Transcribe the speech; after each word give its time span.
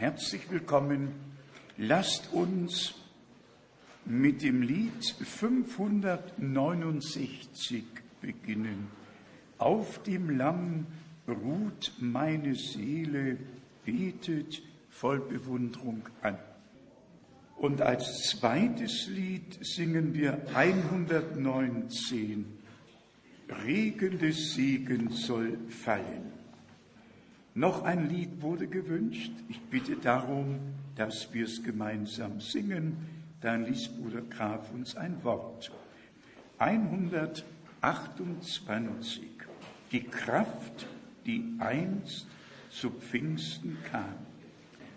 Herzlich 0.00 0.50
willkommen. 0.50 1.14
Lasst 1.76 2.32
uns 2.32 2.94
mit 4.06 4.42
dem 4.42 4.62
Lied 4.62 5.04
569 5.04 7.84
beginnen. 8.22 8.88
Auf 9.58 10.02
dem 10.02 10.38
Lamm 10.38 10.86
ruht 11.28 11.92
meine 11.98 12.54
Seele, 12.54 13.36
betet 13.84 14.62
voll 14.88 15.20
Bewunderung 15.20 16.08
an. 16.22 16.38
Und 17.58 17.82
als 17.82 18.30
zweites 18.30 19.06
Lied 19.06 19.58
singen 19.60 20.14
wir 20.14 20.40
119. 20.54 22.46
Regen 23.66 24.18
des 24.18 24.54
Segens 24.54 25.26
soll 25.26 25.58
fallen. 25.68 26.29
Noch 27.54 27.82
ein 27.82 28.08
Lied 28.08 28.42
wurde 28.42 28.68
gewünscht. 28.68 29.32
Ich 29.48 29.60
bitte 29.60 29.96
darum, 29.96 30.60
dass 30.94 31.34
wir 31.34 31.46
es 31.46 31.64
gemeinsam 31.64 32.40
singen. 32.40 33.08
Dann 33.40 33.64
liest 33.64 34.00
Bruder 34.00 34.22
Graf 34.22 34.70
uns 34.72 34.96
ein 34.96 35.24
Wort. 35.24 35.72
128. 36.58 39.24
Die 39.90 40.04
Kraft, 40.04 40.86
die 41.26 41.56
einst 41.58 42.28
zu 42.70 42.90
Pfingsten 42.90 43.76
kam. 43.90 44.14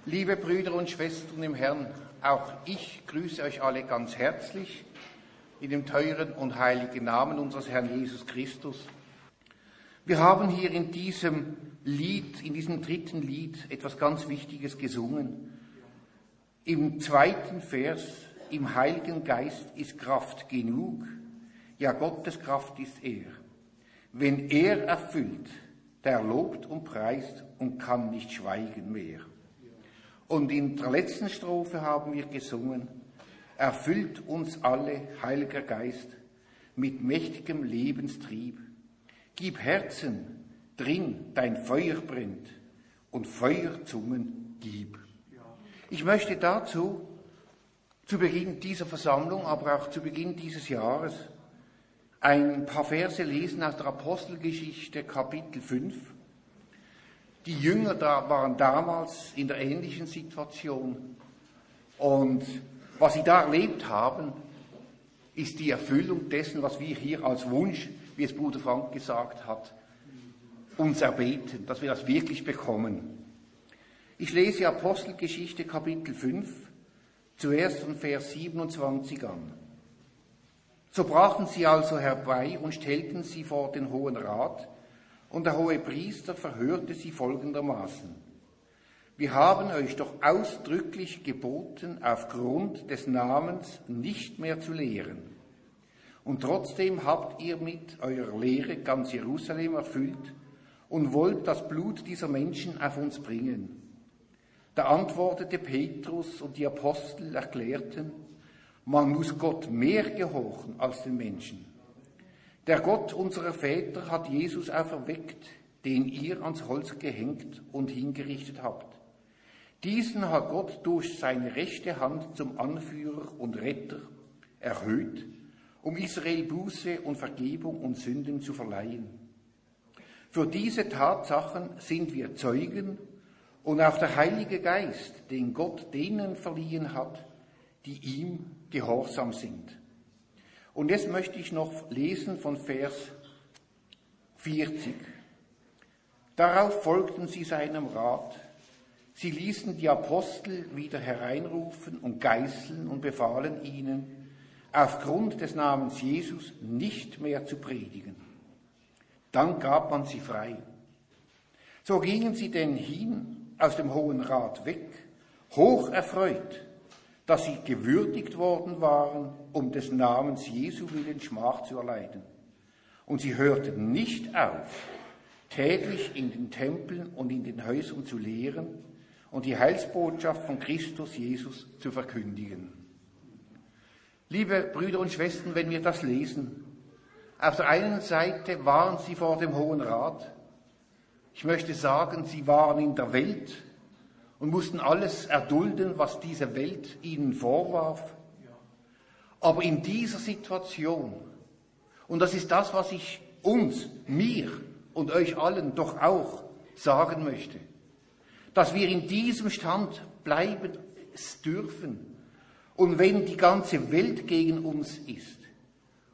Liebe 0.06 0.36
Brüder 0.36 0.76
und 0.76 0.92
Schwestern 0.92 1.42
im 1.42 1.56
Herrn, 1.56 1.88
auch 2.22 2.54
ich 2.66 3.02
grüße 3.08 3.42
euch 3.42 3.64
alle 3.64 3.84
ganz 3.84 4.16
herzlich 4.18 4.86
in 5.60 5.72
dem 5.72 5.88
teuren 5.88 6.34
und 6.34 6.60
heiligen 6.60 7.06
Namen 7.06 7.40
unseres 7.40 7.68
Herrn 7.70 7.98
Jesus 7.98 8.28
Christus. 8.28 8.86
Wir 10.06 10.20
haben 10.20 10.50
hier 10.50 10.70
in 10.70 10.92
diesem 10.92 11.56
Lied, 11.84 12.42
in 12.42 12.54
diesem 12.54 12.82
dritten 12.82 13.22
Lied 13.22 13.70
etwas 13.70 13.98
ganz 13.98 14.28
Wichtiges 14.28 14.78
gesungen. 14.78 15.52
Im 16.64 17.00
zweiten 17.00 17.62
Vers, 17.62 18.04
im 18.50 18.76
Heiligen 18.76 19.24
Geist 19.24 19.66
ist 19.76 19.98
Kraft 19.98 20.48
genug, 20.48 21.04
ja 21.78 21.92
Gottes 21.92 22.40
Kraft 22.40 22.80
ist 22.80 23.04
er. 23.04 23.26
Wenn 24.14 24.50
er 24.50 24.86
erfüllt, 24.86 25.50
der 26.04 26.24
lobt 26.24 26.66
und 26.66 26.84
preist 26.84 27.44
und 27.60 27.80
kann 27.80 28.12
nicht 28.12 28.32
schweigen 28.32 28.92
mehr. 28.92 29.20
Und 30.28 30.52
in 30.52 30.76
der 30.78 30.90
letzten 30.90 31.30
Strophe 31.30 31.82
haben 31.82 32.14
wir 32.14 32.28
gesungen, 32.28 32.88
erfüllt 33.58 34.26
uns 34.28 34.64
alle, 34.64 35.08
Heiliger 35.22 35.62
Geist, 35.62 36.16
mit 36.76 37.04
mächtigem 37.04 37.64
Lebenstrieb 37.64 38.60
Gib 39.36 39.58
Herzen, 39.58 40.43
drin, 40.78 41.32
dein 41.34 41.58
Feuer 41.58 41.96
brennt 41.96 42.50
und 43.12 43.28
Feuerzungen 43.28 44.58
gib. 44.60 44.98
Ich 45.90 46.04
möchte 46.04 46.36
dazu 46.38 47.08
zu 48.06 48.18
Beginn 48.18 48.60
dieser 48.60 48.86
Versammlung, 48.86 49.46
aber 49.46 49.76
auch 49.76 49.90
zu 49.90 50.02
Beginn 50.02 50.36
dieses 50.36 50.70
Jahres 50.70 51.14
ein 52.20 52.66
paar 52.66 52.86
Verse 52.86 53.22
lesen 53.22 53.64
aus 53.64 53.78
der 53.78 53.88
Apostelgeschichte 53.88 55.04
Kapitel 55.04 55.62
5. 55.62 55.96
Die 57.46 57.58
Jünger 57.60 57.96
da 57.96 58.30
waren 58.30 58.58
damals 58.58 59.34
in 59.36 59.50
der 59.50 59.60
ähnlichen 59.60 60.08
Situation 60.08 61.18
und 61.98 62.44
was 63.00 63.14
sie 63.16 63.24
da 63.24 63.42
erlebt 63.42 63.90
haben, 63.90 64.32
ist 65.36 65.60
die 65.60 65.72
Erfüllung 65.72 66.30
dessen, 66.30 66.62
was 66.62 66.80
wir 66.80 66.96
hier 66.96 67.26
als 67.26 67.50
Wunsch 67.50 67.90
wie 68.16 68.24
es 68.24 68.36
Bruder 68.36 68.60
Frank 68.60 68.92
gesagt 68.92 69.46
hat, 69.46 69.74
uns 70.78 71.02
erbeten, 71.02 71.66
dass 71.66 71.82
wir 71.82 71.90
das 71.90 72.08
wirklich 72.08 72.44
bekommen. 72.44 73.26
Ich 74.18 74.34
lese 74.34 74.68
Apostelgeschichte 74.68 75.66
Kapitel 75.66 76.14
5, 76.14 76.50
zuerst 77.38 77.80
von 77.80 77.96
Vers 77.96 78.32
27 78.32 79.24
an. 79.24 79.54
So 80.92 81.04
brachen 81.04 81.48
sie 81.48 81.66
also 81.66 82.00
herbei 82.00 82.60
und 82.62 82.74
stellten 82.74 83.24
sie 83.24 83.44
vor 83.44 83.72
den 83.72 83.92
Hohen 83.92 84.16
Rat, 84.16 84.68
und 85.30 85.46
der 85.46 85.58
hohe 85.58 85.80
Priester 85.80 86.36
verhörte 86.36 86.94
sie 86.94 87.10
folgendermaßen. 87.10 88.14
Wir 89.18 89.34
haben 89.34 89.72
euch 89.72 89.96
doch 89.96 90.14
ausdrücklich 90.22 91.24
geboten, 91.24 92.00
aufgrund 92.04 92.90
des 92.90 93.08
Namens 93.08 93.80
nicht 93.88 94.38
mehr 94.38 94.60
zu 94.60 94.74
lehren. 94.74 95.18
Und 96.24 96.42
trotzdem 96.42 97.04
habt 97.04 97.42
ihr 97.42 97.58
mit 97.58 98.00
eurer 98.02 98.40
Lehre 98.40 98.78
ganz 98.78 99.12
Jerusalem 99.12 99.76
erfüllt 99.76 100.34
und 100.94 101.12
wollt 101.12 101.48
das 101.48 101.68
Blut 101.68 102.06
dieser 102.06 102.28
Menschen 102.28 102.80
auf 102.80 102.98
uns 102.98 103.18
bringen. 103.18 103.82
Da 104.76 104.84
antwortete 104.84 105.58
Petrus 105.58 106.40
und 106.40 106.56
die 106.56 106.68
Apostel 106.68 107.34
erklärten, 107.34 108.12
man 108.86 109.10
muss 109.10 109.36
Gott 109.40 109.72
mehr 109.72 110.12
gehorchen 110.12 110.76
als 110.78 111.02
den 111.02 111.18
Menschen. 111.18 111.66
Der 112.68 112.80
Gott 112.80 113.12
unserer 113.12 113.54
Väter 113.54 114.12
hat 114.12 114.30
Jesus 114.30 114.70
auferweckt, 114.70 115.48
den 115.84 116.06
ihr 116.06 116.44
ans 116.44 116.68
Holz 116.68 117.00
gehängt 117.00 117.64
und 117.72 117.90
hingerichtet 117.90 118.62
habt. 118.62 118.96
Diesen 119.84 120.30
hat 120.30 120.52
Gott 120.52 120.82
durch 120.84 121.18
seine 121.18 121.56
rechte 121.56 122.00
Hand 122.00 122.38
zum 122.38 122.60
Anführer 122.60 123.32
und 123.40 123.60
Retter 123.60 124.04
erhöht 124.60 125.26
um 125.82 125.98
Israel 125.98 126.44
Buße 126.44 127.02
und 127.02 127.18
Vergebung 127.18 127.82
und 127.82 127.98
Sünden 127.98 128.40
zu 128.40 128.54
verleihen. 128.54 129.23
Für 130.34 130.48
diese 130.48 130.90
Tatsachen 130.90 131.70
sind 131.78 132.12
wir 132.12 132.36
Zeugen 132.36 132.98
und 133.64 133.80
auch 133.80 134.00
der 134.00 134.16
Heilige 134.16 134.62
Geist, 134.62 135.14
den 135.30 135.54
Gott 135.54 135.94
denen 135.94 136.36
verliehen 136.36 136.96
hat, 136.96 137.24
die 137.86 138.00
ihm 138.00 138.48
gehorsam 138.72 139.32
sind. 139.32 139.78
Und 140.74 140.90
jetzt 140.90 141.08
möchte 141.08 141.38
ich 141.38 141.52
noch 141.52 141.88
lesen 141.92 142.40
von 142.40 142.58
Vers 142.58 142.96
40. 144.38 144.96
Darauf 146.36 146.82
folgten 146.82 147.28
sie 147.28 147.44
seinem 147.44 147.86
Rat. 147.86 148.34
Sie 149.14 149.30
ließen 149.30 149.78
die 149.78 149.88
Apostel 149.88 150.66
wieder 150.76 150.98
hereinrufen 150.98 152.00
und 152.00 152.20
geißeln 152.20 152.88
und 152.88 153.02
befahlen 153.02 153.64
ihnen, 153.64 154.32
aufgrund 154.72 155.42
des 155.42 155.54
Namens 155.54 156.02
Jesus 156.02 156.54
nicht 156.60 157.22
mehr 157.22 157.46
zu 157.46 157.58
predigen. 157.58 158.23
Dann 159.34 159.60
gab 159.60 159.90
man 159.90 160.06
sie 160.06 160.20
frei. 160.20 160.58
So 161.84 162.00
gingen 162.00 162.36
sie 162.36 162.50
denn 162.50 162.76
hin 162.76 163.56
aus 163.58 163.76
dem 163.76 163.94
Hohen 163.94 164.22
Rat 164.22 164.64
weg, 164.64 164.88
hoch 165.56 165.90
erfreut, 165.90 166.66
dass 167.26 167.46
sie 167.46 167.58
gewürdigt 167.66 168.38
worden 168.38 168.80
waren, 168.80 169.34
um 169.52 169.72
des 169.72 169.92
Namens 169.92 170.48
Jesu 170.48 170.88
willen 170.92 171.20
Schmach 171.20 171.64
zu 171.64 171.78
erleiden. 171.78 172.22
Und 173.06 173.22
sie 173.22 173.36
hörten 173.36 173.92
nicht 173.92 174.36
auf, 174.36 174.88
täglich 175.50 176.16
in 176.16 176.32
den 176.32 176.52
Tempeln 176.52 177.08
und 177.08 177.32
in 177.32 177.44
den 177.44 177.66
Häusern 177.66 178.06
zu 178.06 178.18
lehren 178.18 178.68
und 179.32 179.46
die 179.46 179.58
Heilsbotschaft 179.58 180.46
von 180.46 180.60
Christus 180.60 181.18
Jesus 181.18 181.68
zu 181.80 181.92
verkündigen. 181.92 182.72
Liebe 184.30 184.70
Brüder 184.74 185.00
und 185.00 185.12
Schwestern, 185.12 185.56
wenn 185.56 185.72
wir 185.72 185.82
das 185.82 186.04
lesen, 186.04 186.73
auf 187.44 187.58
der 187.58 187.68
einen 187.68 188.00
Seite 188.00 188.66
waren 188.66 188.98
sie 189.00 189.16
vor 189.16 189.38
dem 189.38 189.56
Hohen 189.56 189.82
Rat. 189.82 190.32
Ich 191.34 191.44
möchte 191.44 191.74
sagen, 191.74 192.26
sie 192.26 192.48
waren 192.48 192.80
in 192.80 192.96
der 192.96 193.12
Welt 193.12 193.52
und 194.40 194.50
mussten 194.50 194.80
alles 194.80 195.26
erdulden, 195.26 195.98
was 195.98 196.20
diese 196.22 196.56
Welt 196.56 196.98
ihnen 197.02 197.34
vorwarf. 197.34 198.16
Aber 199.42 199.62
in 199.62 199.82
dieser 199.82 200.20
Situation, 200.20 201.16
und 202.08 202.20
das 202.20 202.34
ist 202.34 202.50
das, 202.50 202.74
was 202.74 202.94
ich 202.94 203.22
uns, 203.42 203.90
mir 204.08 204.50
und 204.94 205.12
euch 205.12 205.38
allen 205.38 205.76
doch 205.76 206.02
auch 206.02 206.44
sagen 206.76 207.26
möchte, 207.26 207.60
dass 208.54 208.74
wir 208.74 208.88
in 208.88 209.08
diesem 209.08 209.50
Stand 209.50 210.02
bleiben 210.24 210.78
dürfen 211.44 212.16
und 212.76 213.00
wenn 213.00 213.26
die 213.26 213.38
ganze 213.38 213.92
Welt 213.92 214.28
gegen 214.28 214.64
uns 214.64 214.98
ist, 214.98 215.43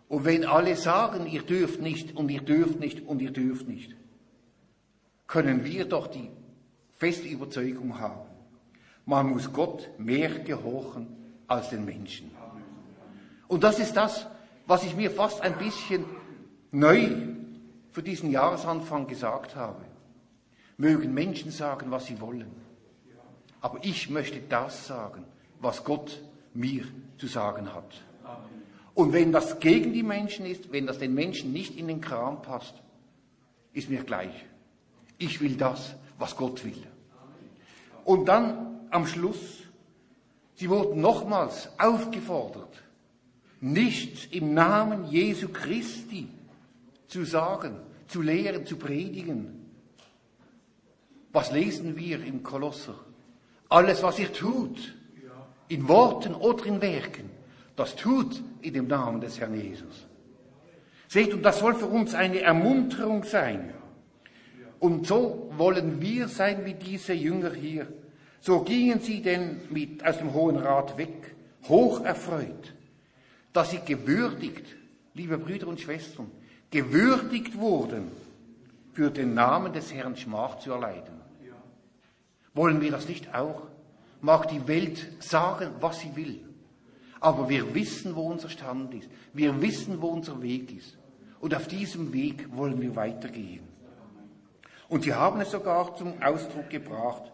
und 0.10 0.26
wenn 0.26 0.44
alle 0.44 0.76
sagen, 0.76 1.28
ihr 1.28 1.44
dürft 1.44 1.82
nicht 1.82 2.16
und 2.16 2.30
ihr 2.30 2.42
dürft 2.42 2.80
nicht 2.80 3.08
und 3.08 3.22
ihr 3.22 3.32
dürft 3.32 3.68
nicht, 3.68 3.96
können 5.28 5.64
wir 5.64 5.86
doch 5.86 6.08
die 6.08 6.32
feste 6.92 7.28
Überzeugung 7.28 8.00
haben, 8.00 8.28
man 9.06 9.30
muss 9.30 9.54
Gott 9.54 9.88
mehr 10.00 10.40
gehorchen 10.40 11.08
als 11.48 11.70
den 11.70 11.86
Menschen. 11.86 12.32
Und 13.48 13.64
das 13.64 13.80
ist 13.80 13.96
das, 13.96 14.26
was 14.66 14.84
ich 14.84 14.96
mir 14.96 15.12
fast 15.12 15.42
ein 15.42 15.58
bisschen 15.60 16.06
neu 16.72 17.10
für 17.92 18.02
diesen 18.02 18.32
Jahresanfang 18.32 19.08
gesagt 19.08 19.56
habe. 19.56 19.86
Mögen 20.78 21.14
Menschen 21.14 21.52
sagen, 21.52 21.92
was 21.92 22.06
sie 22.08 22.20
wollen. 22.20 22.52
Aber 23.62 23.80
ich 23.84 24.10
möchte 24.10 24.42
das 24.42 24.88
sagen, 24.88 25.26
was 25.60 25.84
Gott 25.84 26.22
mir 26.54 26.86
zu 27.18 27.28
sagen 27.28 27.74
hat. 27.74 28.09
Und 29.00 29.14
wenn 29.14 29.32
das 29.32 29.62
gegen 29.62 29.94
die 29.94 30.04
Menschen 30.04 30.46
ist, 30.46 30.74
wenn 30.74 30.86
das 30.86 31.00
den 31.00 31.14
Menschen 31.14 31.54
nicht 31.54 31.78
in 31.78 31.88
den 31.88 32.02
Kram 32.02 32.42
passt, 32.42 32.74
ist 33.72 33.90
mir 33.90 34.04
gleich. 34.04 34.34
Ich 35.18 35.40
will 35.40 35.56
das, 35.56 35.96
was 36.18 36.36
Gott 36.36 36.66
will. 36.66 36.84
Und 38.04 38.26
dann 38.26 38.82
am 38.90 39.08
Schluss, 39.08 39.60
sie 40.56 40.70
wurden 40.70 41.00
nochmals 41.00 41.70
aufgefordert, 41.80 42.84
nichts 43.62 44.26
im 44.32 44.54
Namen 44.54 45.06
Jesu 45.06 45.48
Christi 45.48 46.28
zu 47.08 47.24
sagen, 47.24 47.78
zu 48.10 48.22
lehren, 48.22 48.66
zu 48.66 48.76
predigen. 48.76 49.66
Was 51.32 51.54
lesen 51.54 51.96
wir 51.96 52.22
im 52.22 52.44
Kolosser? 52.44 52.96
Alles, 53.70 54.04
was 54.04 54.20
ihr 54.20 54.34
tut, 54.34 54.94
in 55.70 55.88
Worten 55.88 56.36
oder 56.36 56.66
in 56.66 56.82
Werken, 56.82 57.30
das 57.78 57.96
tut 57.96 58.44
in 58.62 58.74
dem 58.74 58.88
Namen 58.88 59.22
des 59.22 59.40
Herrn 59.40 59.56
Jesus. 59.56 60.08
Seht, 61.08 61.34
und 61.34 61.44
das 61.44 61.60
soll 61.60 61.76
für 61.76 61.88
uns 61.88 62.14
eine 62.14 62.42
Ermunterung 62.42 63.24
sein. 63.24 63.74
Und 64.80 65.08
so 65.08 65.52
wollen 65.58 66.02
wir 66.02 66.28
sein 66.28 66.66
wie 66.66 66.76
diese 66.76 67.14
Jünger 67.14 67.54
hier. 67.54 67.88
So 68.42 68.62
gingen 68.62 69.00
sie 69.02 69.22
denn 69.22 69.62
mit 69.70 70.06
aus 70.06 70.20
dem 70.20 70.34
Hohen 70.34 70.58
Rat 70.58 70.98
weg, 70.98 71.36
hoch 71.68 72.04
erfreut, 72.06 72.74
dass 73.52 73.72
sie 73.72 73.80
gewürdigt, 73.80 74.66
liebe 75.14 75.38
Brüder 75.38 75.68
und 75.68 75.82
Schwestern, 75.82 76.32
gewürdigt 76.72 77.58
wurden, 77.58 78.12
für 78.94 79.10
den 79.10 79.34
Namen 79.34 79.74
des 79.74 79.94
Herrn 79.94 80.16
Schmach 80.16 80.60
zu 80.60 80.72
erleiden. 80.72 81.20
Wollen 82.54 82.82
wir 82.82 82.92
das 82.92 83.08
nicht 83.08 83.34
auch? 83.34 83.64
Mag 84.22 84.48
die 84.50 84.68
Welt 84.68 85.08
sagen, 85.20 85.72
was 85.80 86.00
sie 86.00 86.16
will. 86.16 86.49
Aber 87.20 87.50
wir 87.50 87.76
wissen, 87.76 88.16
wo 88.16 88.22
unser 88.22 88.50
Stand 88.50 88.94
ist. 88.94 89.10
Wir 89.34 89.62
wissen, 89.62 90.02
wo 90.02 90.08
unser 90.08 90.42
Weg 90.42 90.76
ist. 90.76 90.98
Und 91.40 91.56
auf 91.56 91.68
diesem 91.68 92.14
Weg 92.14 92.56
wollen 92.56 92.82
wir 92.82 92.96
weitergehen. 92.96 93.68
Und 94.88 95.04
sie 95.04 95.14
haben 95.14 95.40
es 95.42 95.52
sogar 95.52 95.96
zum 95.96 96.22
Ausdruck 96.22 96.70
gebracht. 96.70 97.32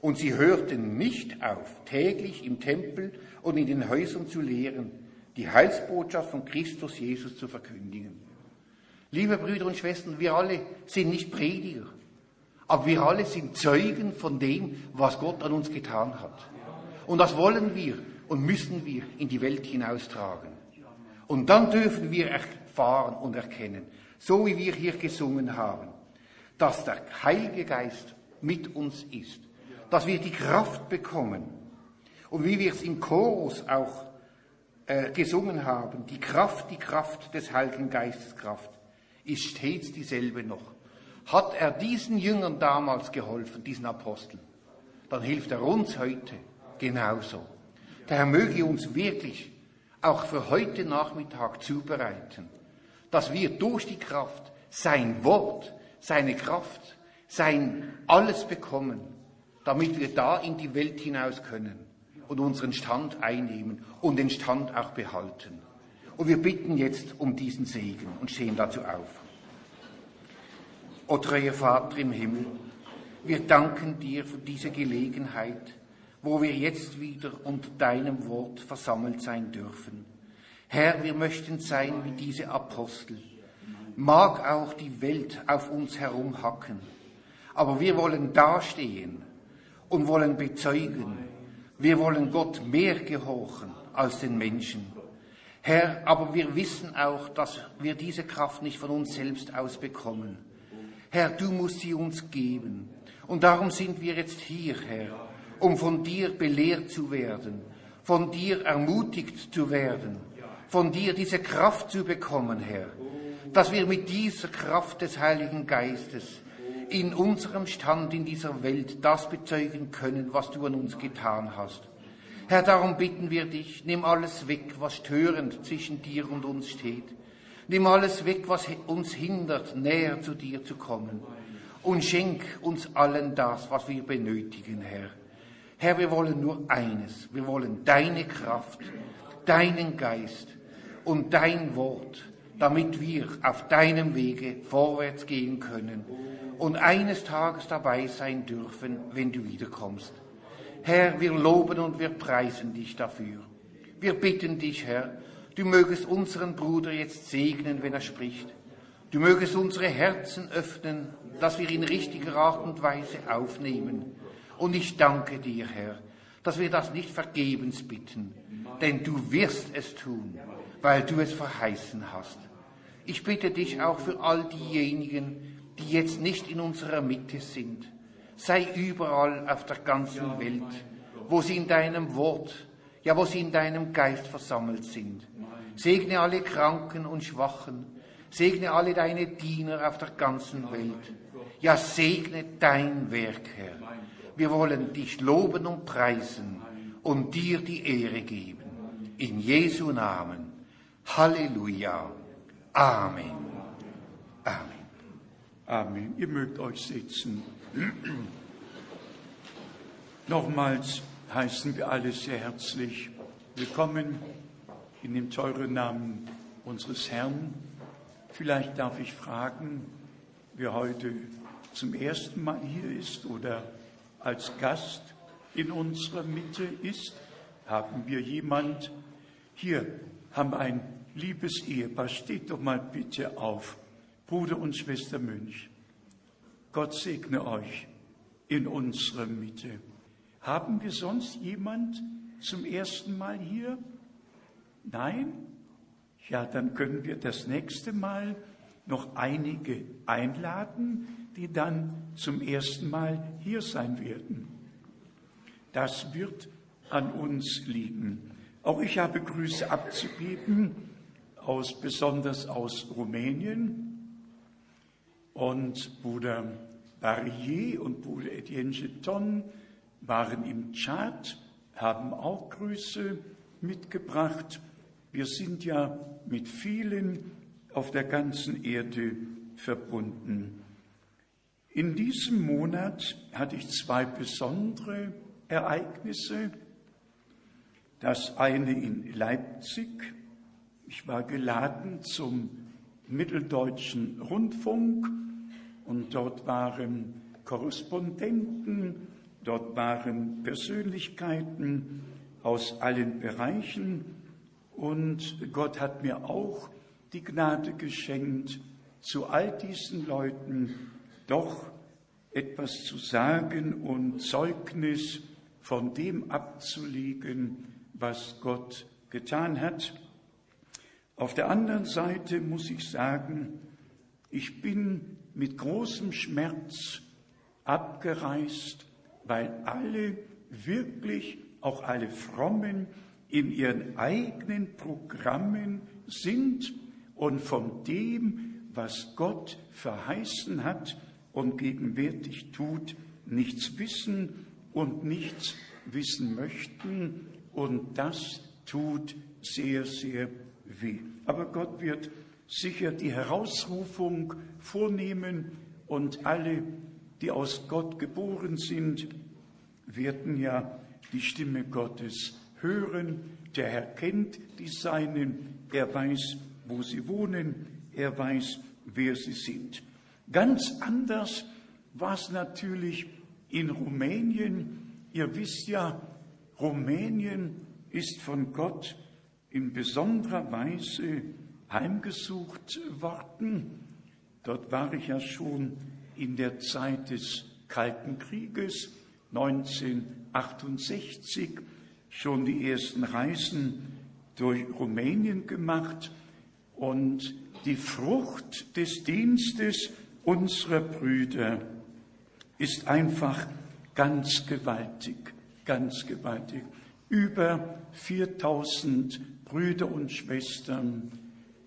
Und 0.00 0.18
sie 0.18 0.34
hörten 0.34 0.98
nicht 0.98 1.42
auf, 1.42 1.84
täglich 1.86 2.44
im 2.44 2.60
Tempel 2.60 3.12
und 3.42 3.56
in 3.56 3.66
den 3.66 3.88
Häusern 3.88 4.28
zu 4.28 4.40
lehren, 4.40 4.90
die 5.36 5.48
Heilsbotschaft 5.48 6.30
von 6.30 6.44
Christus 6.44 6.98
Jesus 6.98 7.36
zu 7.38 7.48
verkündigen. 7.48 8.20
Liebe 9.10 9.38
Brüder 9.38 9.66
und 9.66 9.76
Schwestern, 9.76 10.18
wir 10.18 10.34
alle 10.34 10.60
sind 10.86 11.10
nicht 11.10 11.30
Prediger, 11.30 11.86
aber 12.66 12.86
wir 12.86 13.02
alle 13.02 13.24
sind 13.24 13.56
Zeugen 13.56 14.12
von 14.12 14.38
dem, 14.38 14.82
was 14.92 15.18
Gott 15.18 15.42
an 15.42 15.52
uns 15.52 15.70
getan 15.70 16.20
hat. 16.20 16.46
Und 17.06 17.18
das 17.18 17.36
wollen 17.36 17.74
wir 17.74 17.98
und 18.28 18.44
müssen 18.44 18.84
wir 18.84 19.02
in 19.18 19.28
die 19.28 19.40
Welt 19.40 19.66
hinaustragen. 19.66 20.50
Und 21.26 21.48
dann 21.48 21.70
dürfen 21.70 22.10
wir 22.10 22.28
erfahren 22.28 23.14
und 23.14 23.34
erkennen, 23.34 23.86
so 24.18 24.46
wie 24.46 24.56
wir 24.56 24.74
hier 24.74 24.96
gesungen 24.96 25.56
haben, 25.56 25.88
dass 26.58 26.84
der 26.84 27.02
Heilige 27.22 27.64
Geist 27.64 28.14
mit 28.40 28.74
uns 28.74 29.04
ist, 29.10 29.40
dass 29.90 30.06
wir 30.06 30.18
die 30.18 30.30
Kraft 30.30 30.88
bekommen. 30.88 31.44
Und 32.30 32.44
wie 32.44 32.58
wir 32.58 32.72
es 32.72 32.82
im 32.82 33.00
Chorus 33.00 33.66
auch 33.68 34.06
äh, 34.86 35.10
gesungen 35.12 35.64
haben, 35.64 36.06
die 36.06 36.18
Kraft, 36.18 36.70
die 36.70 36.76
Kraft 36.76 37.32
des 37.34 37.52
Heiligen 37.52 37.90
Geistes 37.90 38.36
Kraft, 38.36 38.70
ist 39.24 39.44
stets 39.44 39.92
dieselbe 39.92 40.42
noch. 40.42 40.74
Hat 41.26 41.54
er 41.58 41.70
diesen 41.70 42.18
Jüngern 42.18 42.58
damals 42.58 43.10
geholfen, 43.10 43.64
diesen 43.64 43.86
Aposteln, 43.86 44.40
dann 45.08 45.22
hilft 45.22 45.50
er 45.52 45.62
uns 45.62 45.98
heute 45.98 46.34
genauso. 46.78 47.46
Der 48.08 48.18
Herr 48.18 48.26
möge 48.26 48.64
uns 48.64 48.94
wirklich 48.94 49.50
auch 50.02 50.26
für 50.26 50.50
heute 50.50 50.84
Nachmittag 50.84 51.62
zubereiten, 51.62 52.48
dass 53.10 53.32
wir 53.32 53.48
durch 53.50 53.86
die 53.86 53.98
Kraft 53.98 54.52
sein 54.68 55.24
Wort, 55.24 55.72
seine 56.00 56.34
Kraft, 56.34 56.96
sein 57.28 57.94
alles 58.06 58.44
bekommen, 58.44 59.00
damit 59.64 59.98
wir 59.98 60.14
da 60.14 60.36
in 60.38 60.58
die 60.58 60.74
Welt 60.74 61.00
hinaus 61.00 61.42
können 61.42 61.78
und 62.28 62.40
unseren 62.40 62.72
Stand 62.72 63.22
einnehmen 63.22 63.84
und 64.02 64.16
den 64.16 64.28
Stand 64.28 64.76
auch 64.76 64.90
behalten. 64.90 65.60
Und 66.16 66.28
wir 66.28 66.40
bitten 66.40 66.76
jetzt 66.76 67.18
um 67.18 67.34
diesen 67.34 67.64
Segen 67.64 68.08
und 68.20 68.30
stehen 68.30 68.56
dazu 68.56 68.80
auf. 68.82 69.08
O 71.06 71.18
treuer 71.18 71.52
Vater 71.52 71.98
im 71.98 72.12
Himmel, 72.12 72.46
wir 73.24 73.40
danken 73.40 73.98
dir 73.98 74.24
für 74.24 74.38
diese 74.38 74.70
Gelegenheit, 74.70 75.74
wo 76.24 76.40
wir 76.40 76.54
jetzt 76.54 76.98
wieder 76.98 77.32
unter 77.44 77.68
deinem 77.76 78.26
Wort 78.26 78.58
versammelt 78.58 79.20
sein 79.20 79.52
dürfen. 79.52 80.06
Herr, 80.68 81.04
wir 81.04 81.12
möchten 81.12 81.58
sein 81.60 82.02
wie 82.04 82.12
diese 82.12 82.48
Apostel. 82.48 83.18
Mag 83.94 84.44
auch 84.50 84.72
die 84.72 85.02
Welt 85.02 85.42
auf 85.46 85.70
uns 85.70 86.00
herumhacken, 86.00 86.80
aber 87.54 87.78
wir 87.78 87.96
wollen 87.96 88.32
dastehen 88.32 89.22
und 89.90 90.08
wollen 90.08 90.36
bezeugen, 90.36 91.18
wir 91.78 91.98
wollen 91.98 92.30
Gott 92.30 92.66
mehr 92.66 93.00
gehorchen 93.00 93.70
als 93.92 94.20
den 94.20 94.38
Menschen. 94.38 94.86
Herr, 95.60 96.02
aber 96.06 96.34
wir 96.34 96.56
wissen 96.56 96.96
auch, 96.96 97.28
dass 97.28 97.60
wir 97.78 97.94
diese 97.94 98.24
Kraft 98.24 98.62
nicht 98.62 98.78
von 98.78 98.90
uns 98.90 99.14
selbst 99.14 99.54
aus 99.54 99.76
bekommen. 99.76 100.38
Herr, 101.10 101.28
du 101.28 101.52
musst 101.52 101.80
sie 101.80 101.94
uns 101.94 102.30
geben. 102.30 102.88
Und 103.26 103.44
darum 103.44 103.70
sind 103.70 104.00
wir 104.00 104.14
jetzt 104.14 104.40
hier, 104.40 104.76
Herr 104.88 105.23
um 105.64 105.78
von 105.78 106.04
dir 106.04 106.28
belehrt 106.28 106.90
zu 106.90 107.10
werden, 107.10 107.62
von 108.02 108.30
dir 108.30 108.66
ermutigt 108.66 109.54
zu 109.54 109.70
werden, 109.70 110.18
von 110.68 110.92
dir 110.92 111.14
diese 111.14 111.38
Kraft 111.38 111.90
zu 111.90 112.04
bekommen, 112.04 112.60
Herr, 112.60 112.88
dass 113.54 113.72
wir 113.72 113.86
mit 113.86 114.10
dieser 114.10 114.48
Kraft 114.48 115.00
des 115.00 115.18
Heiligen 115.18 115.66
Geistes 115.66 116.40
in 116.90 117.14
unserem 117.14 117.66
Stand 117.66 118.12
in 118.12 118.26
dieser 118.26 118.62
Welt 118.62 119.02
das 119.02 119.30
bezeugen 119.30 119.90
können, 119.90 120.34
was 120.34 120.50
du 120.50 120.66
an 120.66 120.74
uns 120.74 120.98
getan 120.98 121.56
hast. 121.56 121.88
Herr, 122.46 122.62
darum 122.62 122.98
bitten 122.98 123.30
wir 123.30 123.46
dich, 123.46 123.86
nimm 123.86 124.04
alles 124.04 124.46
weg, 124.46 124.74
was 124.80 124.96
störend 124.96 125.64
zwischen 125.64 126.02
dir 126.02 126.30
und 126.30 126.44
uns 126.44 126.68
steht. 126.68 127.08
Nimm 127.68 127.86
alles 127.86 128.26
weg, 128.26 128.48
was 128.48 128.66
uns 128.86 129.14
hindert, 129.14 129.74
näher 129.76 130.20
zu 130.20 130.34
dir 130.34 130.62
zu 130.62 130.76
kommen. 130.76 131.22
Und 131.82 132.04
schenk 132.04 132.42
uns 132.60 132.94
allen 132.94 133.34
das, 133.34 133.70
was 133.70 133.88
wir 133.88 134.02
benötigen, 134.02 134.82
Herr. 134.82 135.08
Herr, 135.84 135.98
wir 135.98 136.10
wollen 136.10 136.40
nur 136.40 136.64
eines. 136.68 137.28
Wir 137.30 137.46
wollen 137.46 137.84
deine 137.84 138.24
Kraft, 138.24 138.80
deinen 139.44 139.98
Geist 139.98 140.48
und 141.04 141.34
dein 141.34 141.76
Wort, 141.76 142.24
damit 142.58 143.02
wir 143.02 143.28
auf 143.42 143.68
deinem 143.68 144.14
Wege 144.14 144.56
vorwärts 144.62 145.26
gehen 145.26 145.60
können 145.60 146.06
und 146.56 146.76
eines 146.76 147.24
Tages 147.24 147.66
dabei 147.68 148.06
sein 148.06 148.46
dürfen, 148.46 148.96
wenn 149.12 149.30
du 149.30 149.44
wiederkommst. 149.44 150.14
Herr, 150.80 151.20
wir 151.20 151.34
loben 151.34 151.78
und 151.78 151.98
wir 151.98 152.08
preisen 152.08 152.72
dich 152.72 152.96
dafür. 152.96 153.40
Wir 154.00 154.14
bitten 154.14 154.58
dich, 154.58 154.86
Herr, 154.86 155.18
du 155.54 155.66
mögest 155.66 156.06
unseren 156.06 156.56
Bruder 156.56 156.92
jetzt 156.92 157.28
segnen, 157.28 157.82
wenn 157.82 157.92
er 157.92 158.00
spricht. 158.00 158.48
Du 159.10 159.20
mögest 159.20 159.54
unsere 159.54 159.88
Herzen 159.88 160.50
öffnen, 160.50 161.08
dass 161.40 161.58
wir 161.58 161.68
in 161.68 161.84
richtiger 161.84 162.36
Art 162.36 162.64
und 162.64 162.82
Weise 162.82 163.18
aufnehmen 163.28 164.16
und 164.58 164.74
ich 164.74 164.96
danke 164.96 165.38
dir, 165.38 165.66
Herr, 165.66 165.98
dass 166.42 166.58
wir 166.58 166.70
das 166.70 166.92
nicht 166.92 167.10
vergebens 167.10 167.86
bitten, 167.86 168.34
denn 168.80 169.02
du 169.02 169.30
wirst 169.32 169.68
es 169.74 169.94
tun, 169.94 170.38
weil 170.82 171.02
du 171.02 171.20
es 171.20 171.32
verheißen 171.32 172.12
hast. 172.12 172.38
Ich 173.06 173.22
bitte 173.24 173.50
dich 173.50 173.80
auch 173.80 173.98
für 173.98 174.20
all 174.20 174.48
diejenigen, 174.48 175.60
die 175.78 175.90
jetzt 175.90 176.20
nicht 176.20 176.50
in 176.50 176.60
unserer 176.60 177.00
Mitte 177.00 177.40
sind. 177.40 177.90
Sei 178.36 178.66
überall 178.74 179.48
auf 179.48 179.64
der 179.66 179.76
ganzen 179.76 180.38
Welt, 180.38 180.62
wo 181.28 181.40
sie 181.40 181.56
in 181.56 181.68
deinem 181.68 182.14
Wort, 182.14 182.66
ja, 183.02 183.16
wo 183.16 183.24
sie 183.24 183.40
in 183.40 183.52
deinem 183.52 183.92
Geist 183.92 184.26
versammelt 184.26 184.84
sind. 184.84 185.26
Segne 185.76 186.20
alle 186.20 186.40
Kranken 186.40 187.06
und 187.06 187.24
Schwachen. 187.24 187.86
Segne 188.30 188.72
alle 188.72 188.94
deine 188.94 189.26
Diener 189.26 189.86
auf 189.86 189.98
der 189.98 190.10
ganzen 190.10 190.70
Welt. 190.72 191.14
Ja, 191.60 191.76
segne 191.76 192.44
dein 192.58 193.10
Werk, 193.10 193.42
Herr. 193.56 193.76
Wir 194.36 194.50
wollen 194.50 194.92
dich 194.92 195.20
loben 195.20 195.66
und 195.66 195.84
preisen 195.84 196.60
und 197.02 197.34
dir 197.34 197.60
die 197.60 197.86
Ehre 197.86 198.22
geben. 198.22 198.64
In 199.18 199.38
Jesu 199.38 199.92
Namen. 199.92 200.52
Halleluja. 201.06 202.10
Amen. 202.72 203.36
Amen. 204.42 204.84
Amen. 205.66 206.14
Ihr 206.18 206.26
mögt 206.26 206.58
euch 206.58 206.80
sitzen. 206.82 207.42
Nochmals 210.26 211.02
heißen 211.32 211.76
wir 211.76 211.90
alle 211.90 212.10
sehr 212.10 212.38
herzlich 212.38 213.10
willkommen 213.54 214.18
in 215.02 215.14
dem 215.14 215.30
teuren 215.30 215.74
Namen 215.74 216.28
unseres 216.64 217.10
Herrn. 217.10 217.54
Vielleicht 218.30 218.78
darf 218.78 218.98
ich 218.98 219.12
fragen, 219.12 219.84
wer 220.54 220.72
heute 220.72 221.12
zum 221.72 221.94
ersten 221.94 222.42
Mal 222.42 222.60
hier 222.62 222.90
ist 222.98 223.26
oder 223.26 223.62
als 224.24 224.56
Gast 224.58 225.02
in 225.54 225.70
unserer 225.70 226.22
Mitte 226.22 226.64
ist? 226.64 227.14
Haben 227.66 228.06
wir 228.06 228.20
jemand? 228.20 228.90
Hier 229.54 230.00
haben 230.32 230.50
wir 230.50 230.58
ein 230.58 230.80
liebes 231.14 231.66
Ehepaar. 231.68 232.08
Steht 232.08 232.50
doch 232.50 232.60
mal 232.60 232.78
bitte 232.78 233.38
auf. 233.38 233.76
Bruder 234.26 234.58
und 234.58 234.76
Schwester 234.76 235.18
Münch. 235.18 235.70
Gott 236.72 236.94
segne 236.94 237.46
euch 237.46 237.86
in 238.48 238.66
unserer 238.66 239.26
Mitte. 239.26 239.78
Haben 240.40 240.82
wir 240.82 240.90
sonst 240.90 241.36
jemand 241.36 242.02
zum 242.40 242.64
ersten 242.64 243.16
Mal 243.16 243.38
hier? 243.38 243.78
Nein? 244.84 245.46
Ja, 246.28 246.44
dann 246.44 246.74
können 246.74 247.04
wir 247.04 247.16
das 247.16 247.46
nächste 247.46 247.92
Mal 247.92 248.34
noch 248.86 249.14
einige 249.16 249.84
einladen, 250.06 251.23
die 251.36 251.52
dann 251.52 251.94
zum 252.14 252.40
ersten 252.40 252.90
Mal 252.90 253.22
hier 253.40 253.62
sein 253.62 254.00
werden. 254.00 254.48
Das 255.72 256.14
wird 256.14 256.48
an 256.90 257.12
uns 257.12 257.66
liegen. 257.66 258.30
Auch 258.62 258.80
ich 258.80 258.98
habe 258.98 259.20
Grüße 259.20 259.70
abzugeben, 259.70 260.74
aus, 261.36 261.80
besonders 261.80 262.46
aus 262.46 262.86
Rumänien. 262.94 263.80
Und 265.34 266.00
Bruder 266.02 266.44
Barrier 267.00 267.82
und 267.82 268.00
Bruder 268.00 268.32
Etienne 268.32 268.70
Cheton 268.70 269.42
waren 270.00 270.44
im 270.44 270.72
Tschad, 270.72 271.38
haben 271.74 272.14
auch 272.14 272.50
Grüße 272.50 273.18
mitgebracht. 273.60 274.60
Wir 275.12 275.26
sind 275.26 275.64
ja 275.64 275.98
mit 276.26 276.48
vielen 276.48 277.32
auf 277.74 277.90
der 277.90 278.04
ganzen 278.04 278.64
Erde 278.64 279.16
verbunden. 279.56 280.63
In 281.76 281.96
diesem 281.96 282.46
Monat 282.46 283.16
hatte 283.32 283.56
ich 283.56 283.68
zwei 283.68 284.04
besondere 284.04 285.12
Ereignisse. 285.48 286.52
Das 287.98 288.36
eine 288.36 288.70
in 288.70 289.12
Leipzig. 289.12 290.14
Ich 290.86 291.08
war 291.08 291.24
geladen 291.24 292.00
zum 292.02 292.48
Mitteldeutschen 293.08 294.20
Rundfunk 294.20 295.08
und 295.84 296.14
dort 296.14 296.46
waren 296.46 297.20
Korrespondenten, 297.44 299.08
dort 299.42 299.74
waren 299.74 300.44
Persönlichkeiten 300.44 302.04
aus 302.44 302.80
allen 302.82 303.18
Bereichen 303.18 304.04
und 304.76 305.52
Gott 305.52 305.80
hat 305.80 306.04
mir 306.04 306.24
auch 306.24 306.70
die 307.12 307.24
Gnade 307.24 307.72
geschenkt, 307.72 308.60
zu 309.00 309.26
all 309.26 309.58
diesen 309.58 310.06
Leuten 310.06 310.93
doch 311.26 311.70
etwas 312.32 312.84
zu 312.84 312.98
sagen 312.98 313.74
und 313.74 314.20
Zeugnis 314.20 315.22
von 315.60 315.94
dem 315.94 316.30
abzulegen, 316.30 317.64
was 317.94 318.40
Gott 318.40 318.86
getan 319.10 319.60
hat. 319.60 319.94
Auf 321.16 321.32
der 321.32 321.48
anderen 321.48 321.84
Seite 321.84 322.40
muss 322.40 322.70
ich 322.70 322.90
sagen, 322.90 323.60
ich 324.30 324.60
bin 324.60 325.16
mit 325.34 325.56
großem 325.56 326.12
Schmerz 326.12 327.02
abgereist, 327.62 328.84
weil 329.24 329.62
alle 329.64 330.18
wirklich, 330.50 331.38
auch 331.60 331.84
alle 331.84 332.10
Frommen, 332.10 332.88
in 333.28 333.50
ihren 333.50 333.96
eigenen 333.96 334.76
Programmen 334.76 335.82
sind 336.06 336.74
und 337.14 337.40
von 337.40 337.84
dem, 337.84 338.68
was 338.72 339.14
Gott 339.16 339.58
verheißen 339.72 340.62
hat 340.62 340.96
und 341.34 341.58
gegenwärtig 341.58 342.52
tut, 342.52 342.96
nichts 343.26 343.78
wissen 343.78 344.46
und 344.72 345.04
nichts 345.04 345.54
wissen 345.84 346.34
möchten. 346.34 347.26
Und 347.52 347.98
das 347.98 348.40
tut 348.64 349.14
sehr, 349.42 349.84
sehr 349.84 350.30
weh. 350.64 351.00
Aber 351.26 351.46
Gott 351.46 351.80
wird 351.80 352.10
sicher 352.46 352.92
die 352.92 353.12
Herausrufung 353.12 354.34
vornehmen 354.58 355.52
und 355.86 356.24
alle, 356.24 356.62
die 357.20 357.30
aus 357.30 357.68
Gott 357.68 357.98
geboren 357.98 358.56
sind, 358.56 359.08
werden 359.86 360.40
ja 360.40 360.80
die 361.12 361.20
Stimme 361.20 361.64
Gottes 361.64 362.38
hören. 362.60 363.38
Der 363.56 363.68
Herr 363.68 363.82
kennt 363.82 364.38
die 364.58 364.68
Seinen, 364.68 365.66
er 365.72 365.92
weiß, 365.92 366.36
wo 366.66 366.82
sie 366.82 367.06
wohnen, 367.08 367.66
er 367.92 368.16
weiß, 368.16 368.60
wer 368.86 369.16
sie 369.16 369.32
sind. 369.32 369.82
Ganz 370.30 370.76
anders 370.80 371.44
war 371.94 372.14
es 372.14 372.30
natürlich 372.30 373.06
in 373.50 373.70
Rumänien. 373.70 375.06
Ihr 375.12 375.34
wisst 375.36 375.68
ja, 375.68 376.00
Rumänien 376.60 377.60
ist 377.90 378.20
von 378.20 378.52
Gott 378.52 378.96
in 379.50 379.72
besonderer 379.72 380.50
Weise 380.50 381.22
heimgesucht 381.70 382.80
worden. 383.00 383.78
Dort 384.42 384.72
war 384.72 384.92
ich 384.92 385.06
ja 385.08 385.20
schon 385.20 385.76
in 386.16 386.36
der 386.36 386.58
Zeit 386.58 387.10
des 387.10 387.44
Kalten 387.68 388.18
Krieges 388.18 388.92
1968 389.32 391.60
schon 392.08 392.44
die 392.44 392.68
ersten 392.70 393.04
Reisen 393.04 393.94
durch 394.36 394.66
Rumänien 394.78 395.46
gemacht 395.46 396.10
und 396.76 397.34
die 397.64 397.76
Frucht 397.76 398.76
des 398.76 399.04
Dienstes 399.04 399.90
unserer 400.24 400.80
Brüder 400.80 401.60
ist 402.58 402.86
einfach 402.88 403.46
ganz 403.94 404.46
gewaltig, 404.46 405.34
ganz 405.64 406.06
gewaltig. 406.06 406.62
Über 407.08 407.78
4000 407.92 409.44
Brüder 409.44 409.90
und 409.90 410.10
Schwestern 410.10 411.12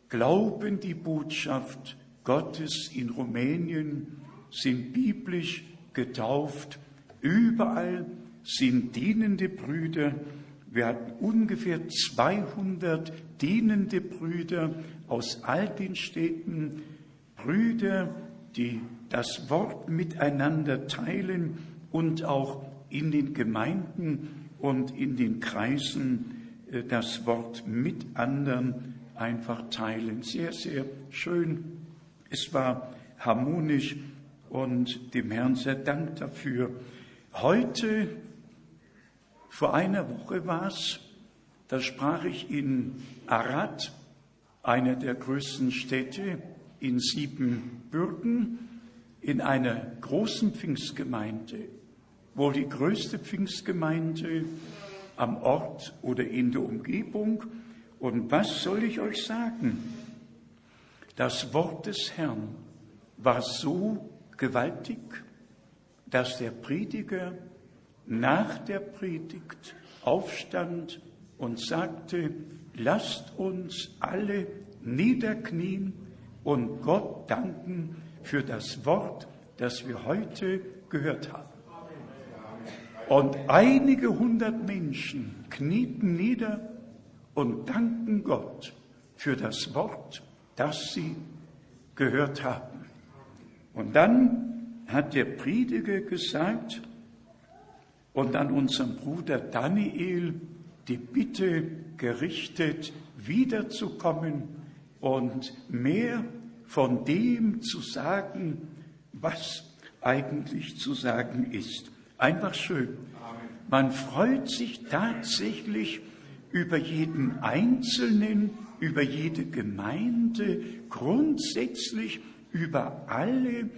glauben 0.10 0.80
die 0.80 0.94
Botschaft 0.94 1.98
Gottes 2.24 2.92
in 2.94 3.10
Rumänien, 3.10 4.18
sind 4.52 4.94
biblisch 4.94 5.64
getauft. 5.94 6.80
Überall 7.22 8.06
sind 8.44 8.96
dienende 8.96 9.50
Brüder. 9.50 10.16
Wir 10.70 10.88
hatten 10.88 11.12
ungefähr 11.24 11.88
200 11.88 13.14
dienende 13.42 14.02
Brüder 14.02 14.76
aus 15.08 15.44
all 15.44 15.70
den 15.70 15.96
Städten, 15.96 16.82
Brüder, 17.36 18.14
die 18.58 18.82
das 19.10 19.50
Wort 19.50 19.88
miteinander 19.88 20.88
teilen 20.88 21.58
und 21.92 22.24
auch 22.24 22.66
in 22.90 23.12
den 23.12 23.34
Gemeinden 23.34 24.50
und 24.60 24.98
in 24.98 25.16
den 25.16 25.40
Kreisen 25.40 26.50
äh, 26.72 26.84
das 26.84 27.26
Wort 27.26 27.68
mit 27.68 28.06
anderen 28.16 28.96
einfach 29.16 29.70
teilen. 29.70 30.24
Sehr, 30.24 30.52
sehr 30.52 30.86
schön. 31.10 31.78
Es 32.30 32.54
war 32.54 32.94
harmonisch 33.20 33.96
und 34.50 35.14
dem 35.14 35.32
Herrn 35.32 35.56
sehr 35.56 35.76
Dank 35.76 36.16
dafür. 36.18 36.72
Heute, 37.34 38.10
vor 39.50 39.74
einer 39.74 40.10
Woche 40.10 40.46
war 40.46 40.68
es, 40.68 41.00
da 41.68 41.80
sprach 41.80 42.26
ich 42.26 42.50
in 42.50 42.96
Arad, 43.28 43.92
einer 44.64 44.96
der 44.96 45.16
größten 45.16 45.72
Städte 45.72 46.42
in 46.80 47.00
Siebenbürgen, 47.88 48.60
in 49.22 49.42
einer 49.42 49.76
großen 50.02 50.54
Pfingstgemeinde, 50.54 51.70
wohl 52.36 52.54
die 52.54 52.68
größte 52.68 53.18
Pfingstgemeinde 53.20 54.46
am 55.16 55.38
Ort 55.38 55.94
oder 56.02 56.26
in 56.26 56.52
der 56.52 56.62
Umgebung. 56.62 57.44
Und 58.00 58.32
was 58.32 58.62
soll 58.62 58.84
ich 58.84 59.00
euch 59.00 59.26
sagen? 59.26 59.84
Das 61.16 61.54
Wort 61.54 61.88
des 61.88 62.16
Herrn 62.16 62.56
war 63.18 63.42
so 63.42 64.10
gewaltig, 64.38 65.00
dass 66.06 66.38
der 66.38 66.52
Prediger 66.52 67.34
nach 68.06 68.60
der 68.60 68.80
Predigt 68.80 69.76
aufstand 70.04 71.02
und 71.38 71.60
sagte, 71.60 72.32
lasst 72.76 73.38
uns 73.38 73.96
alle 74.00 74.48
niederknien 74.84 76.07
und 76.48 76.82
Gott 76.82 77.30
danken 77.30 77.98
für 78.24 78.42
das 78.42 78.86
Wort, 78.86 79.28
das 79.58 79.86
wir 79.86 80.06
heute 80.06 80.62
gehört 80.88 81.34
haben. 81.34 81.50
Und 83.10 83.36
einige 83.50 84.18
hundert 84.18 84.66
Menschen 84.66 85.44
knieten 85.50 86.16
nieder 86.16 86.62
und 87.34 87.68
danken 87.68 88.24
Gott 88.24 88.72
für 89.18 89.36
das 89.36 89.76
Wort, 89.76 90.24
das 90.56 90.94
sie 90.94 91.18
gehört 91.96 92.46
haben. 92.46 92.86
Und 93.74 93.94
dann 93.94 94.84
hat 94.88 95.16
der 95.16 95.26
Prediger 95.26 96.00
gesagt 96.00 96.82
und 98.14 98.38
an 98.38 98.52
unseren 98.54 98.96
Bruder 98.96 99.38
Daniel 99.38 100.40
die 100.88 100.96
Bitte 100.96 101.64
gerichtet, 101.98 102.94
wiederzukommen 103.18 104.44
und 105.02 105.54
mehr 105.70 106.24
von 106.68 107.06
dem 107.06 107.62
zu 107.62 107.80
sagen, 107.80 108.68
was 109.14 109.64
eigentlich 110.02 110.78
zu 110.78 110.94
sagen 110.94 111.52
ist. 111.52 111.92
Einfach 112.18 112.54
schön. 112.54 112.98
Man 113.70 113.92
freut 113.92 114.50
sich 114.50 114.84
tatsächlich 114.90 116.02
über 116.52 116.78
jeden 116.78 117.40
Einzelnen, 117.40 118.52
über 118.80 119.02
jede 119.02 119.46
Gemeinde, 119.46 120.62
grundsätzlich 120.90 122.22
über 122.52 123.06
alle, 123.08 123.70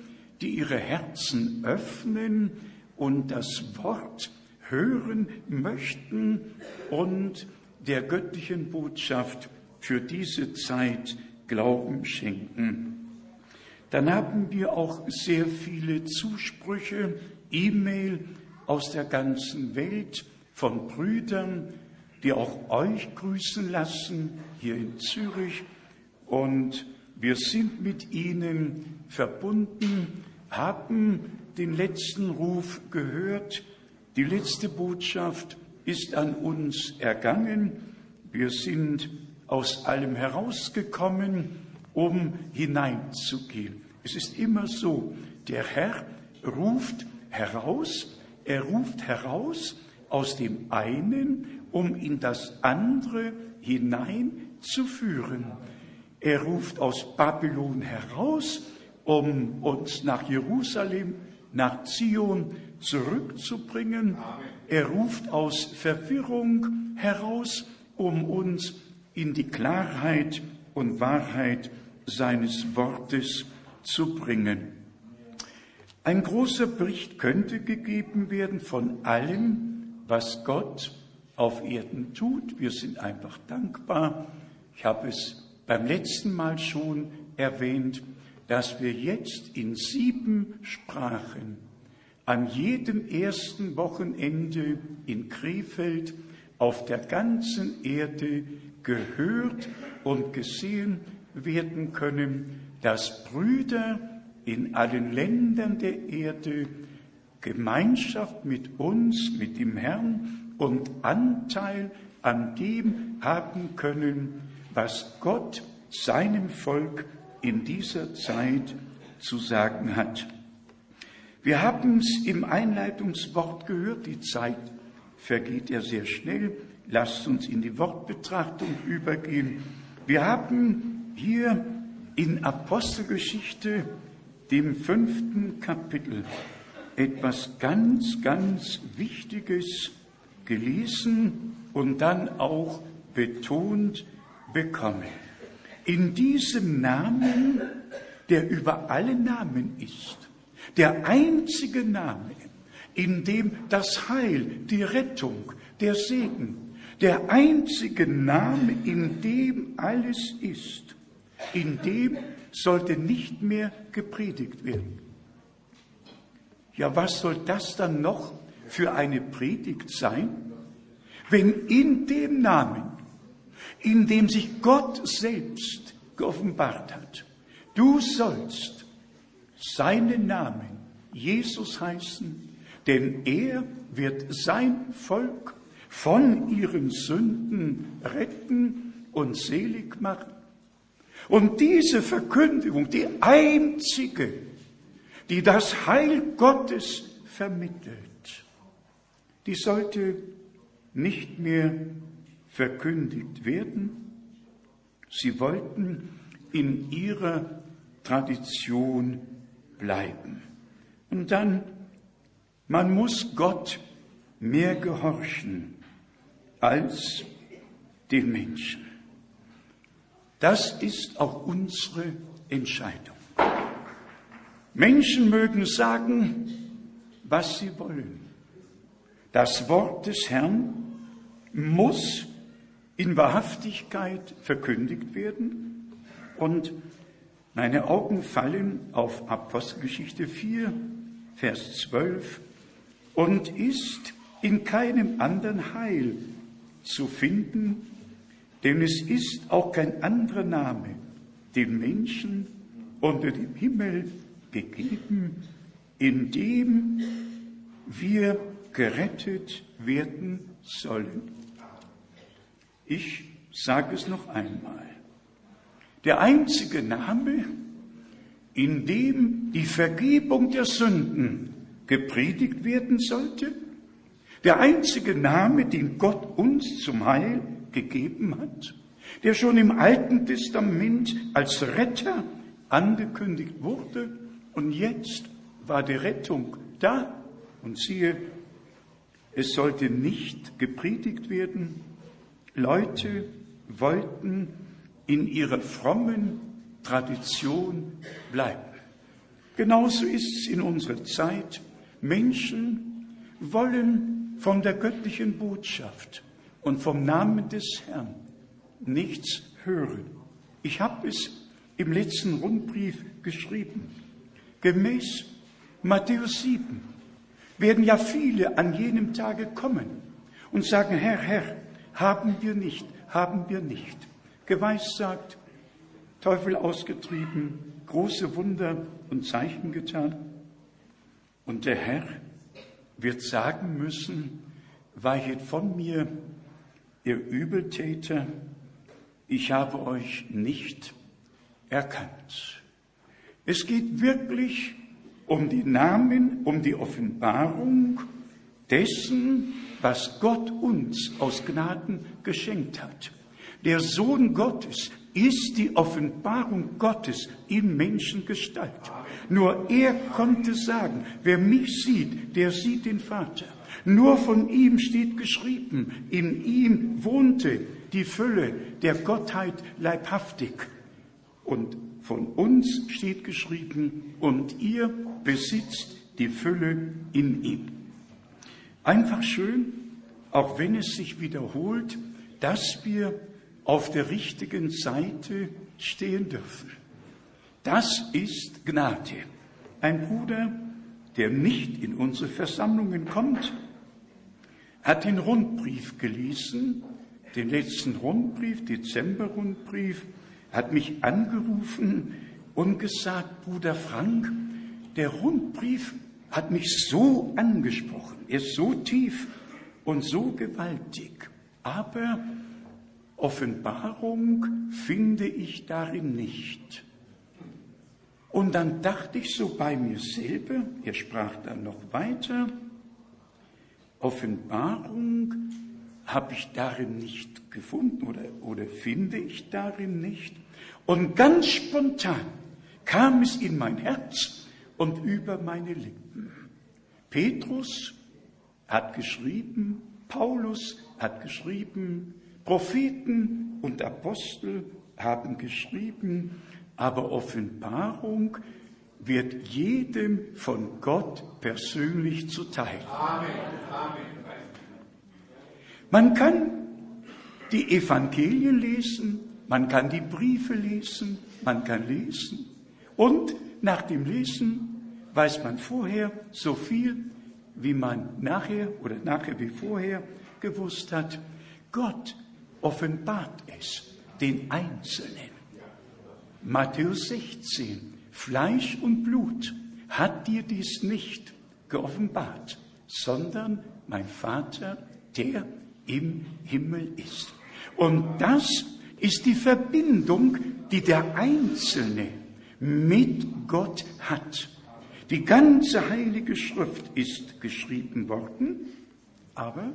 die 0.41 0.49
ihre 0.49 0.77
Herzen 0.77 1.63
öffnen 1.65 2.51
und 2.95 3.31
das 3.31 3.63
Wort 3.81 4.31
hören 4.69 5.27
möchten 5.47 6.41
und 6.91 7.47
der 7.87 8.03
göttlichen 8.03 8.69
Botschaft 8.69 9.49
für 9.79 10.01
diese 10.01 10.53
Zeit 10.53 11.17
Glauben 11.49 12.05
schenken. 12.05 12.95
Dann 13.89 14.09
haben 14.13 14.51
wir 14.51 14.71
auch 14.71 15.03
sehr 15.09 15.45
viele 15.45 16.05
Zusprüche, 16.05 17.19
E-Mail 17.51 18.19
aus 18.67 18.91
der 18.91 19.03
ganzen 19.03 19.75
Welt 19.75 20.25
von 20.53 20.87
Brüdern, 20.87 21.73
die 22.23 22.31
auch 22.31 22.69
euch 22.69 23.13
grüßen 23.15 23.71
lassen 23.71 24.39
hier 24.61 24.75
in 24.75 24.99
Zürich. 24.99 25.63
Und 26.27 26.85
wir 27.15 27.35
sind 27.35 27.81
mit 27.81 28.11
ihnen 28.11 29.01
verbunden, 29.09 30.23
haben 30.51 31.21
den 31.57 31.75
letzten 31.75 32.29
Ruf 32.29 32.79
gehört. 32.91 33.63
Die 34.15 34.23
letzte 34.23 34.69
Botschaft 34.69 35.57
ist 35.85 36.13
an 36.13 36.35
uns 36.35 36.93
ergangen. 36.99 37.95
Wir 38.31 38.51
sind 38.51 39.09
aus 39.49 39.85
allem 39.85 40.15
herausgekommen, 40.15 41.67
um 41.93 42.33
hineinzugehen. 42.53 43.81
Es 44.03 44.15
ist 44.15 44.37
immer 44.37 44.67
so, 44.67 45.15
der 45.47 45.63
Herr 45.65 46.05
ruft 46.45 47.05
heraus, 47.29 48.19
er 48.45 48.61
ruft 48.61 49.01
heraus 49.01 49.75
aus 50.09 50.35
dem 50.37 50.67
einen, 50.69 51.65
um 51.71 51.95
in 51.95 52.19
das 52.19 52.63
andere 52.63 53.33
hineinzuführen. 53.59 55.51
Er 56.19 56.41
ruft 56.43 56.79
aus 56.79 57.15
Babylon 57.17 57.81
heraus, 57.81 58.61
um 59.03 59.63
uns 59.63 60.03
nach 60.03 60.29
Jerusalem, 60.29 61.15
nach 61.53 61.83
Zion 61.85 62.55
zurückzubringen. 62.79 64.17
Er 64.67 64.85
ruft 64.87 65.29
aus 65.29 65.63
Verwirrung 65.63 66.93
heraus, 66.95 67.65
um 67.97 68.23
uns 68.23 68.75
in 69.21 69.33
die 69.33 69.47
Klarheit 69.47 70.41
und 70.73 70.99
Wahrheit 70.99 71.69
seines 72.05 72.75
Wortes 72.75 73.45
zu 73.83 74.15
bringen. 74.15 74.73
Ein 76.03 76.23
großer 76.23 76.67
Bericht 76.67 77.19
könnte 77.19 77.59
gegeben 77.59 78.29
werden 78.29 78.59
von 78.61 79.05
allem, 79.05 79.99
was 80.07 80.43
Gott 80.43 80.95
auf 81.35 81.63
Erden 81.63 82.13
tut. 82.13 82.59
Wir 82.59 82.71
sind 82.71 82.99
einfach 82.99 83.37
dankbar. 83.47 84.31
Ich 84.75 84.85
habe 84.85 85.09
es 85.09 85.43
beim 85.67 85.85
letzten 85.85 86.33
Mal 86.33 86.57
schon 86.57 87.09
erwähnt, 87.37 88.01
dass 88.47 88.81
wir 88.81 88.91
jetzt 88.91 89.55
in 89.55 89.75
sieben 89.75 90.55
Sprachen 90.61 91.57
an 92.25 92.47
jedem 92.47 93.07
ersten 93.07 93.75
Wochenende 93.75 94.79
in 95.05 95.29
Krefeld 95.29 96.13
auf 96.59 96.85
der 96.85 96.99
ganzen 96.99 97.83
Erde 97.83 98.43
gehört 98.89 99.69
und 100.03 100.33
gesehen 100.33 101.01
werden 101.35 101.93
können, 101.93 102.59
dass 102.81 103.23
Brüder 103.25 103.99
in 104.45 104.73
allen 104.73 105.13
Ländern 105.13 105.77
der 105.77 106.09
Erde 106.09 106.65
Gemeinschaft 107.41 108.45
mit 108.45 108.79
uns, 108.79 109.31
mit 109.37 109.59
dem 109.59 109.77
Herrn 109.77 110.53
und 110.57 110.89
Anteil 111.03 111.91
an 112.23 112.55
dem 112.55 113.17
haben 113.21 113.75
können, 113.75 114.41
was 114.73 115.17
Gott 115.19 115.61
seinem 115.89 116.49
Volk 116.49 117.05
in 117.41 117.63
dieser 117.63 118.13
Zeit 118.15 118.75
zu 119.19 119.37
sagen 119.37 119.95
hat. 119.95 120.27
Wir 121.43 121.61
haben 121.61 121.99
es 121.99 122.25
im 122.25 122.43
Einleitungswort 122.43 123.67
gehört, 123.67 124.07
die 124.07 124.19
Zeit 124.19 124.57
vergeht 125.17 125.69
ja 125.69 125.81
sehr 125.81 126.05
schnell. 126.05 126.57
Lasst 126.91 127.27
uns 127.27 127.47
in 127.47 127.61
die 127.61 127.77
Wortbetrachtung 127.77 128.69
übergehen. 128.87 129.63
Wir 130.07 130.25
haben 130.25 131.13
hier 131.15 131.63
in 132.15 132.43
Apostelgeschichte, 132.43 133.85
dem 134.49 134.75
fünften 134.75 135.59
Kapitel, 135.59 136.25
etwas 136.95 137.59
ganz, 137.59 138.19
ganz 138.23 138.79
Wichtiges 138.97 139.91
gelesen 140.45 141.55
und 141.73 141.99
dann 141.99 142.39
auch 142.39 142.81
betont 143.13 144.05
bekommen. 144.51 145.03
In 145.85 146.15
diesem 146.15 146.81
Namen, 146.81 147.61
der 148.29 148.49
über 148.49 148.89
alle 148.89 149.13
Namen 149.13 149.75
ist, 149.79 150.17
der 150.75 151.05
einzige 151.07 151.83
Name, 151.83 152.31
in 152.95 153.23
dem 153.23 153.51
das 153.69 154.09
Heil, 154.09 154.43
die 154.65 154.81
Rettung, 154.81 155.53
der 155.79 155.93
Segen, 155.93 156.68
der 157.01 157.29
einzige 157.29 158.07
Name, 158.07 158.73
in 158.83 159.21
dem 159.21 159.73
alles 159.77 160.35
ist, 160.41 160.95
in 161.53 161.79
dem 161.81 162.17
sollte 162.51 162.97
nicht 162.97 163.41
mehr 163.41 163.71
gepredigt 163.91 164.63
werden. 164.65 164.99
Ja, 166.75 166.95
was 166.95 167.19
soll 167.19 167.37
das 167.45 167.75
dann 167.75 168.01
noch 168.01 168.33
für 168.67 168.93
eine 168.93 169.21
Predigt 169.21 169.91
sein, 169.91 170.29
wenn 171.29 171.67
in 171.67 172.07
dem 172.07 172.41
Namen, 172.41 172.83
in 173.81 174.07
dem 174.07 174.27
sich 174.29 174.61
Gott 174.61 175.07
selbst 175.07 175.93
geoffenbart 176.17 176.95
hat, 176.95 177.25
du 177.75 177.99
sollst 177.99 178.85
seinen 179.57 180.27
Namen 180.27 180.79
Jesus 181.13 181.79
heißen, 181.79 182.49
denn 182.87 183.25
er 183.25 183.63
wird 183.91 184.25
sein 184.29 184.93
Volk 184.93 185.55
von 185.89 186.49
ihren 186.49 186.91
Sünden 186.91 187.99
retten 188.03 188.93
und 189.11 189.35
selig 189.35 189.99
machen. 189.99 190.31
Und 191.27 191.59
diese 191.59 192.01
Verkündigung, 192.01 192.89
die 192.89 193.07
einzige, 193.19 194.33
die 195.29 195.43
das 195.43 195.87
Heil 195.87 196.21
Gottes 196.37 197.09
vermittelt, 197.25 198.45
die 199.45 199.55
sollte 199.55 200.15
nicht 200.93 201.39
mehr 201.39 201.73
verkündigt 202.47 203.43
werden. 203.43 204.11
Sie 205.09 205.39
wollten 205.39 206.09
in 206.51 206.91
ihrer 206.91 207.61
Tradition 208.03 209.21
bleiben. 209.77 210.41
Und 211.09 211.31
dann, 211.31 211.63
man 212.67 212.93
muss 212.93 213.35
Gott 213.35 213.79
mehr 214.39 214.75
gehorchen 214.75 215.78
als 216.59 217.23
den 218.11 218.31
Menschen. 218.31 218.85
Das 220.39 220.81
ist 220.81 221.19
auch 221.19 221.45
unsere 221.45 222.13
Entscheidung. 222.49 223.15
Menschen 224.73 225.29
mögen 225.29 225.65
sagen, 225.65 226.53
was 227.23 227.59
sie 227.59 227.77
wollen. 227.77 228.21
Das 229.31 229.69
Wort 229.69 230.07
des 230.07 230.29
Herrn 230.29 230.73
muss 231.53 232.25
in 232.97 233.15
Wahrhaftigkeit 233.17 234.33
verkündigt 234.41 235.13
werden 235.13 235.93
und 236.37 236.71
meine 237.53 237.85
Augen 237.85 238.23
fallen 238.23 238.79
auf 238.93 239.29
Apostelgeschichte 239.29 240.27
4, 240.27 240.71
Vers 241.35 241.77
12 241.77 242.39
und 243.15 243.49
ist 243.57 244.13
in 244.41 244.63
keinem 244.63 245.19
anderen 245.19 245.73
Heil 245.73 246.15
zu 246.89 247.07
finden, 247.07 247.87
denn 248.63 248.81
es 248.81 249.01
ist 249.01 249.49
auch 249.49 249.71
kein 249.71 250.03
anderer 250.03 250.43
Name 250.43 250.95
den 251.55 251.79
Menschen 251.79 252.47
unter 252.99 253.31
dem 253.31 253.55
Himmel 253.55 254.11
gegeben, 254.51 255.43
in 255.97 256.31
dem 256.31 257.01
wir 257.87 258.39
gerettet 258.73 259.63
werden 259.77 260.39
sollen. 260.61 261.21
Ich 262.85 263.25
sage 263.51 263.95
es 263.95 264.07
noch 264.07 264.27
einmal. 264.27 264.85
Der 266.05 266.19
einzige 266.19 266.81
Name, 266.81 267.45
in 268.53 268.85
dem 268.85 269.51
die 269.51 269.65
Vergebung 269.65 270.51
der 270.51 270.65
Sünden 270.65 271.53
gepredigt 271.87 272.63
werden 272.63 272.99
sollte, 272.99 273.53
der 274.43 274.59
einzige 274.59 275.15
Name, 275.15 275.65
den 275.65 275.97
Gott 275.97 276.37
uns 276.37 276.79
zum 276.79 277.05
Heil 277.05 277.41
gegeben 277.71 278.39
hat, 278.39 278.73
der 279.23 279.33
schon 279.33 279.57
im 279.57 279.71
Alten 279.71 280.25
Testament 280.25 281.15
als 281.33 281.61
Retter 281.61 282.23
angekündigt 282.69 283.55
wurde 283.61 284.17
und 284.53 284.71
jetzt 284.71 285.29
war 285.65 285.83
die 285.83 285.93
Rettung 285.93 286.57
da 286.79 287.13
und 287.61 287.77
siehe, 287.77 288.17
es 289.33 289.53
sollte 289.53 289.89
nicht 289.89 290.57
gepredigt 290.57 291.29
werden. 291.29 291.81
Leute 292.55 293.25
wollten 293.67 294.49
in 295.07 295.27
ihrer 295.27 295.59
frommen 295.59 296.39
Tradition 296.83 297.93
bleiben. 298.31 298.61
Genauso 299.55 300.05
ist 300.05 300.39
es 300.39 300.47
in 300.47 300.61
unserer 300.61 301.03
Zeit. 301.03 301.61
Menschen 302.01 303.07
wollen 303.39 304.18
von 304.39 304.61
der 304.61 304.73
göttlichen 304.73 305.37
Botschaft 305.37 306.23
und 306.61 306.79
vom 306.79 307.03
Namen 307.03 307.49
des 307.49 307.83
Herrn 307.87 308.15
nichts 308.79 309.43
hören. 309.63 310.05
Ich 310.63 310.79
habe 310.81 311.07
es 311.07 311.29
im 311.77 311.91
letzten 311.91 312.35
Rundbrief 312.35 313.03
geschrieben. 313.21 313.93
Gemäß 314.61 315.25
Matthäus 315.83 316.41
7 316.41 316.81
werden 317.57 317.83
ja 317.83 317.97
viele 317.97 318.57
an 318.57 318.73
jenem 318.73 319.13
Tage 319.13 319.47
kommen 319.47 320.01
und 320.51 320.65
sagen, 320.65 320.97
Herr, 320.97 321.17
Herr, 321.17 321.55
haben 321.93 322.37
wir 322.39 322.55
nicht, 322.55 322.85
haben 323.09 323.45
wir 323.49 323.59
nicht. 323.59 323.97
Geweissagt, 324.45 325.37
Teufel 326.21 326.55
ausgetrieben, 326.55 327.59
große 327.85 328.35
Wunder 328.35 328.85
und 329.09 329.25
Zeichen 329.25 329.71
getan. 329.71 330.15
Und 331.45 331.65
der 331.65 331.75
Herr 331.75 332.07
wird 333.01 333.21
sagen 333.21 333.77
müssen, 333.77 334.39
weichet 334.95 335.41
von 335.41 335.75
mir, 335.75 336.07
ihr 337.03 337.15
Übeltäter, 337.15 338.27
ich 339.27 339.51
habe 339.51 339.85
euch 339.85 340.25
nicht 340.29 340.93
erkannt. 341.69 342.61
Es 343.45 343.65
geht 343.65 344.01
wirklich 344.01 344.75
um 345.27 345.49
die 345.49 345.63
Namen, 345.63 346.41
um 346.43 346.61
die 346.61 346.75
Offenbarung 346.75 347.99
dessen, 348.69 349.53
was 349.81 350.19
Gott 350.19 350.51
uns 350.51 351.13
aus 351.19 351.45
Gnaden 351.45 352.05
geschenkt 352.23 352.81
hat. 352.83 353.11
Der 353.63 353.79
Sohn 353.79 354.33
Gottes 354.33 354.91
ist 355.13 355.57
die 355.57 355.75
Offenbarung 355.75 356.77
Gottes 356.77 357.29
in 357.47 357.75
Menschengestalt. 357.75 358.71
Nur 359.29 359.69
er 359.69 359.93
konnte 360.15 360.53
sagen, 360.53 361.05
wer 361.23 361.37
mich 361.37 361.83
sieht, 361.83 362.35
der 362.35 362.51
sieht 362.51 362.85
den 362.85 362.99
Vater. 362.99 363.45
Nur 363.85 364.17
von 364.17 364.49
ihm 364.49 364.79
steht 364.79 365.17
geschrieben, 365.17 366.05
in 366.09 366.43
ihm 366.43 367.03
wohnte 367.03 367.61
die 367.93 368.03
Fülle 368.03 368.53
der 368.81 368.95
Gottheit 368.95 369.55
leibhaftig. 369.79 370.53
Und 371.43 371.77
von 372.01 372.27
uns 372.27 372.81
steht 372.89 373.23
geschrieben, 373.23 374.15
und 374.19 374.59
ihr 374.59 374.89
besitzt 375.23 375.97
die 376.17 376.29
Fülle 376.29 376.93
in 377.13 377.43
ihm. 377.43 377.67
Einfach 378.83 379.23
schön, 379.23 379.73
auch 380.31 380.59
wenn 380.59 380.75
es 380.75 380.95
sich 380.95 381.19
wiederholt, 381.21 381.97
dass 382.39 382.79
wir 382.83 383.19
auf 383.69 383.91
der 383.91 384.09
richtigen 384.09 384.71
Seite 384.71 385.49
stehen 385.77 386.27
dürfen. 386.27 386.71
Das 387.61 388.09
ist 388.13 388.65
Gnade. 388.65 389.25
Ein 389.79 390.07
Bruder, 390.07 390.51
der 391.17 391.29
nicht 391.29 391.83
in 391.83 391.93
unsere 391.93 392.29
Versammlungen 392.31 393.05
kommt, 393.05 393.53
hat 394.81 395.05
den 395.05 395.19
Rundbrief 395.19 395.99
gelesen, 395.99 396.81
den 397.35 397.49
letzten 397.49 397.97
Rundbrief, 397.97 398.65
Dezember-Rundbrief, 398.65 400.03
hat 400.51 400.73
mich 400.73 401.03
angerufen 401.03 402.15
und 402.55 402.79
gesagt, 402.79 403.43
Bruder 403.43 403.75
Frank, 403.75 404.31
der 404.95 405.09
Rundbrief 405.09 405.93
hat 406.31 406.49
mich 406.49 406.87
so 406.89 407.35
angesprochen, 407.35 408.17
er 408.29 408.37
ist 408.37 408.55
so 408.55 408.73
tief 408.73 409.27
und 409.85 410.01
so 410.03 410.31
gewaltig, 410.31 411.29
aber 411.61 412.17
Offenbarung 413.19 414.71
finde 414.71 415.27
ich 415.27 415.65
darin 415.65 416.15
nicht. 416.15 416.85
Und 418.29 418.55
dann 418.55 418.81
dachte 418.81 419.19
ich 419.19 419.35
so 419.35 419.57
bei 419.57 419.75
mir 419.75 419.99
selber, 419.99 420.63
er 420.83 420.93
sprach 420.93 421.35
dann 421.43 421.63
noch 421.63 421.91
weiter, 421.91 422.47
Offenbarung 423.99 425.33
habe 426.05 426.33
ich 426.33 426.49
darin 426.53 426.97
nicht 426.97 427.51
gefunden 427.51 428.07
oder, 428.07 428.23
oder 428.41 428.65
finde 428.65 429.17
ich 429.17 429.49
darin 429.49 429.99
nicht. 429.99 430.35
Und 430.85 431.15
ganz 431.15 431.47
spontan 431.47 432.25
kam 432.85 433.21
es 433.21 433.35
in 433.35 433.57
mein 433.57 433.77
Herz 433.77 434.47
und 434.77 435.03
über 435.03 435.37
meine 435.37 435.73
Lippen. 435.73 436.31
Petrus 437.09 437.93
hat 438.67 438.95
geschrieben, 438.95 439.81
Paulus 440.07 440.77
hat 440.99 441.21
geschrieben, 441.21 442.13
Propheten 442.49 443.59
und 443.61 443.79
Apostel 443.83 444.65
haben 444.97 445.37
geschrieben, 445.37 446.41
aber 446.77 447.11
Offenbarung 447.11 448.39
wird 448.99 449.47
jedem 449.49 450.33
von 450.33 450.81
Gott 450.81 451.23
persönlich 451.41 452.31
zuteil. 452.31 452.79
Man 455.91 456.15
kann 456.15 456.49
die 457.51 457.69
Evangelien 457.69 458.57
lesen, 458.57 459.19
man 459.47 459.67
kann 459.67 459.91
die 459.91 460.01
Briefe 460.01 460.55
lesen, 460.55 461.19
man 461.43 461.63
kann 461.63 461.87
lesen. 461.87 462.47
Und 462.95 463.35
nach 463.61 463.83
dem 463.83 464.05
Lesen 464.05 465.03
weiß 465.13 465.43
man 465.43 465.59
vorher 465.59 466.11
so 466.31 466.55
viel, 466.55 467.11
wie 467.53 467.75
man 467.75 468.19
nachher 468.19 468.69
oder 468.83 468.95
nachher 469.03 469.39
wie 469.39 469.49
vorher 469.49 470.01
gewusst 470.39 470.91
hat. 470.91 471.19
Gott 471.71 472.15
offenbart 472.61 473.43
es 473.59 473.95
den 474.19 474.49
Einzelnen. 474.51 475.29
Matthäus 476.43 477.07
16, 477.09 477.93
Fleisch 478.11 478.77
und 478.81 479.03
Blut 479.03 479.53
hat 479.89 480.27
dir 480.27 480.43
dies 480.43 480.83
nicht 480.83 481.33
geoffenbart, 481.67 482.57
sondern 482.87 483.59
mein 483.87 484.07
Vater, 484.07 484.77
der 485.17 485.45
im 485.85 486.25
Himmel 486.43 486.93
ist. 486.97 487.33
Und 487.75 488.19
das 488.19 488.65
ist 488.99 489.25
die 489.25 489.35
Verbindung, 489.35 490.37
die 490.71 490.81
der 490.81 491.15
Einzelne 491.15 492.09
mit 492.59 493.47
Gott 493.47 493.85
hat. 493.99 494.49
Die 495.09 495.25
ganze 495.25 495.89
heilige 495.89 496.35
Schrift 496.35 496.91
ist 496.95 497.41
geschrieben 497.41 498.09
worden, 498.09 498.67
aber 499.33 499.71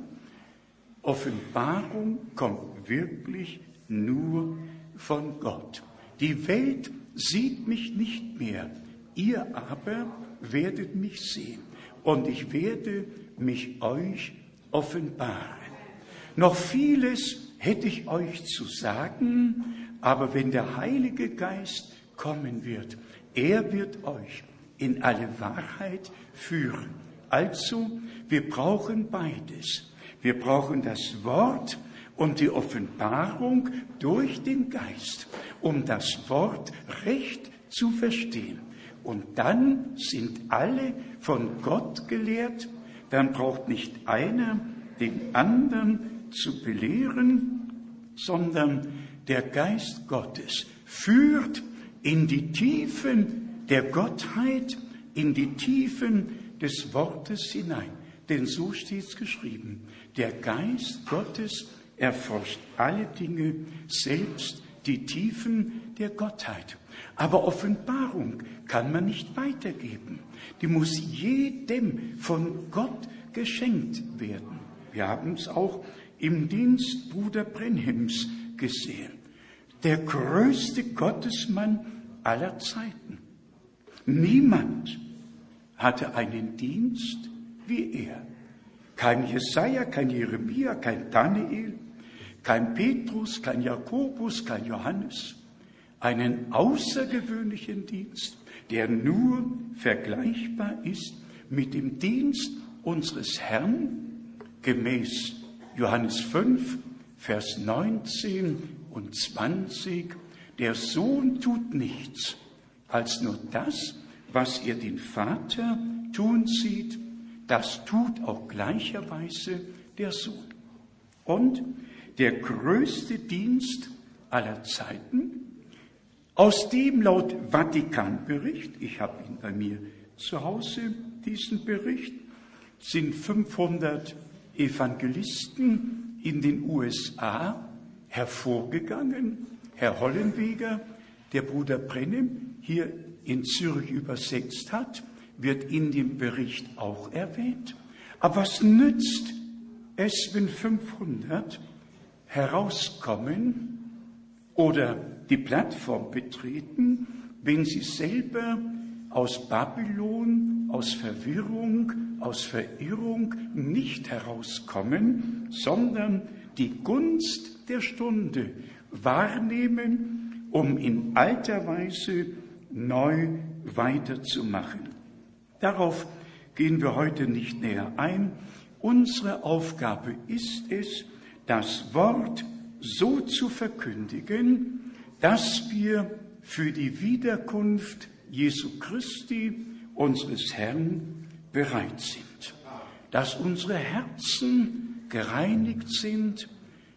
Offenbarung 1.05 2.17
kommt 2.35 2.89
wirklich 2.89 3.59
nur 3.87 4.57
von 4.97 5.39
Gott. 5.39 5.83
Die 6.19 6.47
Welt 6.47 6.91
sieht 7.13 7.67
mich 7.67 7.95
nicht 7.95 8.39
mehr, 8.39 8.71
ihr 9.13 9.55
aber 9.55 10.07
werdet 10.41 10.95
mich 10.95 11.21
sehen 11.21 11.61
und 12.03 12.27
ich 12.27 12.51
werde 12.51 13.05
mich 13.37 13.81
euch 13.81 14.33
offenbaren. 14.71 15.65
Noch 16.35 16.55
vieles 16.55 17.53
hätte 17.59 17.87
ich 17.87 18.07
euch 18.07 18.45
zu 18.45 18.65
sagen, 18.65 19.63
aber 20.01 20.33
wenn 20.33 20.51
der 20.51 20.77
Heilige 20.77 21.29
Geist 21.29 21.93
kommen 22.17 22.65
wird, 22.65 22.97
er 23.33 23.71
wird 23.71 24.03
euch 24.03 24.43
in 24.77 25.03
alle 25.03 25.29
Wahrheit 25.39 26.11
führen. 26.33 26.89
Also, 27.29 27.89
wir 28.27 28.49
brauchen 28.49 29.09
beides. 29.09 29.91
Wir 30.25 30.39
brauchen 30.39 30.81
das 30.81 31.23
Wort 31.23 31.77
und 32.15 32.39
die 32.39 32.49
Offenbarung 32.49 33.69
durch 33.99 34.41
den 34.41 34.71
Geist, 34.71 35.27
um 35.61 35.85
das 35.85 36.27
Wort 36.31 36.71
recht 37.05 37.51
zu 37.69 37.91
verstehen. 37.91 38.57
Und 39.03 39.37
dann 39.37 39.95
sind 39.95 40.39
alle 40.49 40.95
von 41.19 41.61
Gott 41.61 42.07
gelehrt, 42.07 42.67
dann 43.11 43.33
braucht 43.33 43.69
nicht 43.69 44.07
einer 44.07 44.59
den 44.99 45.35
anderen 45.35 46.31
zu 46.31 46.59
belehren, 46.63 48.09
sondern 48.15 48.87
der 49.27 49.43
Geist 49.43 50.07
Gottes 50.07 50.65
führt 50.85 51.61
in 52.01 52.25
die 52.25 52.51
Tiefen 52.51 53.67
der 53.69 53.83
Gottheit, 53.83 54.75
in 55.13 55.35
die 55.35 55.53
Tiefen 55.53 56.57
des 56.59 56.95
Wortes 56.95 57.51
hinein. 57.51 57.91
Denn 58.27 58.47
so 58.47 58.73
steht 58.73 59.03
es 59.03 59.17
geschrieben. 59.17 59.81
Der 60.17 60.31
Geist 60.31 61.05
Gottes 61.07 61.67
erforscht 61.97 62.59
alle 62.77 63.05
Dinge, 63.05 63.55
selbst 63.87 64.63
die 64.85 65.05
Tiefen 65.05 65.93
der 65.97 66.09
Gottheit. 66.09 66.77
Aber 67.15 67.45
Offenbarung 67.45 68.43
kann 68.67 68.91
man 68.91 69.05
nicht 69.05 69.35
weitergeben. 69.35 70.19
Die 70.61 70.67
muss 70.67 70.99
jedem 70.99 72.17
von 72.17 72.71
Gott 72.71 73.07
geschenkt 73.33 74.01
werden. 74.19 74.59
Wir 74.91 75.07
haben 75.07 75.33
es 75.33 75.47
auch 75.47 75.83
im 76.19 76.47
Dienst 76.47 77.09
Bruder 77.09 77.43
Brenhims 77.43 78.27
gesehen. 78.57 79.11
Der 79.83 79.97
größte 79.97 80.83
Gottesmann 80.83 81.85
aller 82.23 82.57
Zeiten. 82.59 83.19
Niemand 84.05 84.99
hatte 85.77 86.15
einen 86.15 86.55
Dienst 86.57 87.29
wie 87.67 88.05
er. 88.05 88.25
Kein 88.95 89.27
Jesaja, 89.27 89.85
kein 89.85 90.09
Jeremia, 90.09 90.75
kein 90.75 91.11
Daniel, 91.11 91.73
kein 92.43 92.73
Petrus, 92.73 93.41
kein 93.41 93.61
Jakobus, 93.61 94.45
kein 94.45 94.65
Johannes. 94.65 95.35
Einen 95.99 96.51
außergewöhnlichen 96.53 97.85
Dienst, 97.85 98.37
der 98.69 98.87
nur 98.87 99.51
vergleichbar 99.75 100.77
ist 100.83 101.13
mit 101.49 101.73
dem 101.73 101.99
Dienst 101.99 102.51
unseres 102.83 103.39
Herrn 103.41 104.05
gemäß 104.61 105.35
Johannes 105.75 106.19
5, 106.19 106.77
Vers 107.17 107.57
19 107.57 108.61
und 108.91 109.15
20, 109.15 110.15
der 110.59 110.75
Sohn 110.75 111.41
tut 111.41 111.73
nichts 111.73 112.37
als 112.87 113.21
nur 113.21 113.37
das, 113.51 113.95
was 114.31 114.59
er 114.59 114.75
den 114.75 114.97
Vater 114.97 115.77
tun 116.13 116.47
sieht, 116.47 116.97
das 117.47 117.85
tut 117.85 118.23
auch 118.23 118.47
gleicherweise 118.47 119.61
der 119.97 120.11
Sohn. 120.11 120.53
Und 121.23 121.61
der 122.17 122.33
größte 122.33 123.19
Dienst 123.19 123.89
aller 124.29 124.63
Zeiten, 124.63 125.45
aus 126.35 126.69
dem 126.69 127.01
laut 127.01 127.35
Vatikanbericht, 127.49 128.73
ich 128.81 128.99
habe 128.99 129.23
ihn 129.23 129.37
bei 129.41 129.51
mir 129.51 129.79
zu 130.17 130.43
Hause, 130.43 130.93
diesen 131.25 131.63
Bericht, 131.65 132.13
sind 132.79 133.15
500 133.15 134.15
Evangelisten 134.57 136.19
in 136.23 136.41
den 136.41 136.69
USA 136.69 137.69
hervorgegangen. 138.09 139.47
Herr 139.75 139.99
Hollenweger, 139.99 140.81
der 141.33 141.41
Bruder 141.41 141.77
Brennem 141.77 142.55
hier 142.61 142.91
in 143.23 143.43
Zürich 143.43 143.91
übersetzt 143.91 144.71
hat, 144.71 145.03
wird 145.37 145.65
in 145.65 145.91
dem 145.91 146.17
Bericht 146.17 146.77
auch 146.77 147.11
erwähnt. 147.11 147.75
Aber 148.19 148.37
was 148.37 148.61
nützt 148.61 149.33
es, 149.95 150.31
wenn 150.33 150.49
500 150.49 151.59
herauskommen 152.25 153.79
oder 154.53 154.95
die 155.29 155.37
Plattform 155.37 156.11
betreten, 156.11 157.07
wenn 157.43 157.65
sie 157.65 157.81
selber 157.81 158.57
aus 159.09 159.47
Babylon, 159.47 160.69
aus 160.71 160.93
Verwirrung, 160.93 161.93
aus 162.19 162.43
Verirrung 162.43 163.33
nicht 163.53 164.09
herauskommen, 164.09 165.47
sondern 165.49 166.23
die 166.57 166.71
Gunst 166.83 167.69
der 167.69 167.81
Stunde 167.81 168.51
wahrnehmen, 168.91 170.47
um 170.51 170.77
in 170.77 171.15
alter 171.15 171.65
Weise 171.67 172.27
neu 172.71 173.29
weiterzumachen. 173.63 174.94
Darauf 175.59 176.05
gehen 176.55 176.81
wir 176.81 176.95
heute 176.95 177.27
nicht 177.27 177.61
näher 177.61 177.93
ein. 177.97 178.31
Unsere 178.79 179.43
Aufgabe 179.43 180.15
ist 180.27 180.71
es, 180.71 181.05
das 181.45 181.93
Wort 181.93 182.43
so 182.79 183.21
zu 183.21 183.49
verkündigen, 183.49 184.91
dass 185.19 185.69
wir 185.71 186.19
für 186.41 186.71
die 186.71 187.01
Wiederkunft 187.01 188.07
Jesu 188.29 188.77
Christi, 188.79 189.65
unseres 189.95 190.53
Herrn, 190.53 191.27
bereit 191.51 191.99
sind. 191.99 192.53
Dass 193.11 193.35
unsere 193.35 193.75
Herzen 193.75 195.05
gereinigt 195.09 195.89
sind 195.89 196.49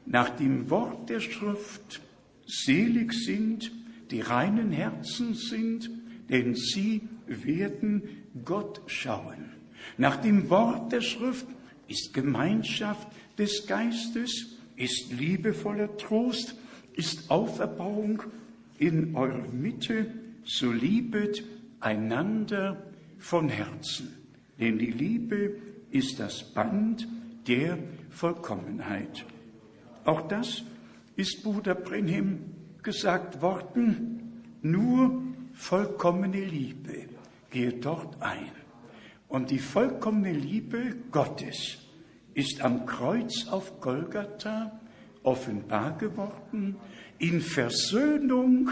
nach 0.04 0.30
dem 0.30 0.68
Wort 0.70 1.08
der 1.08 1.20
Schrift, 1.20 2.00
selig 2.46 3.12
sind, 3.12 3.70
die 4.10 4.20
reinen 4.20 4.72
Herzen 4.72 5.34
sind, 5.34 5.90
denn 6.28 6.54
sie 6.54 7.02
werden 7.26 8.02
Gott 8.44 8.80
schauen. 8.86 9.52
Nach 9.96 10.16
dem 10.16 10.50
Wort 10.50 10.92
der 10.92 11.00
Schrift 11.00 11.46
ist 11.88 12.12
Gemeinschaft 12.12 13.08
des 13.38 13.66
Geistes, 13.66 14.58
ist 14.76 15.12
liebevoller 15.12 15.96
Trost, 15.96 16.54
ist 16.94 17.30
Auferbauung 17.30 18.22
in 18.78 19.14
eurer 19.16 19.48
Mitte, 19.52 20.12
so 20.44 20.70
liebet 20.70 21.44
einander 21.80 22.82
von 23.18 23.48
Herzen. 23.48 24.14
Denn 24.58 24.78
die 24.78 24.90
Liebe 24.90 25.56
ist 25.90 26.20
das 26.20 26.42
Band 26.42 27.06
der 27.46 27.78
Vollkommenheit. 28.10 29.24
Auch 30.04 30.26
das 30.28 30.62
ist 31.16 31.42
Bruder 31.42 31.74
Brenhem 31.74 32.40
gesagt 32.82 33.42
worden, 33.42 34.42
nur 34.62 35.22
vollkommene 35.52 36.44
Liebe 36.44 37.17
gehe 37.50 37.72
dort 37.72 38.20
ein. 38.22 38.50
Und 39.28 39.50
die 39.50 39.58
vollkommene 39.58 40.32
Liebe 40.32 40.96
Gottes 41.10 41.78
ist 42.34 42.60
am 42.62 42.86
Kreuz 42.86 43.46
auf 43.48 43.80
Golgatha 43.80 44.80
offenbar 45.22 45.98
geworden, 45.98 46.76
in 47.18 47.40
Versöhnung, 47.40 48.70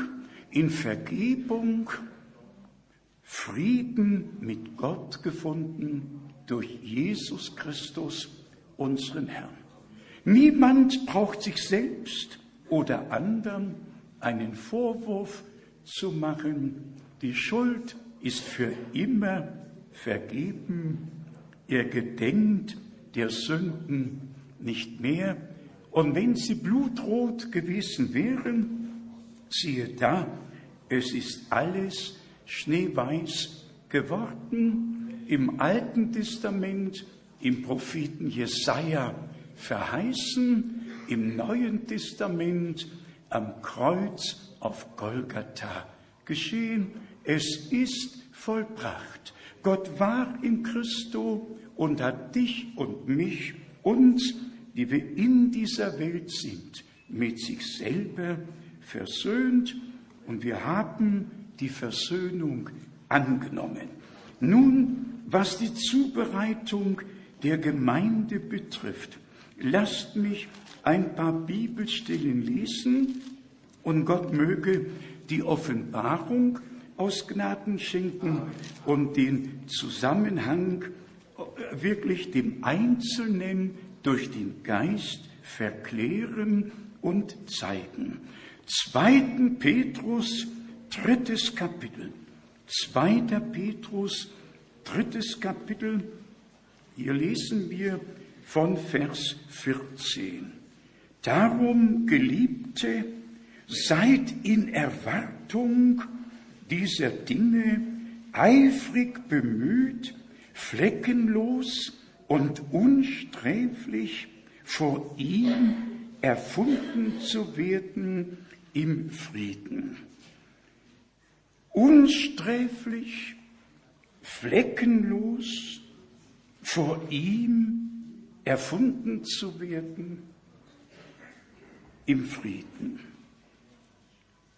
in 0.51 0.71
Vergebung, 0.71 1.91
Frieden 3.23 4.37
mit 4.41 4.77
Gott 4.77 5.23
gefunden 5.23 6.21
durch 6.47 6.79
Jesus 6.83 7.57
Christus, 7.57 8.31
unseren 8.77 9.27
Herrn. 9.27 9.57
Niemand 10.25 11.07
braucht 11.07 11.43
sich 11.43 11.57
selbst 11.57 12.39
oder 12.69 13.11
anderen 13.11 13.75
einen 14.21 14.55
Vorwurf 14.55 15.45
zu 15.85 16.13
machen. 16.13 16.95
Die 17.21 17.35
Schuld 17.35 17.97
ist 18.27 18.41
für 18.41 18.73
immer 18.93 19.49
vergeben. 19.93 21.09
Er 21.69 21.85
gedenkt 21.85 22.77
der 23.15 23.31
Sünden 23.31 24.35
nicht 24.59 25.01
mehr. 25.01 25.37
Und 25.93 26.15
wenn 26.15 26.35
sie 26.35 26.57
blutrot 26.57 27.53
gewesen 27.53 28.13
wären, 28.13 28.91
siehe 29.49 29.89
da, 29.91 30.27
es 30.89 31.13
ist 31.15 31.51
alles 31.51 32.19
schneeweiß 32.47 33.65
geworden, 33.89 35.23
im 35.29 35.61
Alten 35.61 36.13
Testament, 36.13 37.07
im 37.41 37.63
Propheten 37.63 38.29
Jesaja 38.29 39.15
verheißen, 39.55 40.83
im 41.09 41.37
Neuen 41.37 41.87
Testament 41.87 42.89
am 43.31 43.63
Kreuz 43.63 44.55
auf 44.61 44.97
Golgatha 44.97 45.87
geschehen. 46.25 47.06
Es 47.27 47.69
ist 47.71 48.23
vollbracht. 48.33 49.35
Gott 49.63 49.99
war 49.99 50.39
in 50.43 50.63
Christo 50.63 51.59
und 51.75 52.01
hat 52.01 52.35
dich 52.37 52.69
und 52.77 53.09
mich, 53.09 53.55
uns, 53.83 54.35
die 54.75 54.91
wir 54.91 55.17
in 55.17 55.51
dieser 55.51 55.99
Welt 55.99 56.31
sind, 56.31 56.85
mit 57.09 57.41
sich 57.41 57.77
selber 57.77 58.39
versöhnt 58.81 59.77
und 60.27 60.45
wir 60.45 60.65
haben 60.65 61.31
die 61.59 61.69
Versöhnung 61.69 62.71
angenommen. 63.09 63.89
Nun, 64.41 65.23
was 65.27 65.59
die 65.59 65.75
Zubereitung 65.75 67.01
der 67.43 67.59
Gemeinde 67.59 68.39
betrifft, 68.39 69.19
lasst 69.59 70.15
mich 70.15 70.49
ein 70.83 71.15
paar 71.15 71.33
Bibelstellen 71.33 72.43
lesen 72.43 73.21
und 73.83 74.05
Gott 74.05 74.33
möge 74.33 74.87
die 75.29 75.43
Offenbarung 75.43 76.61
aus 76.97 77.27
Gnaden 77.27 77.79
schenken 77.79 78.43
und 78.85 79.17
den 79.17 79.69
Zusammenhang 79.69 80.85
äh, 80.85 81.83
wirklich 81.83 82.31
dem 82.31 82.65
Einzelnen 82.65 83.77
durch 84.03 84.31
den 84.31 84.63
Geist 84.63 85.21
verklären 85.43 86.73
und 87.03 87.37
zeigen. 87.51 88.21
Zweiten 88.67 89.59
Petrus, 89.59 90.47
drittes 90.91 91.55
Kapitel. 91.55 92.13
Zweiter 92.67 93.41
Petrus, 93.41 94.31
drittes 94.85 95.41
Kapitel. 95.41 96.03
Hier 96.97 97.13
lesen 97.13 97.71
wir 97.71 98.01
von 98.45 98.77
Vers 98.77 99.37
14. 99.49 100.53
Darum, 101.23 102.07
Geliebte, 102.07 103.05
seid 103.67 104.35
in 104.45 104.69
Erwartung 104.69 106.03
dieser 106.71 107.11
Dinge 107.11 107.81
eifrig 108.33 109.29
bemüht, 109.29 110.15
fleckenlos 110.53 111.93
und 112.29 112.63
unsträflich 112.73 114.29
vor 114.65 115.15
ihm 115.17 115.75
erfunden 116.21 117.21
zu 117.21 117.57
werden 117.57 118.39
im 118.73 119.11
Frieden. 119.11 119.97
Unsträflich, 121.71 123.37
fleckenlos 124.23 125.81
vor 126.63 127.01
ihm 127.11 127.87
erfunden 128.45 129.25
zu 129.25 129.61
werden 129.61 130.23
im 132.07 132.25
Frieden. 132.25 133.01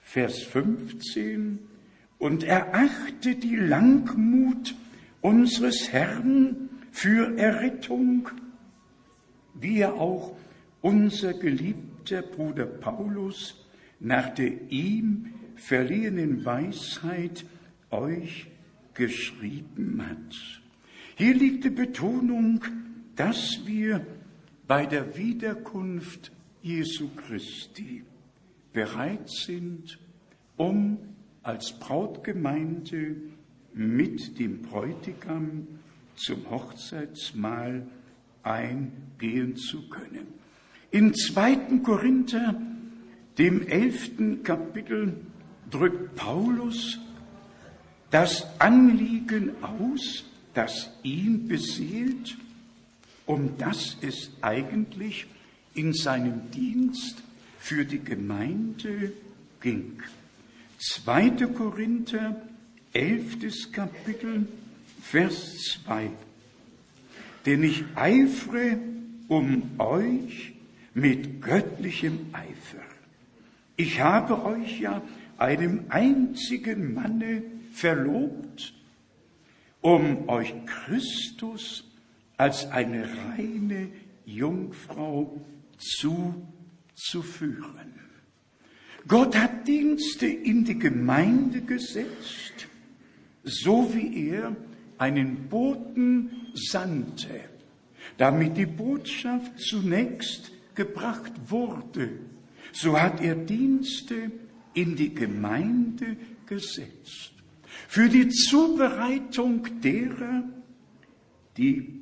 Vers 0.00 0.42
15 0.42 1.67
und 2.18 2.42
erachte 2.44 3.36
die 3.36 3.56
Langmut 3.56 4.74
unseres 5.20 5.92
Herrn 5.92 6.68
für 6.90 7.36
Errettung, 7.38 8.28
wie 9.54 9.80
er 9.80 9.94
auch 9.94 10.36
unser 10.80 11.34
geliebter 11.34 12.22
Bruder 12.22 12.66
Paulus 12.66 13.66
nach 14.00 14.30
der 14.30 14.70
ihm 14.70 15.34
verliehenen 15.56 16.44
Weisheit 16.44 17.44
euch 17.90 18.46
geschrieben 18.94 20.02
hat. 20.06 20.62
Hier 21.16 21.34
liegt 21.34 21.64
die 21.64 21.70
Betonung, 21.70 22.64
dass 23.16 23.60
wir 23.66 24.06
bei 24.66 24.86
der 24.86 25.16
Wiederkunft 25.16 26.30
Jesu 26.62 27.08
Christi 27.16 28.04
bereit 28.72 29.28
sind, 29.28 29.98
um 30.56 30.98
als 31.48 31.72
Brautgemeinde 31.72 33.16
mit 33.72 34.38
dem 34.38 34.60
Bräutigam 34.60 35.66
zum 36.14 36.50
Hochzeitsmahl 36.50 37.86
eingehen 38.42 39.56
zu 39.56 39.88
können. 39.88 40.26
In 40.90 41.14
2. 41.14 41.78
Korinther, 41.82 42.60
dem 43.38 43.66
elften 43.66 44.42
Kapitel, 44.42 45.16
drückt 45.70 46.16
Paulus 46.16 46.98
das 48.10 48.46
Anliegen 48.60 49.52
aus, 49.62 50.26
das 50.52 50.90
ihn 51.02 51.48
beseelt, 51.48 52.36
um 53.24 53.56
das 53.56 53.96
es 54.02 54.32
eigentlich 54.42 55.26
in 55.72 55.94
seinem 55.94 56.50
Dienst 56.50 57.22
für 57.58 57.86
die 57.86 58.04
Gemeinde 58.04 59.14
ging. 59.62 60.02
2. 60.78 61.30
Korinther, 61.54 62.40
11. 62.92 63.72
Kapitel, 63.72 64.46
Vers 65.02 65.56
2. 65.84 66.10
Denn 67.46 67.62
ich 67.64 67.84
eifere 67.94 68.78
um 69.28 69.70
euch 69.78 70.52
mit 70.94 71.42
göttlichem 71.42 72.26
Eifer. 72.32 72.84
Ich 73.76 74.00
habe 74.00 74.44
euch 74.44 74.80
ja 74.80 75.02
einem 75.36 75.84
einzigen 75.88 76.94
Manne 76.94 77.42
verlobt, 77.72 78.72
um 79.80 80.28
euch 80.28 80.54
Christus 80.66 81.84
als 82.36 82.70
eine 82.70 83.08
reine 83.36 83.88
Jungfrau 84.26 85.40
zuzuführen. 87.02 87.97
Gott 89.08 89.34
hat 89.36 89.66
Dienste 89.66 90.26
in 90.26 90.64
die 90.64 90.78
Gemeinde 90.78 91.62
gesetzt, 91.62 92.68
so 93.42 93.92
wie 93.94 94.28
er 94.28 94.54
einen 94.98 95.48
Boten 95.48 96.30
sandte, 96.54 97.40
damit 98.18 98.58
die 98.58 98.66
Botschaft 98.66 99.58
zunächst 99.58 100.52
gebracht 100.74 101.32
wurde. 101.48 102.10
So 102.72 103.00
hat 103.00 103.22
er 103.22 103.34
Dienste 103.34 104.30
in 104.74 104.94
die 104.94 105.14
Gemeinde 105.14 106.16
gesetzt. 106.44 107.32
Für 107.88 108.10
die 108.10 108.28
Zubereitung 108.28 109.80
derer, 109.80 110.44
die 111.56 112.00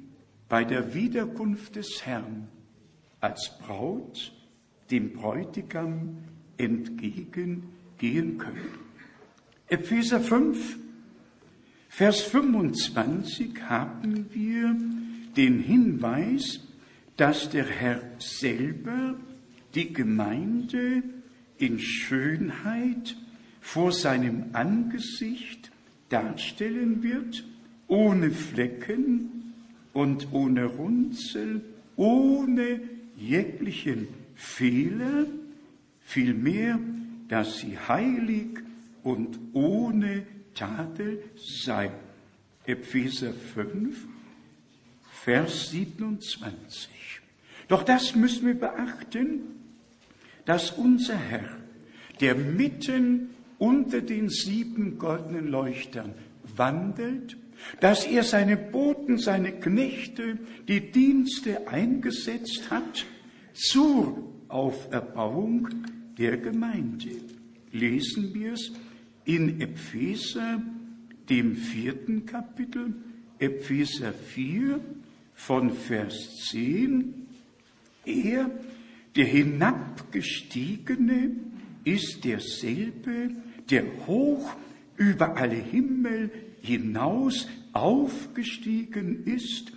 bei 0.48 0.64
der 0.64 0.92
Wiederkunft 0.92 1.76
des 1.76 2.04
Herrn 2.04 2.48
als 3.20 3.56
Braut 3.60 4.32
dem 4.90 5.12
Bräutigam 5.12 6.18
entgegengehen 6.58 8.38
können. 8.38 8.86
Epheser 9.68 10.20
5, 10.20 10.78
Vers 11.88 12.20
25 12.20 13.62
haben 13.62 14.26
wir 14.32 14.76
den 15.36 15.60
Hinweis, 15.60 16.60
dass 17.16 17.48
der 17.48 17.64
Herr 17.64 18.02
selber 18.18 19.14
die 19.74 19.92
Gemeinde 19.92 21.02
in 21.58 21.78
Schönheit 21.78 23.16
vor 23.60 23.92
seinem 23.92 24.44
Angesicht 24.52 25.70
darstellen 26.10 27.02
wird, 27.02 27.44
ohne 27.88 28.30
Flecken 28.30 29.54
und 29.92 30.28
ohne 30.32 30.66
Runzel, 30.66 31.62
ohne 31.96 32.80
jeglichen 33.16 34.08
Fehler, 34.34 35.26
vielmehr, 36.06 36.78
dass 37.28 37.58
sie 37.58 37.76
heilig 37.76 38.60
und 39.02 39.38
ohne 39.52 40.26
Tadel 40.54 41.22
sei. 41.36 41.90
Epheser 42.64 43.32
5, 43.32 44.06
Vers 45.10 45.70
27. 45.70 46.88
Doch 47.68 47.82
das 47.82 48.14
müssen 48.14 48.46
wir 48.46 48.58
beachten, 48.58 49.40
dass 50.44 50.70
unser 50.70 51.16
Herr, 51.16 51.48
der 52.20 52.34
mitten 52.34 53.30
unter 53.58 54.00
den 54.00 54.28
sieben 54.28 54.98
goldenen 54.98 55.48
Leuchtern 55.48 56.14
wandelt, 56.56 57.36
dass 57.80 58.06
er 58.06 58.22
seine 58.22 58.56
Boten, 58.56 59.18
seine 59.18 59.52
Knechte, 59.52 60.38
die 60.68 60.92
Dienste 60.92 61.68
eingesetzt 61.68 62.70
hat 62.70 63.06
zur 63.54 64.32
Auferbauung 64.48 65.68
der 66.18 66.37
Gemeinde. 66.38 67.11
Lesen 67.72 68.35
wir 68.35 68.55
es 68.55 68.72
in 69.24 69.61
Epheser, 69.61 70.61
dem 71.29 71.55
vierten 71.57 72.24
Kapitel, 72.26 72.94
Epheser 73.38 74.12
4 74.12 74.81
von 75.35 75.72
Vers 75.72 76.48
10. 76.50 77.26
Er, 78.05 78.50
der 79.14 79.24
Hinabgestiegene, 79.24 81.37
ist 81.85 82.24
derselbe, 82.24 83.31
der 83.70 83.85
hoch 84.07 84.57
über 84.96 85.37
alle 85.37 85.57
Himmel 85.57 86.31
hinaus 86.61 87.48
aufgestiegen 87.72 89.24
ist, 89.24 89.72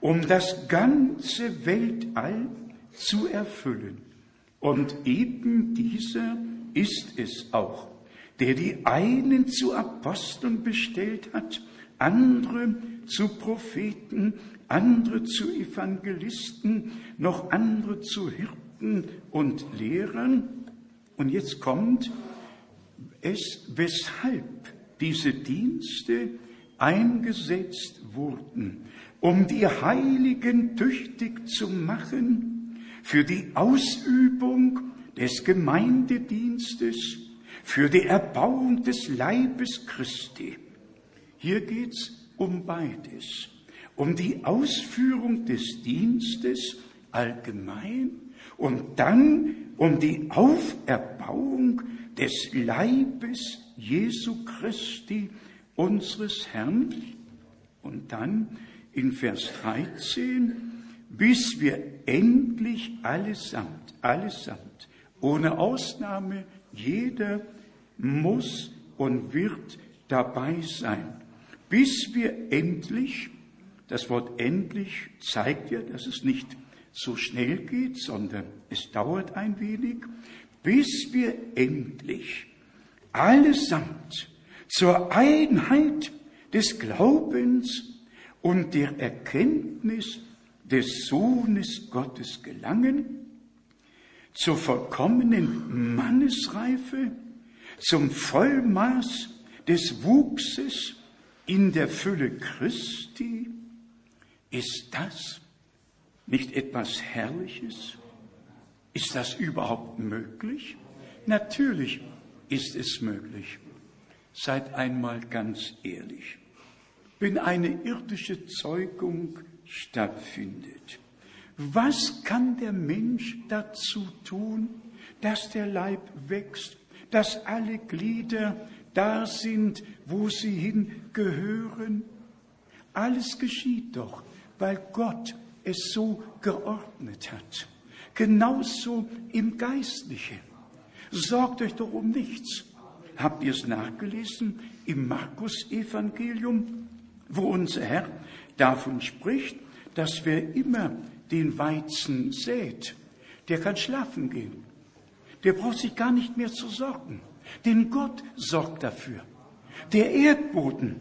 um 0.00 0.26
das 0.26 0.68
ganze 0.68 1.64
Weltall 1.64 2.48
zu 2.92 3.28
erfüllen. 3.28 4.03
Und 4.64 4.96
eben 5.04 5.74
dieser 5.74 6.38
ist 6.72 7.18
es 7.18 7.52
auch, 7.52 7.88
der 8.40 8.54
die 8.54 8.86
einen 8.86 9.46
zu 9.46 9.74
Aposteln 9.74 10.62
bestellt 10.62 11.28
hat, 11.34 11.60
andere 11.98 12.74
zu 13.04 13.28
Propheten, 13.28 14.32
andere 14.68 15.22
zu 15.22 15.52
Evangelisten, 15.52 16.92
noch 17.18 17.50
andere 17.50 18.00
zu 18.00 18.30
Hirten 18.30 19.04
und 19.30 19.66
Lehrern. 19.78 20.48
Und 21.18 21.28
jetzt 21.28 21.60
kommt 21.60 22.10
es, 23.20 23.70
weshalb 23.74 24.72
diese 24.98 25.34
Dienste 25.34 26.30
eingesetzt 26.78 28.00
wurden, 28.14 28.86
um 29.20 29.46
die 29.46 29.66
Heiligen 29.66 30.74
tüchtig 30.74 31.50
zu 31.50 31.68
machen 31.68 32.53
für 33.04 33.22
die 33.22 33.50
Ausübung 33.54 34.80
des 35.16 35.44
Gemeindedienstes, 35.44 37.18
für 37.62 37.90
die 37.90 38.06
Erbauung 38.06 38.82
des 38.82 39.08
Leibes 39.08 39.86
Christi. 39.86 40.56
Hier 41.36 41.60
geht's 41.60 42.12
um 42.38 42.64
beides, 42.64 43.48
um 43.94 44.16
die 44.16 44.42
Ausführung 44.44 45.44
des 45.44 45.82
Dienstes 45.82 46.78
allgemein 47.12 48.10
und 48.56 48.98
dann 48.98 49.54
um 49.76 50.00
die 50.00 50.30
Auferbauung 50.30 51.82
des 52.16 52.50
Leibes 52.54 53.58
Jesu 53.76 54.44
Christi, 54.44 55.28
unseres 55.76 56.48
Herrn. 56.52 56.94
Und 57.82 58.10
dann 58.10 58.56
in 58.94 59.12
Vers 59.12 59.50
13, 59.62 60.73
bis 61.16 61.60
wir 61.60 61.82
endlich 62.06 62.92
allesamt, 63.02 63.94
allesamt, 64.00 64.88
ohne 65.20 65.58
Ausnahme, 65.58 66.44
jeder 66.72 67.40
muss 67.98 68.72
und 68.96 69.32
wird 69.32 69.78
dabei 70.08 70.60
sein, 70.60 71.20
bis 71.68 72.14
wir 72.14 72.52
endlich, 72.52 73.30
das 73.88 74.10
Wort 74.10 74.40
endlich 74.40 75.10
zeigt 75.20 75.70
ja, 75.70 75.80
dass 75.80 76.06
es 76.06 76.24
nicht 76.24 76.46
so 76.92 77.16
schnell 77.16 77.58
geht, 77.58 77.98
sondern 77.98 78.44
es 78.70 78.90
dauert 78.92 79.36
ein 79.36 79.58
wenig, 79.60 79.98
bis 80.62 81.12
wir 81.12 81.34
endlich 81.54 82.46
allesamt 83.12 84.30
zur 84.68 85.12
Einheit 85.12 86.12
des 86.52 86.78
Glaubens 86.78 88.00
und 88.42 88.74
der 88.74 88.98
Erkenntnis 88.98 90.20
des 90.64 91.06
Sohnes 91.06 91.88
Gottes 91.90 92.42
gelangen, 92.42 93.24
zur 94.32 94.56
vollkommenen 94.56 95.94
Mannesreife, 95.94 97.12
zum 97.78 98.10
Vollmaß 98.10 99.28
des 99.68 100.02
Wuchses 100.02 100.96
in 101.46 101.72
der 101.72 101.88
Fülle 101.88 102.36
Christi, 102.36 103.50
ist 104.50 104.88
das 104.92 105.40
nicht 106.26 106.52
etwas 106.52 107.02
Herrliches? 107.02 107.98
Ist 108.92 109.14
das 109.14 109.34
überhaupt 109.34 109.98
möglich? 109.98 110.76
Natürlich 111.26 112.00
ist 112.48 112.76
es 112.76 113.00
möglich. 113.00 113.58
Seid 114.32 114.74
einmal 114.74 115.20
ganz 115.20 115.74
ehrlich. 115.82 116.38
Wenn 117.18 117.38
eine 117.38 117.82
irdische 117.82 118.46
Zeugung 118.46 119.38
stattfindet, 119.66 120.98
Was 121.56 122.24
kann 122.24 122.56
der 122.56 122.72
Mensch 122.72 123.36
dazu 123.48 124.06
tun, 124.24 124.68
dass 125.20 125.50
der 125.50 125.66
Leib 125.66 126.00
wächst, 126.26 126.76
dass 127.10 127.46
alle 127.46 127.78
Glieder 127.78 128.68
da 128.92 129.24
sind, 129.26 129.82
wo 130.06 130.28
sie 130.28 130.50
hingehören? 130.50 132.02
Alles 132.92 133.38
geschieht 133.38 133.96
doch, 133.96 134.24
weil 134.58 134.80
Gott 134.92 135.36
es 135.62 135.92
so 135.92 136.22
geordnet 136.40 137.32
hat. 137.32 137.68
Genauso 138.14 139.08
im 139.32 139.56
Geistlichen. 139.58 140.40
Sorgt 141.10 141.62
euch 141.62 141.74
doch 141.74 141.92
um 141.92 142.10
nichts. 142.10 142.64
Habt 143.16 143.44
ihr 143.44 143.52
es 143.52 143.66
nachgelesen 143.66 144.60
im 144.86 145.06
Markus-Evangelium, 145.06 146.88
wo 147.28 147.42
unser 147.42 147.82
Herr 147.82 148.08
davon 148.56 149.00
spricht, 149.00 149.56
dass 149.94 150.24
wer 150.24 150.54
immer 150.54 150.92
den 151.30 151.56
Weizen 151.58 152.32
sät, 152.32 152.94
der 153.48 153.60
kann 153.60 153.76
schlafen 153.76 154.30
gehen. 154.30 154.64
Der 155.42 155.52
braucht 155.52 155.78
sich 155.78 155.94
gar 155.94 156.12
nicht 156.12 156.36
mehr 156.36 156.50
zu 156.50 156.68
sorgen. 156.68 157.20
Denn 157.64 157.90
Gott 157.90 158.22
sorgt 158.36 158.82
dafür. 158.82 159.20
Der 159.92 160.10
Erdboden, 160.10 160.96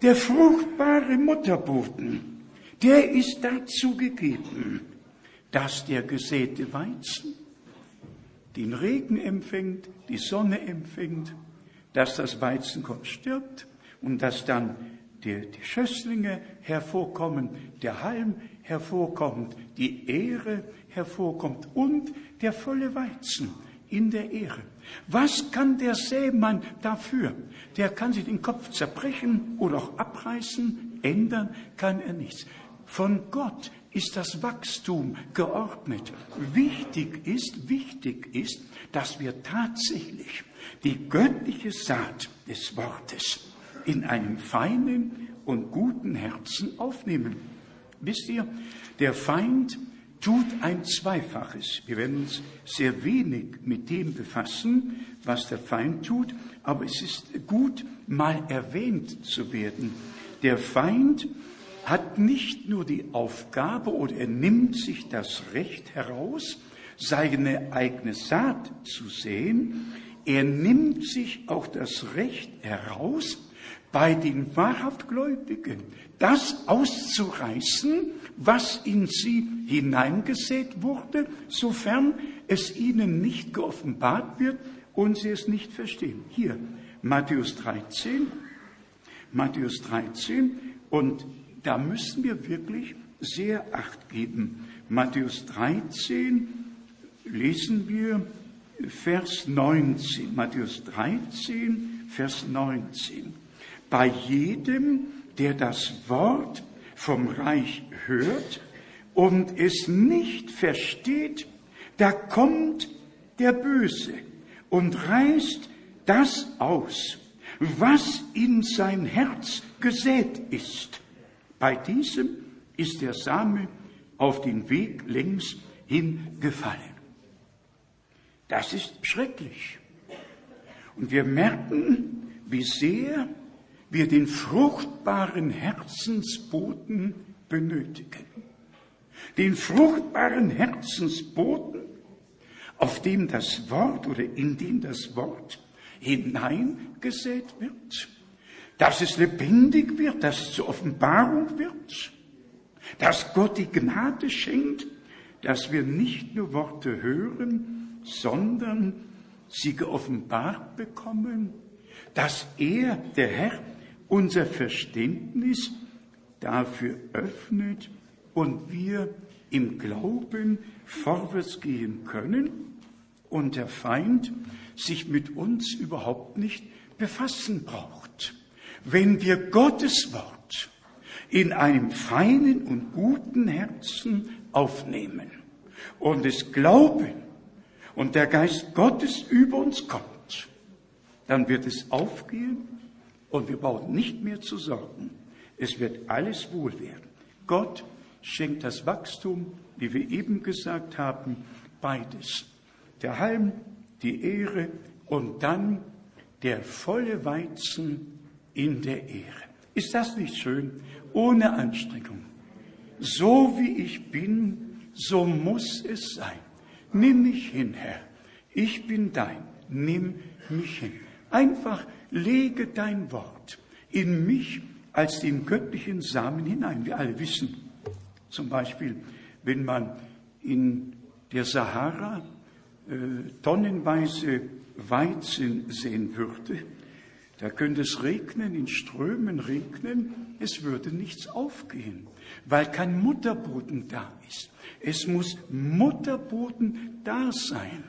der 0.00 0.16
fruchtbare 0.16 1.16
Mutterboden, 1.16 2.42
der 2.82 3.10
ist 3.10 3.38
dazu 3.42 3.96
gegeben, 3.96 4.80
dass 5.50 5.84
der 5.84 6.02
gesäte 6.02 6.72
Weizen 6.72 7.34
den 8.56 8.72
Regen 8.72 9.18
empfängt, 9.18 9.88
die 10.08 10.16
Sonne 10.16 10.60
empfängt, 10.60 11.34
dass 11.92 12.16
das 12.16 12.40
Weizenkorn 12.40 13.04
stirbt 13.04 13.66
und 14.00 14.18
dass 14.18 14.44
dann 14.44 14.76
die, 15.24 15.50
die 15.50 15.64
Schösslinge 15.64 16.40
hervorkommen, 16.60 17.50
der 17.82 18.02
Halm 18.02 18.36
hervorkommt, 18.62 19.56
die 19.76 20.08
Ehre 20.08 20.64
hervorkommt 20.88 21.68
und 21.74 22.12
der 22.40 22.52
volle 22.52 22.94
Weizen 22.94 23.54
in 23.88 24.10
der 24.10 24.30
Ehre. 24.30 24.62
Was 25.08 25.50
kann 25.50 25.78
der 25.78 25.94
Sämann 25.94 26.62
dafür? 26.82 27.34
Der 27.76 27.88
kann 27.88 28.12
sich 28.12 28.24
den 28.24 28.42
Kopf 28.42 28.70
zerbrechen 28.70 29.56
oder 29.58 29.78
auch 29.78 29.98
abreißen, 29.98 31.00
ändern 31.02 31.54
kann 31.76 32.00
er 32.00 32.12
nichts. 32.12 32.46
Von 32.86 33.30
Gott 33.30 33.70
ist 33.92 34.16
das 34.16 34.42
Wachstum 34.42 35.16
geordnet. 35.32 36.12
Wichtig 36.52 37.26
ist, 37.26 37.68
wichtig 37.68 38.34
ist, 38.34 38.62
dass 38.92 39.20
wir 39.20 39.42
tatsächlich 39.42 40.44
die 40.82 41.08
göttliche 41.08 41.70
Saat 41.70 42.28
des 42.46 42.76
Wortes 42.76 43.53
in 43.84 44.04
einem 44.04 44.38
feinen 44.38 45.28
und 45.44 45.70
guten 45.70 46.14
Herzen 46.14 46.78
aufnehmen. 46.78 47.36
Wisst 48.00 48.28
ihr, 48.28 48.46
der 48.98 49.14
Feind 49.14 49.78
tut 50.20 50.46
ein 50.62 50.84
Zweifaches. 50.84 51.82
Wir 51.86 51.96
werden 51.98 52.16
uns 52.16 52.42
sehr 52.64 53.04
wenig 53.04 53.56
mit 53.64 53.90
dem 53.90 54.14
befassen, 54.14 55.04
was 55.24 55.48
der 55.48 55.58
Feind 55.58 56.06
tut, 56.06 56.34
aber 56.62 56.84
es 56.84 57.02
ist 57.02 57.46
gut, 57.46 57.84
mal 58.06 58.42
erwähnt 58.48 59.24
zu 59.24 59.52
werden. 59.52 59.92
Der 60.42 60.58
Feind 60.58 61.28
hat 61.84 62.18
nicht 62.18 62.68
nur 62.68 62.84
die 62.84 63.06
Aufgabe 63.12 63.92
oder 63.92 64.16
er 64.16 64.26
nimmt 64.26 64.76
sich 64.76 65.08
das 65.08 65.42
Recht 65.52 65.94
heraus, 65.94 66.58
seine 66.96 67.72
eigene 67.72 68.14
Saat 68.14 68.70
zu 68.84 69.08
sehen, 69.08 69.92
er 70.26 70.44
nimmt 70.44 71.06
sich 71.06 71.40
auch 71.48 71.66
das 71.66 72.14
Recht 72.14 72.50
heraus, 72.62 73.43
bei 73.94 74.14
den 74.14 74.56
wahrhaft 74.56 75.06
Gläubigen 75.08 75.78
das 76.18 76.66
auszureißen, 76.66 78.10
was 78.36 78.80
in 78.84 79.06
sie 79.06 79.48
hineingesät 79.66 80.82
wurde, 80.82 81.28
sofern 81.46 82.14
es 82.48 82.76
ihnen 82.76 83.20
nicht 83.20 83.54
geoffenbart 83.54 84.40
wird 84.40 84.58
und 84.94 85.16
sie 85.16 85.28
es 85.28 85.46
nicht 85.46 85.72
verstehen. 85.72 86.24
Hier, 86.30 86.58
Matthäus 87.02 87.54
13, 87.54 88.26
Matthäus 89.32 89.80
13, 89.82 90.58
und 90.90 91.24
da 91.62 91.78
müssen 91.78 92.24
wir 92.24 92.48
wirklich 92.48 92.96
sehr 93.20 93.64
Acht 93.72 94.08
geben. 94.08 94.66
Matthäus 94.88 95.46
13 95.46 96.48
lesen 97.26 97.88
wir 97.88 98.26
Vers 98.88 99.46
19. 99.46 100.34
Matthäus 100.34 100.82
13, 100.82 102.08
Vers 102.08 102.44
19 102.50 103.43
bei 103.94 104.06
jedem, 104.06 105.06
der 105.38 105.54
das 105.54 105.94
Wort 106.08 106.64
vom 106.96 107.28
Reich 107.28 107.84
hört 108.06 108.60
und 109.14 109.56
es 109.56 109.86
nicht 109.86 110.50
versteht, 110.50 111.46
da 111.96 112.10
kommt 112.10 112.88
der 113.38 113.52
Böse 113.52 114.14
und 114.68 114.96
reißt 115.08 115.70
das 116.06 116.48
aus, 116.58 117.18
was 117.60 118.24
in 118.34 118.64
sein 118.64 119.06
Herz 119.06 119.62
gesät 119.78 120.40
ist. 120.50 121.00
Bei 121.60 121.76
diesem 121.76 122.30
ist 122.76 123.00
der 123.00 123.14
Same 123.14 123.68
auf 124.18 124.40
den 124.40 124.68
Weg 124.68 125.04
längs 125.06 125.54
hingefallen. 125.86 126.94
Das 128.48 128.72
ist 128.72 129.06
schrecklich. 129.06 129.78
Und 130.96 131.12
wir 131.12 131.22
merken, 131.22 132.32
wie 132.44 132.64
sehr 132.64 133.28
wir 133.94 134.08
den 134.08 134.26
fruchtbaren 134.26 135.50
Herzensboden 135.50 137.14
benötigen. 137.48 138.26
Den 139.38 139.54
fruchtbaren 139.54 140.50
Herzensboden, 140.50 141.82
auf 142.76 143.00
dem 143.00 143.28
das 143.28 143.70
Wort 143.70 144.06
oder 144.06 144.24
in 144.24 144.58
dem 144.58 144.80
das 144.80 145.16
Wort 145.16 145.60
hineingesät 146.00 147.54
wird, 147.60 148.08
dass 148.78 149.00
es 149.00 149.16
lebendig 149.16 149.96
wird, 149.96 150.22
dass 150.22 150.40
es 150.40 150.52
zur 150.52 150.68
Offenbarung 150.68 151.56
wird, 151.58 152.12
dass 152.98 153.32
Gott 153.32 153.56
die 153.56 153.70
Gnade 153.70 154.28
schenkt, 154.28 154.86
dass 155.42 155.70
wir 155.70 155.82
nicht 155.82 156.34
nur 156.34 156.52
Worte 156.52 157.00
hören, 157.00 158.00
sondern 158.02 158.94
sie 159.48 159.76
geoffenbart 159.76 160.76
bekommen, 160.76 161.54
dass 162.14 162.46
er, 162.58 162.96
der 163.16 163.28
Herr, 163.28 163.60
unser 164.08 164.46
Verständnis 164.46 165.70
dafür 166.40 166.96
öffnet 167.12 167.90
und 168.34 168.70
wir 168.70 169.14
im 169.50 169.78
Glauben 169.78 170.58
vorwärts 170.84 171.60
gehen 171.60 172.04
können 172.04 172.80
und 173.30 173.56
der 173.56 173.68
Feind 173.68 174.32
sich 174.76 175.08
mit 175.08 175.36
uns 175.36 175.72
überhaupt 175.74 176.36
nicht 176.38 176.64
befassen 176.98 177.64
braucht. 177.64 178.34
Wenn 178.84 179.22
wir 179.22 179.36
Gottes 179.36 180.12
Wort 180.12 180.70
in 181.30 181.52
einem 181.52 181.90
feinen 181.90 182.62
und 182.64 182.92
guten 182.92 183.48
Herzen 183.48 184.28
aufnehmen 184.52 185.30
und 185.98 186.26
es 186.26 186.52
glauben 186.52 187.14
und 187.94 188.14
der 188.14 188.26
Geist 188.26 188.74
Gottes 188.74 189.22
über 189.30 189.58
uns 189.58 189.88
kommt, 189.88 190.48
dann 191.26 191.48
wird 191.48 191.66
es 191.66 191.90
aufgehen 191.90 192.73
und 193.34 193.48
wir 193.48 193.56
brauchen 193.56 193.92
nicht 193.92 194.22
mehr 194.22 194.40
zu 194.40 194.56
sorgen. 194.58 195.10
Es 195.56 195.80
wird 195.80 196.08
alles 196.08 196.52
wohl 196.52 196.78
werden. 196.78 197.08
Gott 197.48 197.84
schenkt 198.22 198.62
das 198.62 198.86
Wachstum, 198.86 199.54
wie 199.76 199.92
wir 199.92 200.08
eben 200.08 200.40
gesagt 200.44 200.98
haben, 200.98 201.38
beides. 201.80 202.46
Der 203.02 203.18
Halm, 203.18 203.50
die 204.02 204.22
Ehre 204.22 204.68
und 205.06 205.42
dann 205.42 205.80
der 206.44 206.62
volle 206.62 207.24
Weizen 207.24 208.20
in 208.54 208.82
der 208.82 209.08
Ehre. 209.08 209.42
Ist 209.74 209.92
das 209.94 210.16
nicht 210.16 210.36
schön? 210.36 210.80
Ohne 211.12 211.54
Anstrengung. 211.54 212.24
So 213.00 213.58
wie 213.58 213.82
ich 213.82 214.12
bin, 214.12 214.78
so 214.94 215.24
muss 215.24 215.84
es 215.84 216.14
sein. 216.14 216.38
Nimm 216.92 217.24
mich 217.24 217.48
hin, 217.48 217.74
Herr. 217.74 217.98
Ich 218.52 218.86
bin 218.86 219.12
dein. 219.12 219.42
Nimm 219.68 220.20
mich 220.48 220.78
hin. 220.78 220.92
Einfach 221.30 221.84
lege 222.14 222.68
dein 222.68 223.10
Wort 223.12 223.58
in 223.90 224.24
mich 224.24 224.62
als 224.92 225.20
den 225.20 225.44
göttlichen 225.44 226.00
Samen 226.00 226.46
hinein. 226.46 226.86
Wir 226.86 226.96
alle 226.96 227.18
wissen, 227.18 227.70
zum 228.30 228.48
Beispiel, 228.48 228.96
wenn 229.42 229.64
man 229.64 229.96
in 230.42 230.94
der 231.32 231.44
Sahara 231.44 232.24
äh, 232.88 233.30
tonnenweise 233.42 234.42
Weizen 234.76 235.70
sehen 235.70 236.16
würde, 236.16 236.62
da 237.38 237.50
könnte 237.50 237.80
es 237.80 238.02
regnen, 238.04 238.54
in 238.54 238.68
Strömen 238.68 239.40
regnen, 239.40 240.36
es 240.38 240.62
würde 240.62 240.90
nichts 240.92 241.26
aufgehen, 241.26 242.06
weil 242.46 242.70
kein 242.70 243.02
Mutterboden 243.02 243.88
da 243.88 244.12
ist. 244.28 244.50
Es 244.80 245.08
muss 245.08 245.36
Mutterboden 245.50 247.00
da 247.02 247.32
sein 247.32 247.82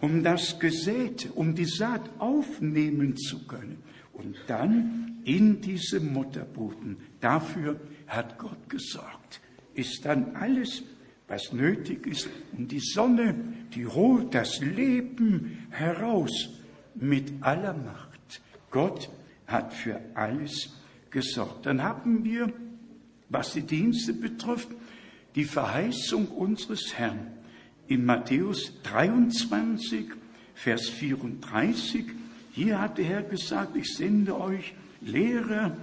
um 0.00 0.22
das 0.22 0.58
Gesäte, 0.58 1.30
um 1.32 1.54
die 1.54 1.66
Saat 1.66 2.10
aufnehmen 2.18 3.16
zu 3.16 3.46
können. 3.46 3.82
Und 4.12 4.36
dann 4.46 5.20
in 5.24 5.60
diesem 5.60 6.12
Mutterboden, 6.12 6.98
dafür 7.20 7.80
hat 8.06 8.38
Gott 8.38 8.68
gesorgt, 8.68 9.40
ist 9.74 10.04
dann 10.04 10.36
alles, 10.36 10.82
was 11.28 11.52
nötig 11.52 12.06
ist, 12.06 12.28
um 12.56 12.66
die 12.66 12.80
Sonne, 12.80 13.34
die 13.74 13.86
holt 13.86 14.34
das 14.34 14.60
Leben 14.60 15.66
heraus 15.70 16.50
mit 16.94 17.32
aller 17.40 17.74
Macht. 17.74 18.42
Gott 18.70 19.08
hat 19.46 19.72
für 19.72 20.00
alles 20.14 20.74
gesorgt. 21.10 21.66
Dann 21.66 21.82
haben 21.82 22.24
wir, 22.24 22.52
was 23.28 23.52
die 23.52 23.62
Dienste 23.62 24.12
betrifft, 24.12 24.68
die 25.34 25.44
Verheißung 25.44 26.26
unseres 26.28 26.94
Herrn 26.94 27.39
in 27.90 28.06
Matthäus 28.06 28.72
23, 28.84 30.06
Vers 30.54 30.88
34. 30.88 32.04
Hier 32.52 32.80
hat 32.80 32.98
der 32.98 33.04
Herr 33.04 33.22
gesagt, 33.22 33.76
ich 33.76 33.94
sende 33.94 34.40
euch 34.40 34.74
Lehrer 35.00 35.76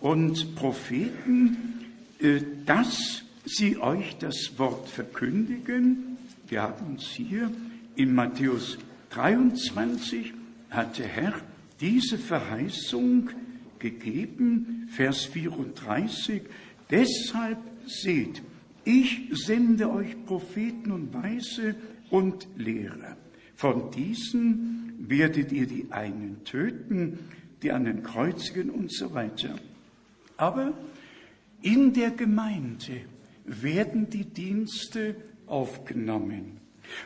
und 0.00 0.54
Propheten, 0.56 1.86
äh, 2.20 2.40
dass 2.66 3.22
sie 3.46 3.78
euch 3.78 4.16
das 4.18 4.58
Wort 4.58 4.88
verkündigen. 4.90 6.18
Wir 6.48 6.62
haben 6.62 6.86
uns 6.86 7.04
hier 7.04 7.50
in 7.96 8.14
Matthäus 8.14 8.76
23 9.10 10.34
hat 10.68 10.98
der 10.98 11.06
Herr 11.06 11.34
diese 11.80 12.18
Verheißung 12.18 13.30
gegeben, 13.78 14.88
Vers 14.90 15.24
34. 15.24 16.42
Deshalb 16.90 17.58
seht, 17.86 18.42
ich 18.84 19.28
sende 19.32 19.90
euch 19.90 20.24
Propheten 20.24 20.92
und 20.92 21.14
Weise 21.14 21.74
und 22.10 22.46
Lehrer. 22.56 23.16
Von 23.56 23.90
diesen 23.90 24.94
werdet 24.98 25.52
ihr 25.52 25.66
die 25.66 25.86
einen 25.90 26.44
töten, 26.44 27.18
die 27.62 27.72
anderen 27.72 28.02
kreuzigen 28.02 28.70
und 28.70 28.92
so 28.92 29.14
weiter. 29.14 29.56
Aber 30.36 30.74
in 31.62 31.92
der 31.92 32.10
Gemeinde 32.10 33.00
werden 33.44 34.10
die 34.10 34.24
Dienste 34.24 35.16
aufgenommen. 35.46 36.58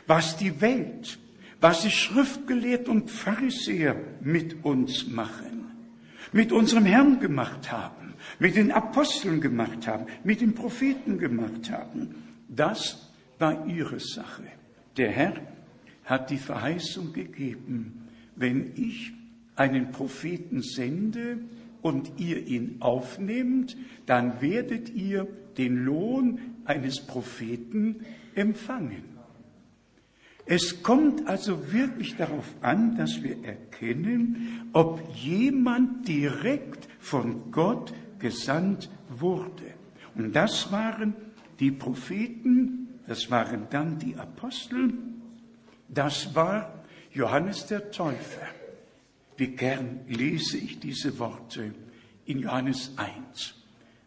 Was 0.07 0.37
die 0.37 0.59
Welt, 0.61 1.19
was 1.61 1.81
die 1.81 1.91
Schriftgelehrten 1.91 2.91
und 2.91 3.11
Pharisäer 3.11 3.95
mit 4.21 4.65
uns 4.65 5.07
machen, 5.07 5.71
mit 6.31 6.51
unserem 6.51 6.85
Herrn 6.85 7.19
gemacht 7.19 7.71
haben, 7.71 7.98
mit 8.39 8.55
den 8.55 8.71
Aposteln 8.71 9.41
gemacht 9.41 9.87
haben, 9.87 10.05
mit 10.23 10.41
den 10.41 10.55
Propheten 10.55 11.17
gemacht 11.17 11.69
haben, 11.69 12.15
das 12.47 13.11
war 13.37 13.67
ihre 13.67 13.99
Sache. 13.99 14.43
Der 14.97 15.11
Herr 15.11 15.33
hat 16.05 16.29
die 16.29 16.37
Verheißung 16.37 17.13
gegeben, 17.13 18.07
wenn 18.35 18.71
ich 18.75 19.13
einen 19.55 19.91
Propheten 19.91 20.61
sende 20.61 21.39
und 21.81 22.13
ihr 22.17 22.47
ihn 22.47 22.77
aufnehmt, 22.79 23.77
dann 24.05 24.41
werdet 24.41 24.89
ihr 24.89 25.27
den 25.57 25.83
Lohn 25.85 26.39
eines 26.65 27.01
Propheten 27.01 28.05
empfangen. 28.35 29.03
Es 30.45 30.81
kommt 30.81 31.27
also 31.27 31.71
wirklich 31.71 32.15
darauf 32.15 32.55
an, 32.61 32.95
dass 32.95 33.21
wir 33.21 33.43
erkennen, 33.43 34.69
ob 34.73 34.99
jemand 35.15 36.07
direkt 36.07 36.87
von 36.99 37.51
Gott 37.51 37.93
gesandt 38.19 38.89
wurde. 39.09 39.73
Und 40.15 40.33
das 40.33 40.71
waren 40.71 41.15
die 41.59 41.71
Propheten, 41.71 42.99
das 43.07 43.31
waren 43.31 43.67
dann 43.69 43.97
die 43.97 44.15
Apostel, 44.15 44.93
das 45.87 46.35
war 46.35 46.83
Johannes 47.11 47.65
der 47.65 47.91
Täufer. 47.91 48.47
Wie 49.37 49.47
gern 49.47 50.01
lese 50.07 50.57
ich 50.57 50.79
diese 50.79 51.17
Worte 51.17 51.73
in 52.25 52.39
Johannes 52.39 52.91
1. 52.97 53.55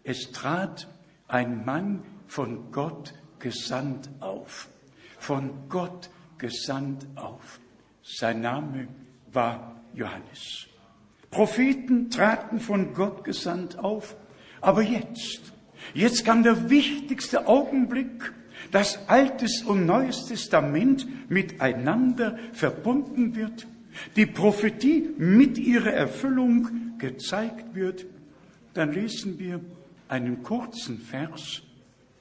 Es 0.04 0.30
trat 0.30 0.86
ein 1.26 1.64
Mann 1.64 2.04
von 2.26 2.70
Gott 2.70 3.14
gesandt 3.38 4.10
auf. 4.20 4.68
Von 5.18 5.68
Gott 5.68 6.10
gesandt 6.38 7.06
auf. 7.14 7.60
Sein 8.02 8.40
Name 8.40 8.88
war 9.32 9.80
Johannes. 9.94 10.68
Propheten 11.32 12.10
traten 12.10 12.60
von 12.60 12.94
Gott 12.94 13.24
gesandt 13.24 13.78
auf. 13.78 14.16
Aber 14.60 14.82
jetzt, 14.82 15.52
jetzt 15.94 16.24
kam 16.24 16.44
der 16.44 16.70
wichtigste 16.70 17.48
Augenblick, 17.48 18.32
dass 18.70 19.08
Altes 19.08 19.62
und 19.62 19.86
Neues 19.86 20.26
Testament 20.26 21.06
miteinander 21.30 22.38
verbunden 22.52 23.34
wird, 23.34 23.66
die 24.14 24.26
Prophetie 24.26 25.10
mit 25.16 25.58
ihrer 25.58 25.92
Erfüllung 25.92 26.98
gezeigt 26.98 27.74
wird. 27.74 28.06
Dann 28.74 28.92
lesen 28.92 29.38
wir 29.38 29.60
einen 30.08 30.42
kurzen 30.42 30.98
Vers 30.98 31.62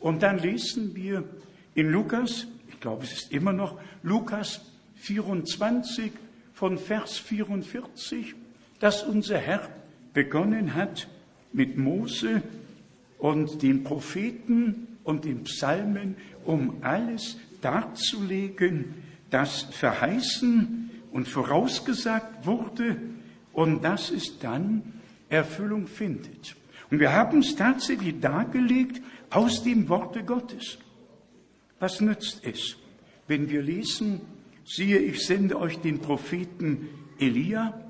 Und 0.00 0.22
dann 0.22 0.38
lesen 0.38 0.94
wir 0.94 1.24
in 1.74 1.90
Lukas, 1.90 2.46
ich 2.68 2.80
glaube 2.80 3.04
es 3.04 3.12
ist 3.12 3.32
immer 3.32 3.52
noch 3.52 3.78
Lukas 4.02 4.60
24 4.96 6.12
von 6.52 6.78
Vers 6.78 7.18
44, 7.18 8.34
dass 8.80 9.02
unser 9.02 9.38
Herr 9.38 9.68
begonnen 10.12 10.74
hat 10.74 11.08
mit 11.52 11.76
Mose 11.76 12.42
und 13.18 13.62
den 13.62 13.84
Propheten 13.84 14.98
und 15.04 15.24
den 15.24 15.44
Psalmen, 15.44 16.16
um 16.44 16.76
alles 16.82 17.38
darzulegen, 17.60 18.94
das 19.30 19.62
verheißen 19.62 20.85
und 21.16 21.26
vorausgesagt 21.26 22.44
wurde 22.44 22.98
und 23.54 23.82
dass 23.82 24.10
es 24.10 24.38
dann 24.38 24.82
Erfüllung 25.30 25.86
findet. 25.86 26.54
Und 26.90 27.00
wir 27.00 27.10
haben 27.10 27.38
es 27.38 27.56
tatsächlich 27.56 28.20
dargelegt 28.20 29.00
aus 29.30 29.62
dem 29.62 29.88
Worte 29.88 30.24
Gottes. 30.24 30.76
Was 31.78 32.02
nützt 32.02 32.42
es, 32.44 32.76
wenn 33.28 33.48
wir 33.48 33.62
lesen, 33.62 34.20
siehe, 34.66 34.98
ich 34.98 35.24
sende 35.24 35.58
euch 35.58 35.78
den 35.78 36.00
Propheten 36.00 36.86
Elia, 37.18 37.80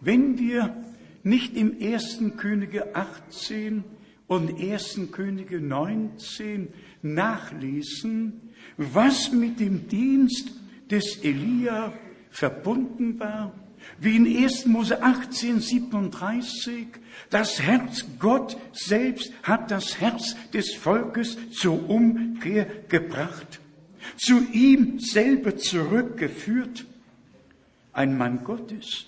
wenn 0.00 0.38
wir 0.38 0.76
nicht 1.24 1.56
im 1.56 1.80
ersten 1.80 2.36
Könige 2.36 2.94
18 2.94 3.82
und 4.28 4.60
ersten 4.60 5.10
Könige 5.10 5.60
19 5.60 6.68
nachlesen, 7.02 8.52
was 8.76 9.32
mit 9.32 9.58
dem 9.58 9.88
Dienst 9.88 10.52
des 10.88 11.16
Elia 11.24 11.92
verbunden 12.36 13.18
war, 13.18 13.50
wie 13.98 14.16
in 14.16 14.44
1. 14.44 14.66
Mose 14.66 15.02
18, 15.02 15.60
37, 15.60 16.88
das 17.30 17.62
Herz 17.62 18.04
Gott 18.18 18.58
selbst 18.72 19.32
hat 19.42 19.70
das 19.70 20.00
Herz 20.00 20.36
des 20.52 20.74
Volkes 20.74 21.38
zur 21.52 21.88
Umkehr 21.88 22.66
gebracht, 22.88 23.60
zu 24.18 24.44
ihm 24.52 24.98
selber 24.98 25.56
zurückgeführt. 25.56 26.84
Ein 27.94 28.18
Mann 28.18 28.44
Gottes 28.44 29.06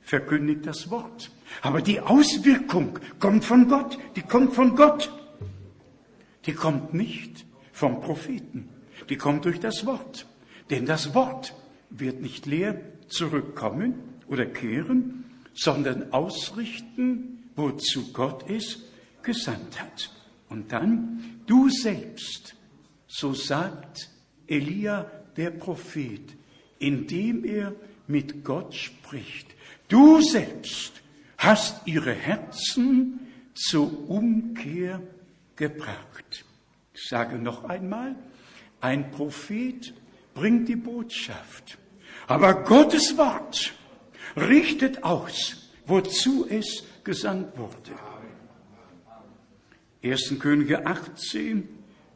verkündigt 0.00 0.64
das 0.64 0.90
Wort. 0.90 1.30
Aber 1.60 1.82
die 1.82 2.00
Auswirkung 2.00 2.98
kommt 3.18 3.44
von 3.44 3.68
Gott, 3.68 3.98
die 4.16 4.22
kommt 4.22 4.54
von 4.54 4.74
Gott. 4.74 5.12
Die 6.46 6.54
kommt 6.54 6.94
nicht 6.94 7.44
vom 7.72 8.00
Propheten, 8.00 8.70
die 9.10 9.16
kommt 9.16 9.44
durch 9.44 9.60
das 9.60 9.84
Wort. 9.84 10.26
Denn 10.70 10.86
das 10.86 11.14
Wort 11.14 11.54
wird 11.98 12.20
nicht 12.20 12.46
leer 12.46 12.80
zurückkommen 13.08 13.94
oder 14.28 14.46
kehren, 14.46 15.24
sondern 15.54 16.12
ausrichten, 16.12 17.44
wozu 17.56 18.12
Gott 18.12 18.48
es 18.50 18.82
gesandt 19.22 19.80
hat. 19.80 20.10
Und 20.48 20.72
dann, 20.72 21.40
du 21.46 21.68
selbst, 21.68 22.56
so 23.06 23.32
sagt 23.32 24.10
Elia 24.46 25.10
der 25.36 25.50
Prophet, 25.50 26.36
indem 26.78 27.44
er 27.44 27.74
mit 28.06 28.44
Gott 28.44 28.74
spricht, 28.74 29.54
du 29.88 30.20
selbst 30.20 31.02
hast 31.38 31.86
ihre 31.86 32.12
Herzen 32.12 33.20
zur 33.54 34.08
Umkehr 34.10 35.00
gebracht. 35.56 36.44
Ich 36.92 37.08
sage 37.08 37.38
noch 37.38 37.64
einmal, 37.64 38.16
ein 38.80 39.10
Prophet 39.10 39.94
bringt 40.34 40.68
die 40.68 40.76
Botschaft, 40.76 41.78
aber 42.26 42.64
Gottes 42.64 43.16
Wort 43.16 43.74
richtet 44.36 45.04
aus, 45.04 45.70
wozu 45.86 46.46
es 46.48 46.84
gesandt 47.04 47.56
wurde. 47.56 47.92
1. 50.02 50.38
Könige 50.38 50.86
18, 50.86 51.68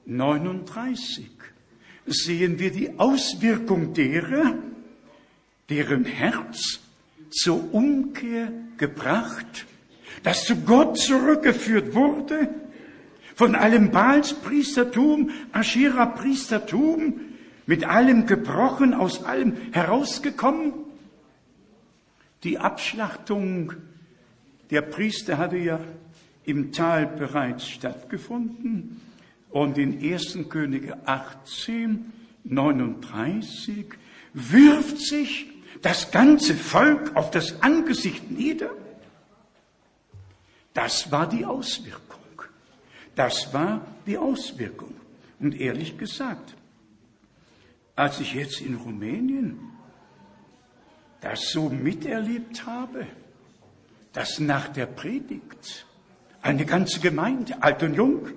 39 0.06 1.26
sehen 2.06 2.58
wir 2.58 2.70
die 2.70 2.98
Auswirkung 2.98 3.92
derer, 3.94 4.54
deren 5.68 6.04
Herz 6.04 6.80
zur 7.30 7.72
Umkehr 7.74 8.52
gebracht, 8.78 9.66
das 10.22 10.44
zu 10.44 10.56
Gott 10.56 10.98
zurückgeführt 10.98 11.94
wurde, 11.94 12.48
von 13.34 13.54
allem 13.54 13.90
Baalspriestertum, 13.90 15.30
Aschera-Priestertum, 15.52 17.20
mit 17.68 17.84
allem 17.84 18.24
gebrochen, 18.24 18.94
aus 18.94 19.24
allem 19.24 19.54
herausgekommen. 19.72 20.72
Die 22.42 22.58
Abschlachtung 22.58 23.74
der 24.70 24.80
Priester 24.80 25.36
hatte 25.36 25.58
ja 25.58 25.78
im 26.44 26.72
Tal 26.72 27.06
bereits 27.06 27.68
stattgefunden 27.68 29.02
und 29.50 29.76
in 29.76 30.02
1. 30.02 30.38
Könige 30.48 30.96
18, 31.06 32.10
39 32.44 33.84
wirft 34.32 34.98
sich 34.98 35.50
das 35.82 36.10
ganze 36.10 36.54
Volk 36.54 37.14
auf 37.16 37.30
das 37.30 37.62
Angesicht 37.62 38.30
nieder. 38.30 38.70
Das 40.72 41.12
war 41.12 41.28
die 41.28 41.44
Auswirkung. 41.44 42.18
Das 43.14 43.52
war 43.52 43.86
die 44.06 44.16
Auswirkung. 44.16 44.94
Und 45.38 45.60
ehrlich 45.60 45.98
gesagt, 45.98 46.54
als 47.98 48.20
ich 48.20 48.34
jetzt 48.34 48.60
in 48.60 48.76
Rumänien 48.76 49.58
das 51.20 51.50
so 51.50 51.68
miterlebt 51.68 52.64
habe, 52.64 53.08
dass 54.12 54.38
nach 54.38 54.68
der 54.68 54.86
Predigt 54.86 55.84
eine 56.40 56.64
ganze 56.64 57.00
Gemeinde, 57.00 57.60
alt 57.60 57.82
und 57.82 57.94
jung, 57.94 58.28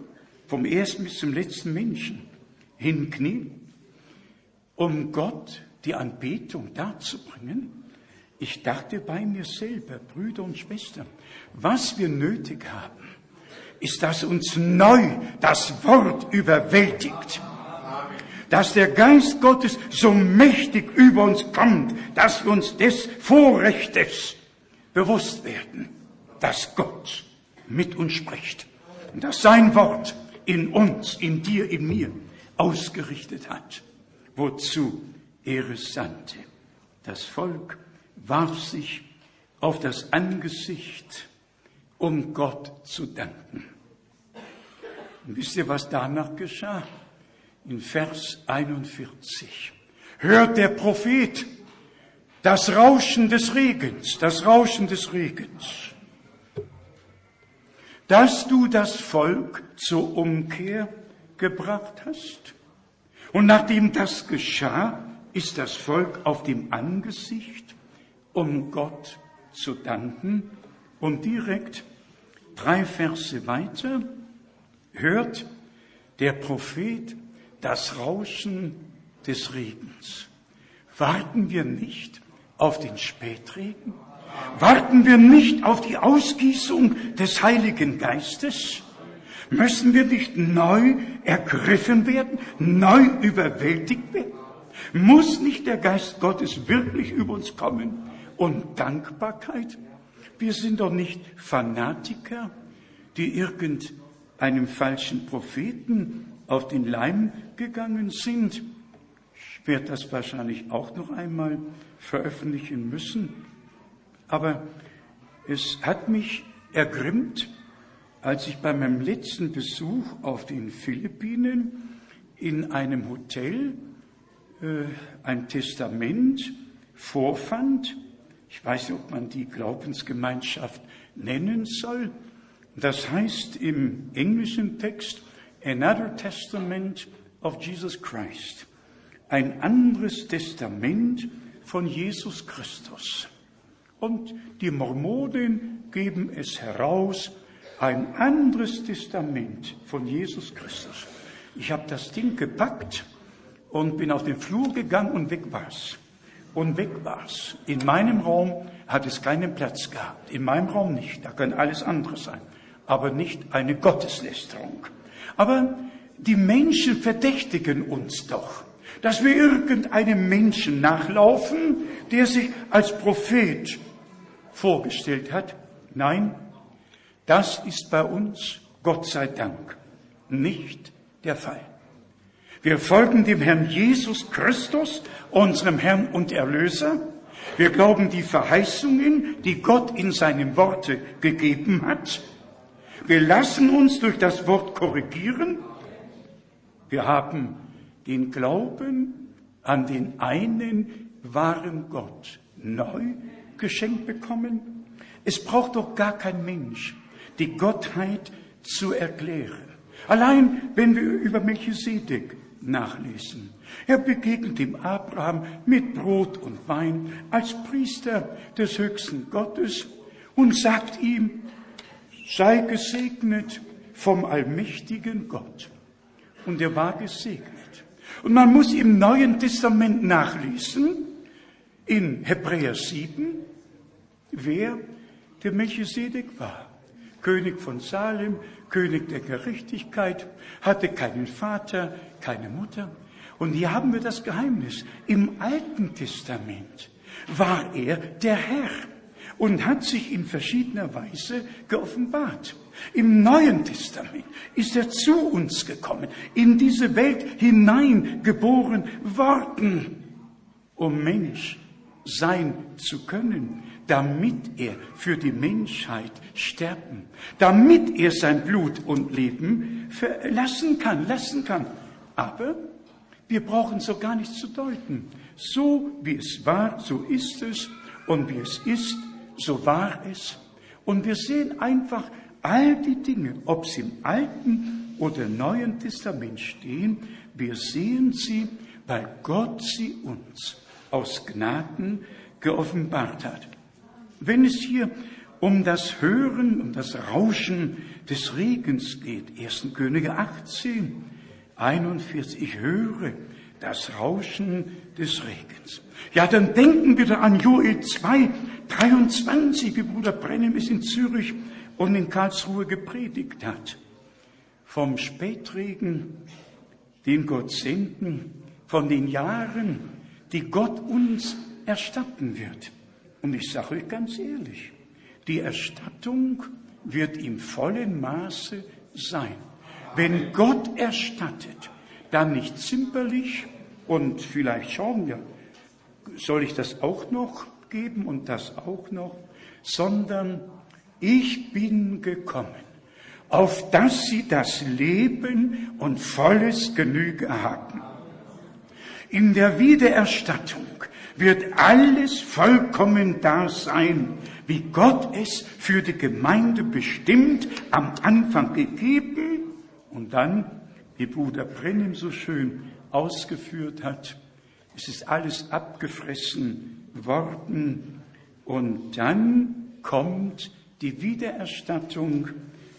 vom 0.47 0.65
ersten 0.65 1.03
bis 1.03 1.19
zum 1.19 1.33
letzten 1.33 1.73
Menschen 1.73 2.27
hinknien, 2.77 3.71
um 4.75 5.11
Gott 5.11 5.61
die 5.85 5.93
Anbetung 5.93 6.73
darzubringen. 6.73 7.83
Ich 8.39 8.63
dachte 8.63 8.99
bei 8.99 9.23
mir 9.23 9.45
selber, 9.45 9.99
Brüder 9.99 10.41
und 10.41 10.57
Schwestern, 10.57 11.05
was 11.53 11.99
wir 11.99 12.09
nötig 12.09 12.65
haben, 12.73 13.07
ist, 13.79 14.01
dass 14.01 14.23
uns 14.23 14.57
neu 14.57 15.17
das 15.39 15.83
Wort 15.83 16.33
überwältigt. 16.33 17.39
Dass 18.51 18.73
der 18.73 18.89
Geist 18.89 19.41
Gottes 19.41 19.79
so 19.89 20.11
mächtig 20.11 20.95
über 20.97 21.23
uns 21.23 21.51
kommt, 21.53 21.95
dass 22.15 22.43
wir 22.43 22.51
uns 22.51 22.75
des 22.75 23.07
Vorrechtes 23.19 24.35
bewusst 24.93 25.45
werden, 25.45 25.89
dass 26.41 26.75
Gott 26.75 27.23
mit 27.67 27.95
uns 27.95 28.11
spricht 28.11 28.67
und 29.13 29.23
dass 29.23 29.41
sein 29.41 29.73
Wort 29.73 30.13
in 30.45 30.73
uns, 30.73 31.15
in 31.15 31.41
dir, 31.41 31.69
in 31.71 31.87
mir 31.87 32.11
ausgerichtet 32.57 33.49
hat, 33.49 33.81
wozu 34.35 35.01
er 35.45 35.69
es 35.69 35.93
sandte. 35.93 36.35
Das 37.03 37.23
Volk 37.23 37.77
warf 38.17 38.59
sich 38.59 39.01
auf 39.61 39.79
das 39.79 40.11
Angesicht, 40.11 41.29
um 41.97 42.33
Gott 42.33 42.85
zu 42.85 43.05
danken. 43.05 43.63
Und 45.25 45.37
wisst 45.37 45.55
ihr, 45.55 45.69
was 45.69 45.87
danach 45.87 46.35
geschah? 46.35 46.83
In 47.65 47.79
Vers 47.79 48.43
41 48.47 49.73
hört 50.19 50.57
der 50.57 50.69
Prophet 50.69 51.45
das 52.41 52.75
Rauschen 52.75 53.29
des 53.29 53.53
Regens, 53.55 54.17
das 54.17 54.45
Rauschen 54.45 54.87
des 54.87 55.13
Regens 55.13 55.91
dass 58.11 58.45
du 58.45 58.67
das 58.67 58.97
Volk 58.99 59.63
zur 59.77 60.17
Umkehr 60.17 60.89
gebracht 61.37 62.05
hast. 62.05 62.55
Und 63.31 63.45
nachdem 63.45 63.93
das 63.93 64.27
geschah, 64.27 65.01
ist 65.31 65.57
das 65.57 65.77
Volk 65.77 66.19
auf 66.25 66.43
dem 66.43 66.73
Angesicht, 66.73 67.73
um 68.33 68.69
Gott 68.69 69.17
zu 69.53 69.75
danken. 69.75 70.51
Und 70.99 71.23
direkt 71.23 71.85
drei 72.57 72.83
Verse 72.83 73.47
weiter 73.47 74.01
hört 74.91 75.45
der 76.19 76.33
Prophet 76.33 77.15
das 77.61 77.97
Rauschen 77.97 78.75
des 79.25 79.53
Regens. 79.53 80.27
Warten 80.97 81.49
wir 81.49 81.63
nicht 81.63 82.21
auf 82.57 82.79
den 82.79 82.97
Spätregen? 82.97 83.93
Warten 84.59 85.05
wir 85.05 85.17
nicht 85.17 85.63
auf 85.63 85.81
die 85.81 85.97
Ausgießung 85.97 87.15
des 87.15 87.41
Heiligen 87.43 87.97
Geistes? 87.97 88.81
Müssen 89.49 89.93
wir 89.93 90.05
nicht 90.05 90.37
neu 90.37 90.95
ergriffen 91.23 92.07
werden, 92.07 92.39
neu 92.59 93.03
überwältigt 93.21 94.13
werden? 94.13 94.31
Muss 94.93 95.39
nicht 95.41 95.67
der 95.67 95.77
Geist 95.77 96.19
Gottes 96.19 96.67
wirklich 96.67 97.11
über 97.11 97.33
uns 97.33 97.55
kommen? 97.55 98.09
Und 98.37 98.79
Dankbarkeit? 98.79 99.77
Wir 100.39 100.53
sind 100.53 100.79
doch 100.79 100.91
nicht 100.91 101.21
Fanatiker, 101.35 102.49
die 103.17 103.37
irgendeinem 103.37 104.67
falschen 104.67 105.25
Propheten 105.25 106.25
auf 106.47 106.67
den 106.67 106.85
Leim 106.85 107.31
gegangen 107.61 108.09
sind. 108.09 108.63
Ich 109.35 109.67
werde 109.67 109.85
das 109.85 110.11
wahrscheinlich 110.11 110.71
auch 110.71 110.95
noch 110.95 111.11
einmal 111.11 111.59
veröffentlichen 111.99 112.89
müssen. 112.89 113.45
Aber 114.27 114.63
es 115.47 115.77
hat 115.83 116.09
mich 116.09 116.43
ergrimmt, 116.73 117.47
als 118.23 118.47
ich 118.47 118.57
bei 118.57 118.73
meinem 118.73 119.01
letzten 119.01 119.51
Besuch 119.51 120.05
auf 120.23 120.47
den 120.47 120.71
Philippinen 120.71 121.99
in 122.35 122.71
einem 122.71 123.07
Hotel 123.09 123.73
äh, 124.63 124.85
ein 125.21 125.47
Testament 125.47 126.41
vorfand. 126.95 127.95
Ich 128.49 128.65
weiß 128.65 128.89
nicht, 128.89 128.99
ob 128.99 129.11
man 129.11 129.29
die 129.29 129.45
Glaubensgemeinschaft 129.45 130.81
nennen 131.15 131.65
soll. 131.65 132.09
Das 132.75 133.11
heißt 133.11 133.57
im 133.57 134.09
englischen 134.15 134.79
Text 134.79 135.21
Another 135.63 136.15
Testament 136.15 137.07
of 137.41 137.61
Jesus 137.61 138.01
Christ. 138.01 138.65
Ein 139.29 139.61
anderes 139.61 140.27
Testament 140.27 141.27
von 141.63 141.87
Jesus 141.87 142.45
Christus. 142.45 143.27
Und 143.99 144.33
die 144.59 144.71
Mormonen 144.71 145.83
geben 145.91 146.31
es 146.35 146.61
heraus, 146.61 147.31
ein 147.79 148.15
anderes 148.15 148.83
Testament 148.83 149.75
von 149.85 150.05
Jesus 150.05 150.53
Christus. 150.53 151.07
Ich 151.55 151.71
habe 151.71 151.83
das 151.87 152.11
Ding 152.11 152.35
gepackt 152.35 153.05
und 153.69 153.97
bin 153.97 154.11
auf 154.11 154.23
den 154.23 154.37
Flur 154.37 154.73
gegangen 154.73 155.11
und 155.11 155.29
weg 155.29 155.51
war's. 155.51 155.97
Und 156.53 156.77
weg 156.77 156.89
war's. 157.03 157.57
In 157.65 157.85
meinem 157.85 158.21
Raum 158.21 158.67
hat 158.87 159.05
es 159.05 159.21
keinen 159.21 159.55
Platz 159.55 159.89
gehabt. 159.89 160.29
In 160.31 160.43
meinem 160.43 160.67
Raum 160.67 160.93
nicht. 160.93 161.23
Da 161.23 161.31
kann 161.31 161.53
alles 161.53 161.81
andere 161.81 162.17
sein. 162.17 162.41
Aber 162.85 163.11
nicht 163.11 163.53
eine 163.53 163.75
Gotteslästerung. 163.75 164.85
Aber 165.37 165.77
die 166.21 166.35
Menschen 166.35 167.01
verdächtigen 167.01 167.83
uns 167.83 168.27
doch, 168.27 168.63
dass 169.01 169.23
wir 169.23 169.35
irgendeinem 169.35 170.29
Menschen 170.29 170.81
nachlaufen, 170.81 171.77
der 172.11 172.27
sich 172.27 172.49
als 172.69 172.97
Prophet 172.97 173.79
vorgestellt 174.53 175.31
hat. 175.31 175.55
Nein, 175.93 176.35
das 177.25 177.61
ist 177.65 177.89
bei 177.89 178.03
uns, 178.03 178.59
Gott 178.83 179.05
sei 179.07 179.27
Dank, 179.27 179.77
nicht 180.29 180.91
der 181.23 181.35
Fall. 181.35 181.61
Wir 182.61 182.77
folgen 182.77 183.23
dem 183.23 183.41
Herrn 183.41 183.69
Jesus 183.69 184.29
Christus, 184.29 185.01
unserem 185.31 185.79
Herrn 185.79 186.09
und 186.13 186.31
Erlöser. 186.31 186.99
Wir 187.57 187.71
glauben 187.71 188.09
die 188.09 188.21
Verheißungen, 188.21 189.37
die 189.43 189.63
Gott 189.63 189.97
in 189.97 190.11
seinem 190.11 190.55
Worte 190.57 190.99
gegeben 191.21 191.81
hat. 191.83 192.21
Wir 193.07 193.19
lassen 193.19 193.71
uns 193.71 193.99
durch 193.99 194.19
das 194.19 194.45
Wort 194.45 194.75
korrigieren. 194.75 195.57
Wir 196.91 197.07
haben 197.07 197.55
den 198.05 198.31
Glauben 198.31 199.33
an 199.63 199.87
den 199.87 200.19
einen 200.19 201.09
wahren 201.23 201.85
Gott 201.89 202.39
neu 202.57 203.01
geschenkt 203.57 204.05
bekommen? 204.05 204.83
Es 205.23 205.41
braucht 205.41 205.77
doch 205.77 205.95
gar 205.95 206.17
kein 206.17 206.43
Mensch, 206.43 206.97
die 207.39 207.55
Gottheit 207.55 208.33
zu 208.61 208.91
erklären. 208.91 209.69
Allein 210.09 210.69
wenn 210.75 210.93
wir 210.93 211.03
über 211.03 211.39
Melchisedek 211.39 212.35
nachlesen. 212.59 213.51
Er 213.87 213.97
begegnet 213.97 214.59
dem 214.59 214.75
Abraham 214.75 215.45
mit 215.65 215.93
Brot 215.93 216.37
und 216.39 216.67
Wein 216.67 217.13
als 217.31 217.55
Priester 217.63 218.37
des 218.57 218.77
höchsten 218.77 219.29
Gottes 219.29 219.87
und 220.35 220.57
sagt 220.57 221.01
ihm, 221.01 221.43
sei 222.27 222.57
gesegnet 222.57 223.61
vom 223.93 224.25
allmächtigen 224.25 225.29
Gott. 225.29 225.70
Und 226.45 226.61
er 226.61 226.75
war 226.75 226.97
gesegnet. 226.97 227.83
Und 228.23 228.33
man 228.33 228.51
muss 228.51 228.73
im 228.73 228.99
Neuen 228.99 229.39
Testament 229.39 230.03
nachlesen, 230.03 231.07
in 231.85 232.23
Hebräer 232.23 232.75
7, 232.75 233.35
wer 234.31 234.77
der 235.43 235.51
Melchisedek 235.51 236.39
war. 236.39 236.69
König 237.21 237.59
von 237.59 237.79
Salem, 237.79 238.37
König 238.69 239.09
der 239.09 239.19
Gerechtigkeit, 239.19 240.27
hatte 240.61 240.89
keinen 240.89 241.27
Vater, 241.27 241.95
keine 242.19 242.49
Mutter. 242.49 242.91
Und 243.39 243.53
hier 243.53 243.73
haben 243.73 243.93
wir 243.93 243.99
das 243.99 244.23
Geheimnis. 244.23 244.85
Im 245.07 245.41
Alten 245.41 245.93
Testament 245.95 246.89
war 247.35 247.73
er 247.75 247.97
der 247.97 248.35
Herr 248.35 248.69
und 249.41 249.65
hat 249.65 249.83
sich 249.83 250.13
in 250.13 250.23
verschiedener 250.23 250.93
Weise 250.93 251.43
geoffenbart. 251.67 252.55
Im 252.93 253.23
Neuen 253.23 253.65
Testament 253.65 254.23
ist 254.53 254.75
er 254.75 254.87
zu 254.87 255.17
uns 255.17 255.65
gekommen, 255.65 256.09
in 256.35 256.59
diese 256.59 256.95
Welt 256.95 257.25
hineingeboren 257.39 258.83
worden, 259.03 260.03
um 260.75 261.03
Mensch 261.03 261.57
sein 262.05 262.53
zu 262.77 263.03
können, 263.07 263.63
damit 263.87 264.59
er 264.59 264.75
für 264.93 265.17
die 265.17 265.31
Menschheit 265.31 266.11
sterben, 266.35 267.07
damit 267.39 267.99
er 267.99 268.11
sein 268.11 268.43
Blut 268.43 268.85
und 268.85 269.15
Leben 269.15 269.87
verlassen 269.89 270.77
kann, 270.77 271.07
lassen 271.07 271.43
kann. 271.43 271.65
Aber 272.15 272.53
wir 273.27 273.43
brauchen 273.43 273.79
so 273.79 273.97
gar 273.97 274.15
nicht 274.15 274.35
zu 274.35 274.49
deuten. 274.49 275.07
So 275.35 275.97
wie 276.03 276.17
es 276.17 276.45
war, 276.45 276.79
so 276.79 277.05
ist 277.09 277.41
es. 277.41 277.71
Und 278.05 278.29
wie 278.29 278.39
es 278.39 278.59
ist, 278.65 278.97
so 279.37 279.65
war 279.65 280.03
es. 280.09 280.37
Und 280.85 281.05
wir 281.05 281.15
sehen 281.15 281.59
einfach 281.59 282.09
all 282.41 282.81
die 282.81 283.01
Dinge, 283.01 283.35
ob 283.45 283.65
sie 283.65 283.81
im 283.81 283.91
Alten 284.03 284.95
oder 284.97 285.27
Neuen 285.27 285.79
Testament 285.79 286.39
stehen, 286.39 286.97
wir 287.33 287.55
sehen 287.55 288.13
sie, 288.13 288.47
weil 288.87 289.07
Gott 289.23 289.63
sie 289.63 289.95
uns 290.03 290.57
aus 290.89 291.25
Gnaden 291.25 291.99
geoffenbart 292.39 293.23
hat. 293.25 293.47
Wenn 294.19 294.45
es 294.45 294.59
hier 294.61 294.89
um 295.39 295.63
das 295.63 296.01
Hören, 296.01 296.61
um 296.61 296.73
das 296.73 296.95
Rauschen 297.09 297.77
des 298.09 298.37
Regens 298.37 299.01
geht. 299.01 299.39
1. 299.39 299.67
Könige 299.73 300.13
18, 300.13 301.03
41. 301.55 302.41
Ich 302.41 302.59
höre 302.59 303.13
das 303.59 303.91
Rauschen 303.99 304.65
des 304.97 305.23
Regens. 305.23 305.81
Ja, 306.13 306.27
dann 306.27 306.53
denken 306.53 306.97
wir 306.97 307.05
da 307.05 307.15
an 307.15 307.39
Joel 307.39 307.79
2, 307.81 308.29
23, 308.71 309.75
wie 309.75 309.83
Bruder 309.83 310.11
Brennem 310.11 310.55
es 310.55 310.69
in 310.69 310.81
Zürich 310.81 311.33
und 311.77 311.95
in 311.95 312.09
Karlsruhe 312.09 312.65
gepredigt 312.65 313.45
hat. 313.45 313.77
Vom 314.65 314.97
Spätregen, 314.97 316.17
den 317.05 317.25
Gott 317.25 317.51
senden, 317.51 318.31
von 318.67 318.87
den 318.87 319.07
Jahren, 319.07 319.79
die 320.31 320.49
Gott 320.49 320.79
uns 320.79 321.35
erstatten 321.65 322.37
wird. 322.37 322.71
Und 323.21 323.33
ich 323.33 323.51
sage 323.51 323.75
euch 323.75 323.87
ganz 323.87 324.17
ehrlich, 324.17 324.71
die 325.27 325.39
Erstattung 325.39 326.43
wird 326.83 327.17
im 327.17 327.37
vollen 327.39 327.99
Maße 327.99 328.63
sein. 328.93 329.35
Wenn 329.95 330.31
Gott 330.31 330.79
erstattet, 330.79 331.69
dann 332.11 332.33
nicht 332.33 332.57
zimperlich 332.57 333.45
und 333.87 334.21
vielleicht 334.21 334.71
schauen 334.71 335.07
wir, 335.07 335.19
soll 336.15 336.43
ich 336.43 336.53
das 336.53 336.81
auch 336.81 337.11
noch 337.11 337.45
geben 337.71 338.05
und 338.05 338.29
das 338.29 338.57
auch 338.57 338.91
noch, 338.91 339.15
sondern 339.63 340.41
ich 340.99 341.51
bin 341.51 342.01
gekommen, 342.01 342.63
auf 343.29 343.71
dass 343.71 344.05
sie 344.05 344.27
das 344.27 344.61
Leben 344.61 345.71
und 345.79 345.99
volles 345.99 346.75
Genüge 346.75 347.41
haben. 347.41 347.81
In 349.09 349.33
der 349.33 349.57
Wiedererstattung 349.57 350.65
wird 351.15 351.57
alles 351.57 352.19
vollkommen 352.19 353.21
da 353.21 353.49
sein, 353.49 354.17
wie 354.47 354.61
Gott 354.71 355.15
es 355.15 355.41
für 355.41 355.81
die 355.81 355.97
Gemeinde 355.97 356.63
bestimmt, 356.63 357.47
am 357.71 357.93
Anfang 358.01 358.53
gegeben 358.53 359.43
und 359.91 360.13
dann, 360.13 360.61
wie 360.97 361.05
Bruder 361.05 361.45
Brennim 361.45 361.95
so 361.95 362.11
schön 362.11 362.63
ausgeführt 362.91 363.83
hat, 363.83 364.17
es 364.75 364.87
ist 364.87 365.07
alles 365.07 365.51
abgefressen 365.51 366.80
worden 366.93 368.01
und 368.45 368.97
dann 368.97 369.55
kommt 369.81 370.51
die 370.81 371.01
Wiedererstattung, 371.01 372.29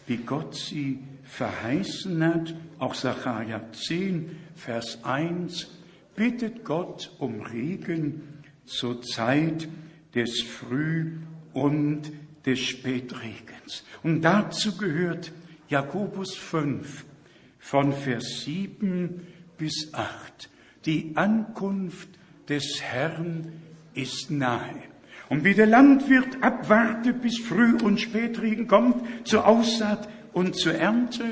wie 0.07 0.19
Gott 0.19 0.55
sie 0.55 0.99
verheißen 1.23 2.25
hat, 2.25 2.55
auch 2.79 2.95
Sacharja 2.95 3.73
10, 3.73 4.37
Vers 4.55 5.05
1, 5.05 5.71
bittet 6.15 6.65
Gott 6.65 7.13
um 7.19 7.41
Regen 7.41 8.43
zur 8.67 9.03
Zeit 9.03 9.69
des 10.15 10.43
Früh- 10.43 11.19
und 11.53 12.13
des 12.45 12.61
Spätregens. 12.61 13.85
Und 14.03 14.23
dazu 14.23 14.77
gehört 14.77 15.33
Jakobus 15.69 16.35
5 16.35 17.05
von 17.59 17.93
Vers 17.93 18.43
7 18.45 19.27
bis 19.57 19.95
8. 19.95 20.51
Die 20.85 21.13
Ankunft 21.15 22.09
des 22.49 22.83
Herrn 22.83 23.53
ist 23.95 24.31
nahe. 24.31 24.83
Und 25.29 25.45
wie 25.45 25.55
der 25.55 25.67
Landwirt 25.67 26.43
abwartet, 26.43 27.23
bis 27.23 27.39
Früh- 27.39 27.77
und 27.77 28.01
Spätregen 28.01 28.67
kommt, 28.67 29.27
zur 29.27 29.47
Aussaat 29.47 30.09
und 30.33 30.57
zur 30.57 30.75
Ernte, 30.75 31.25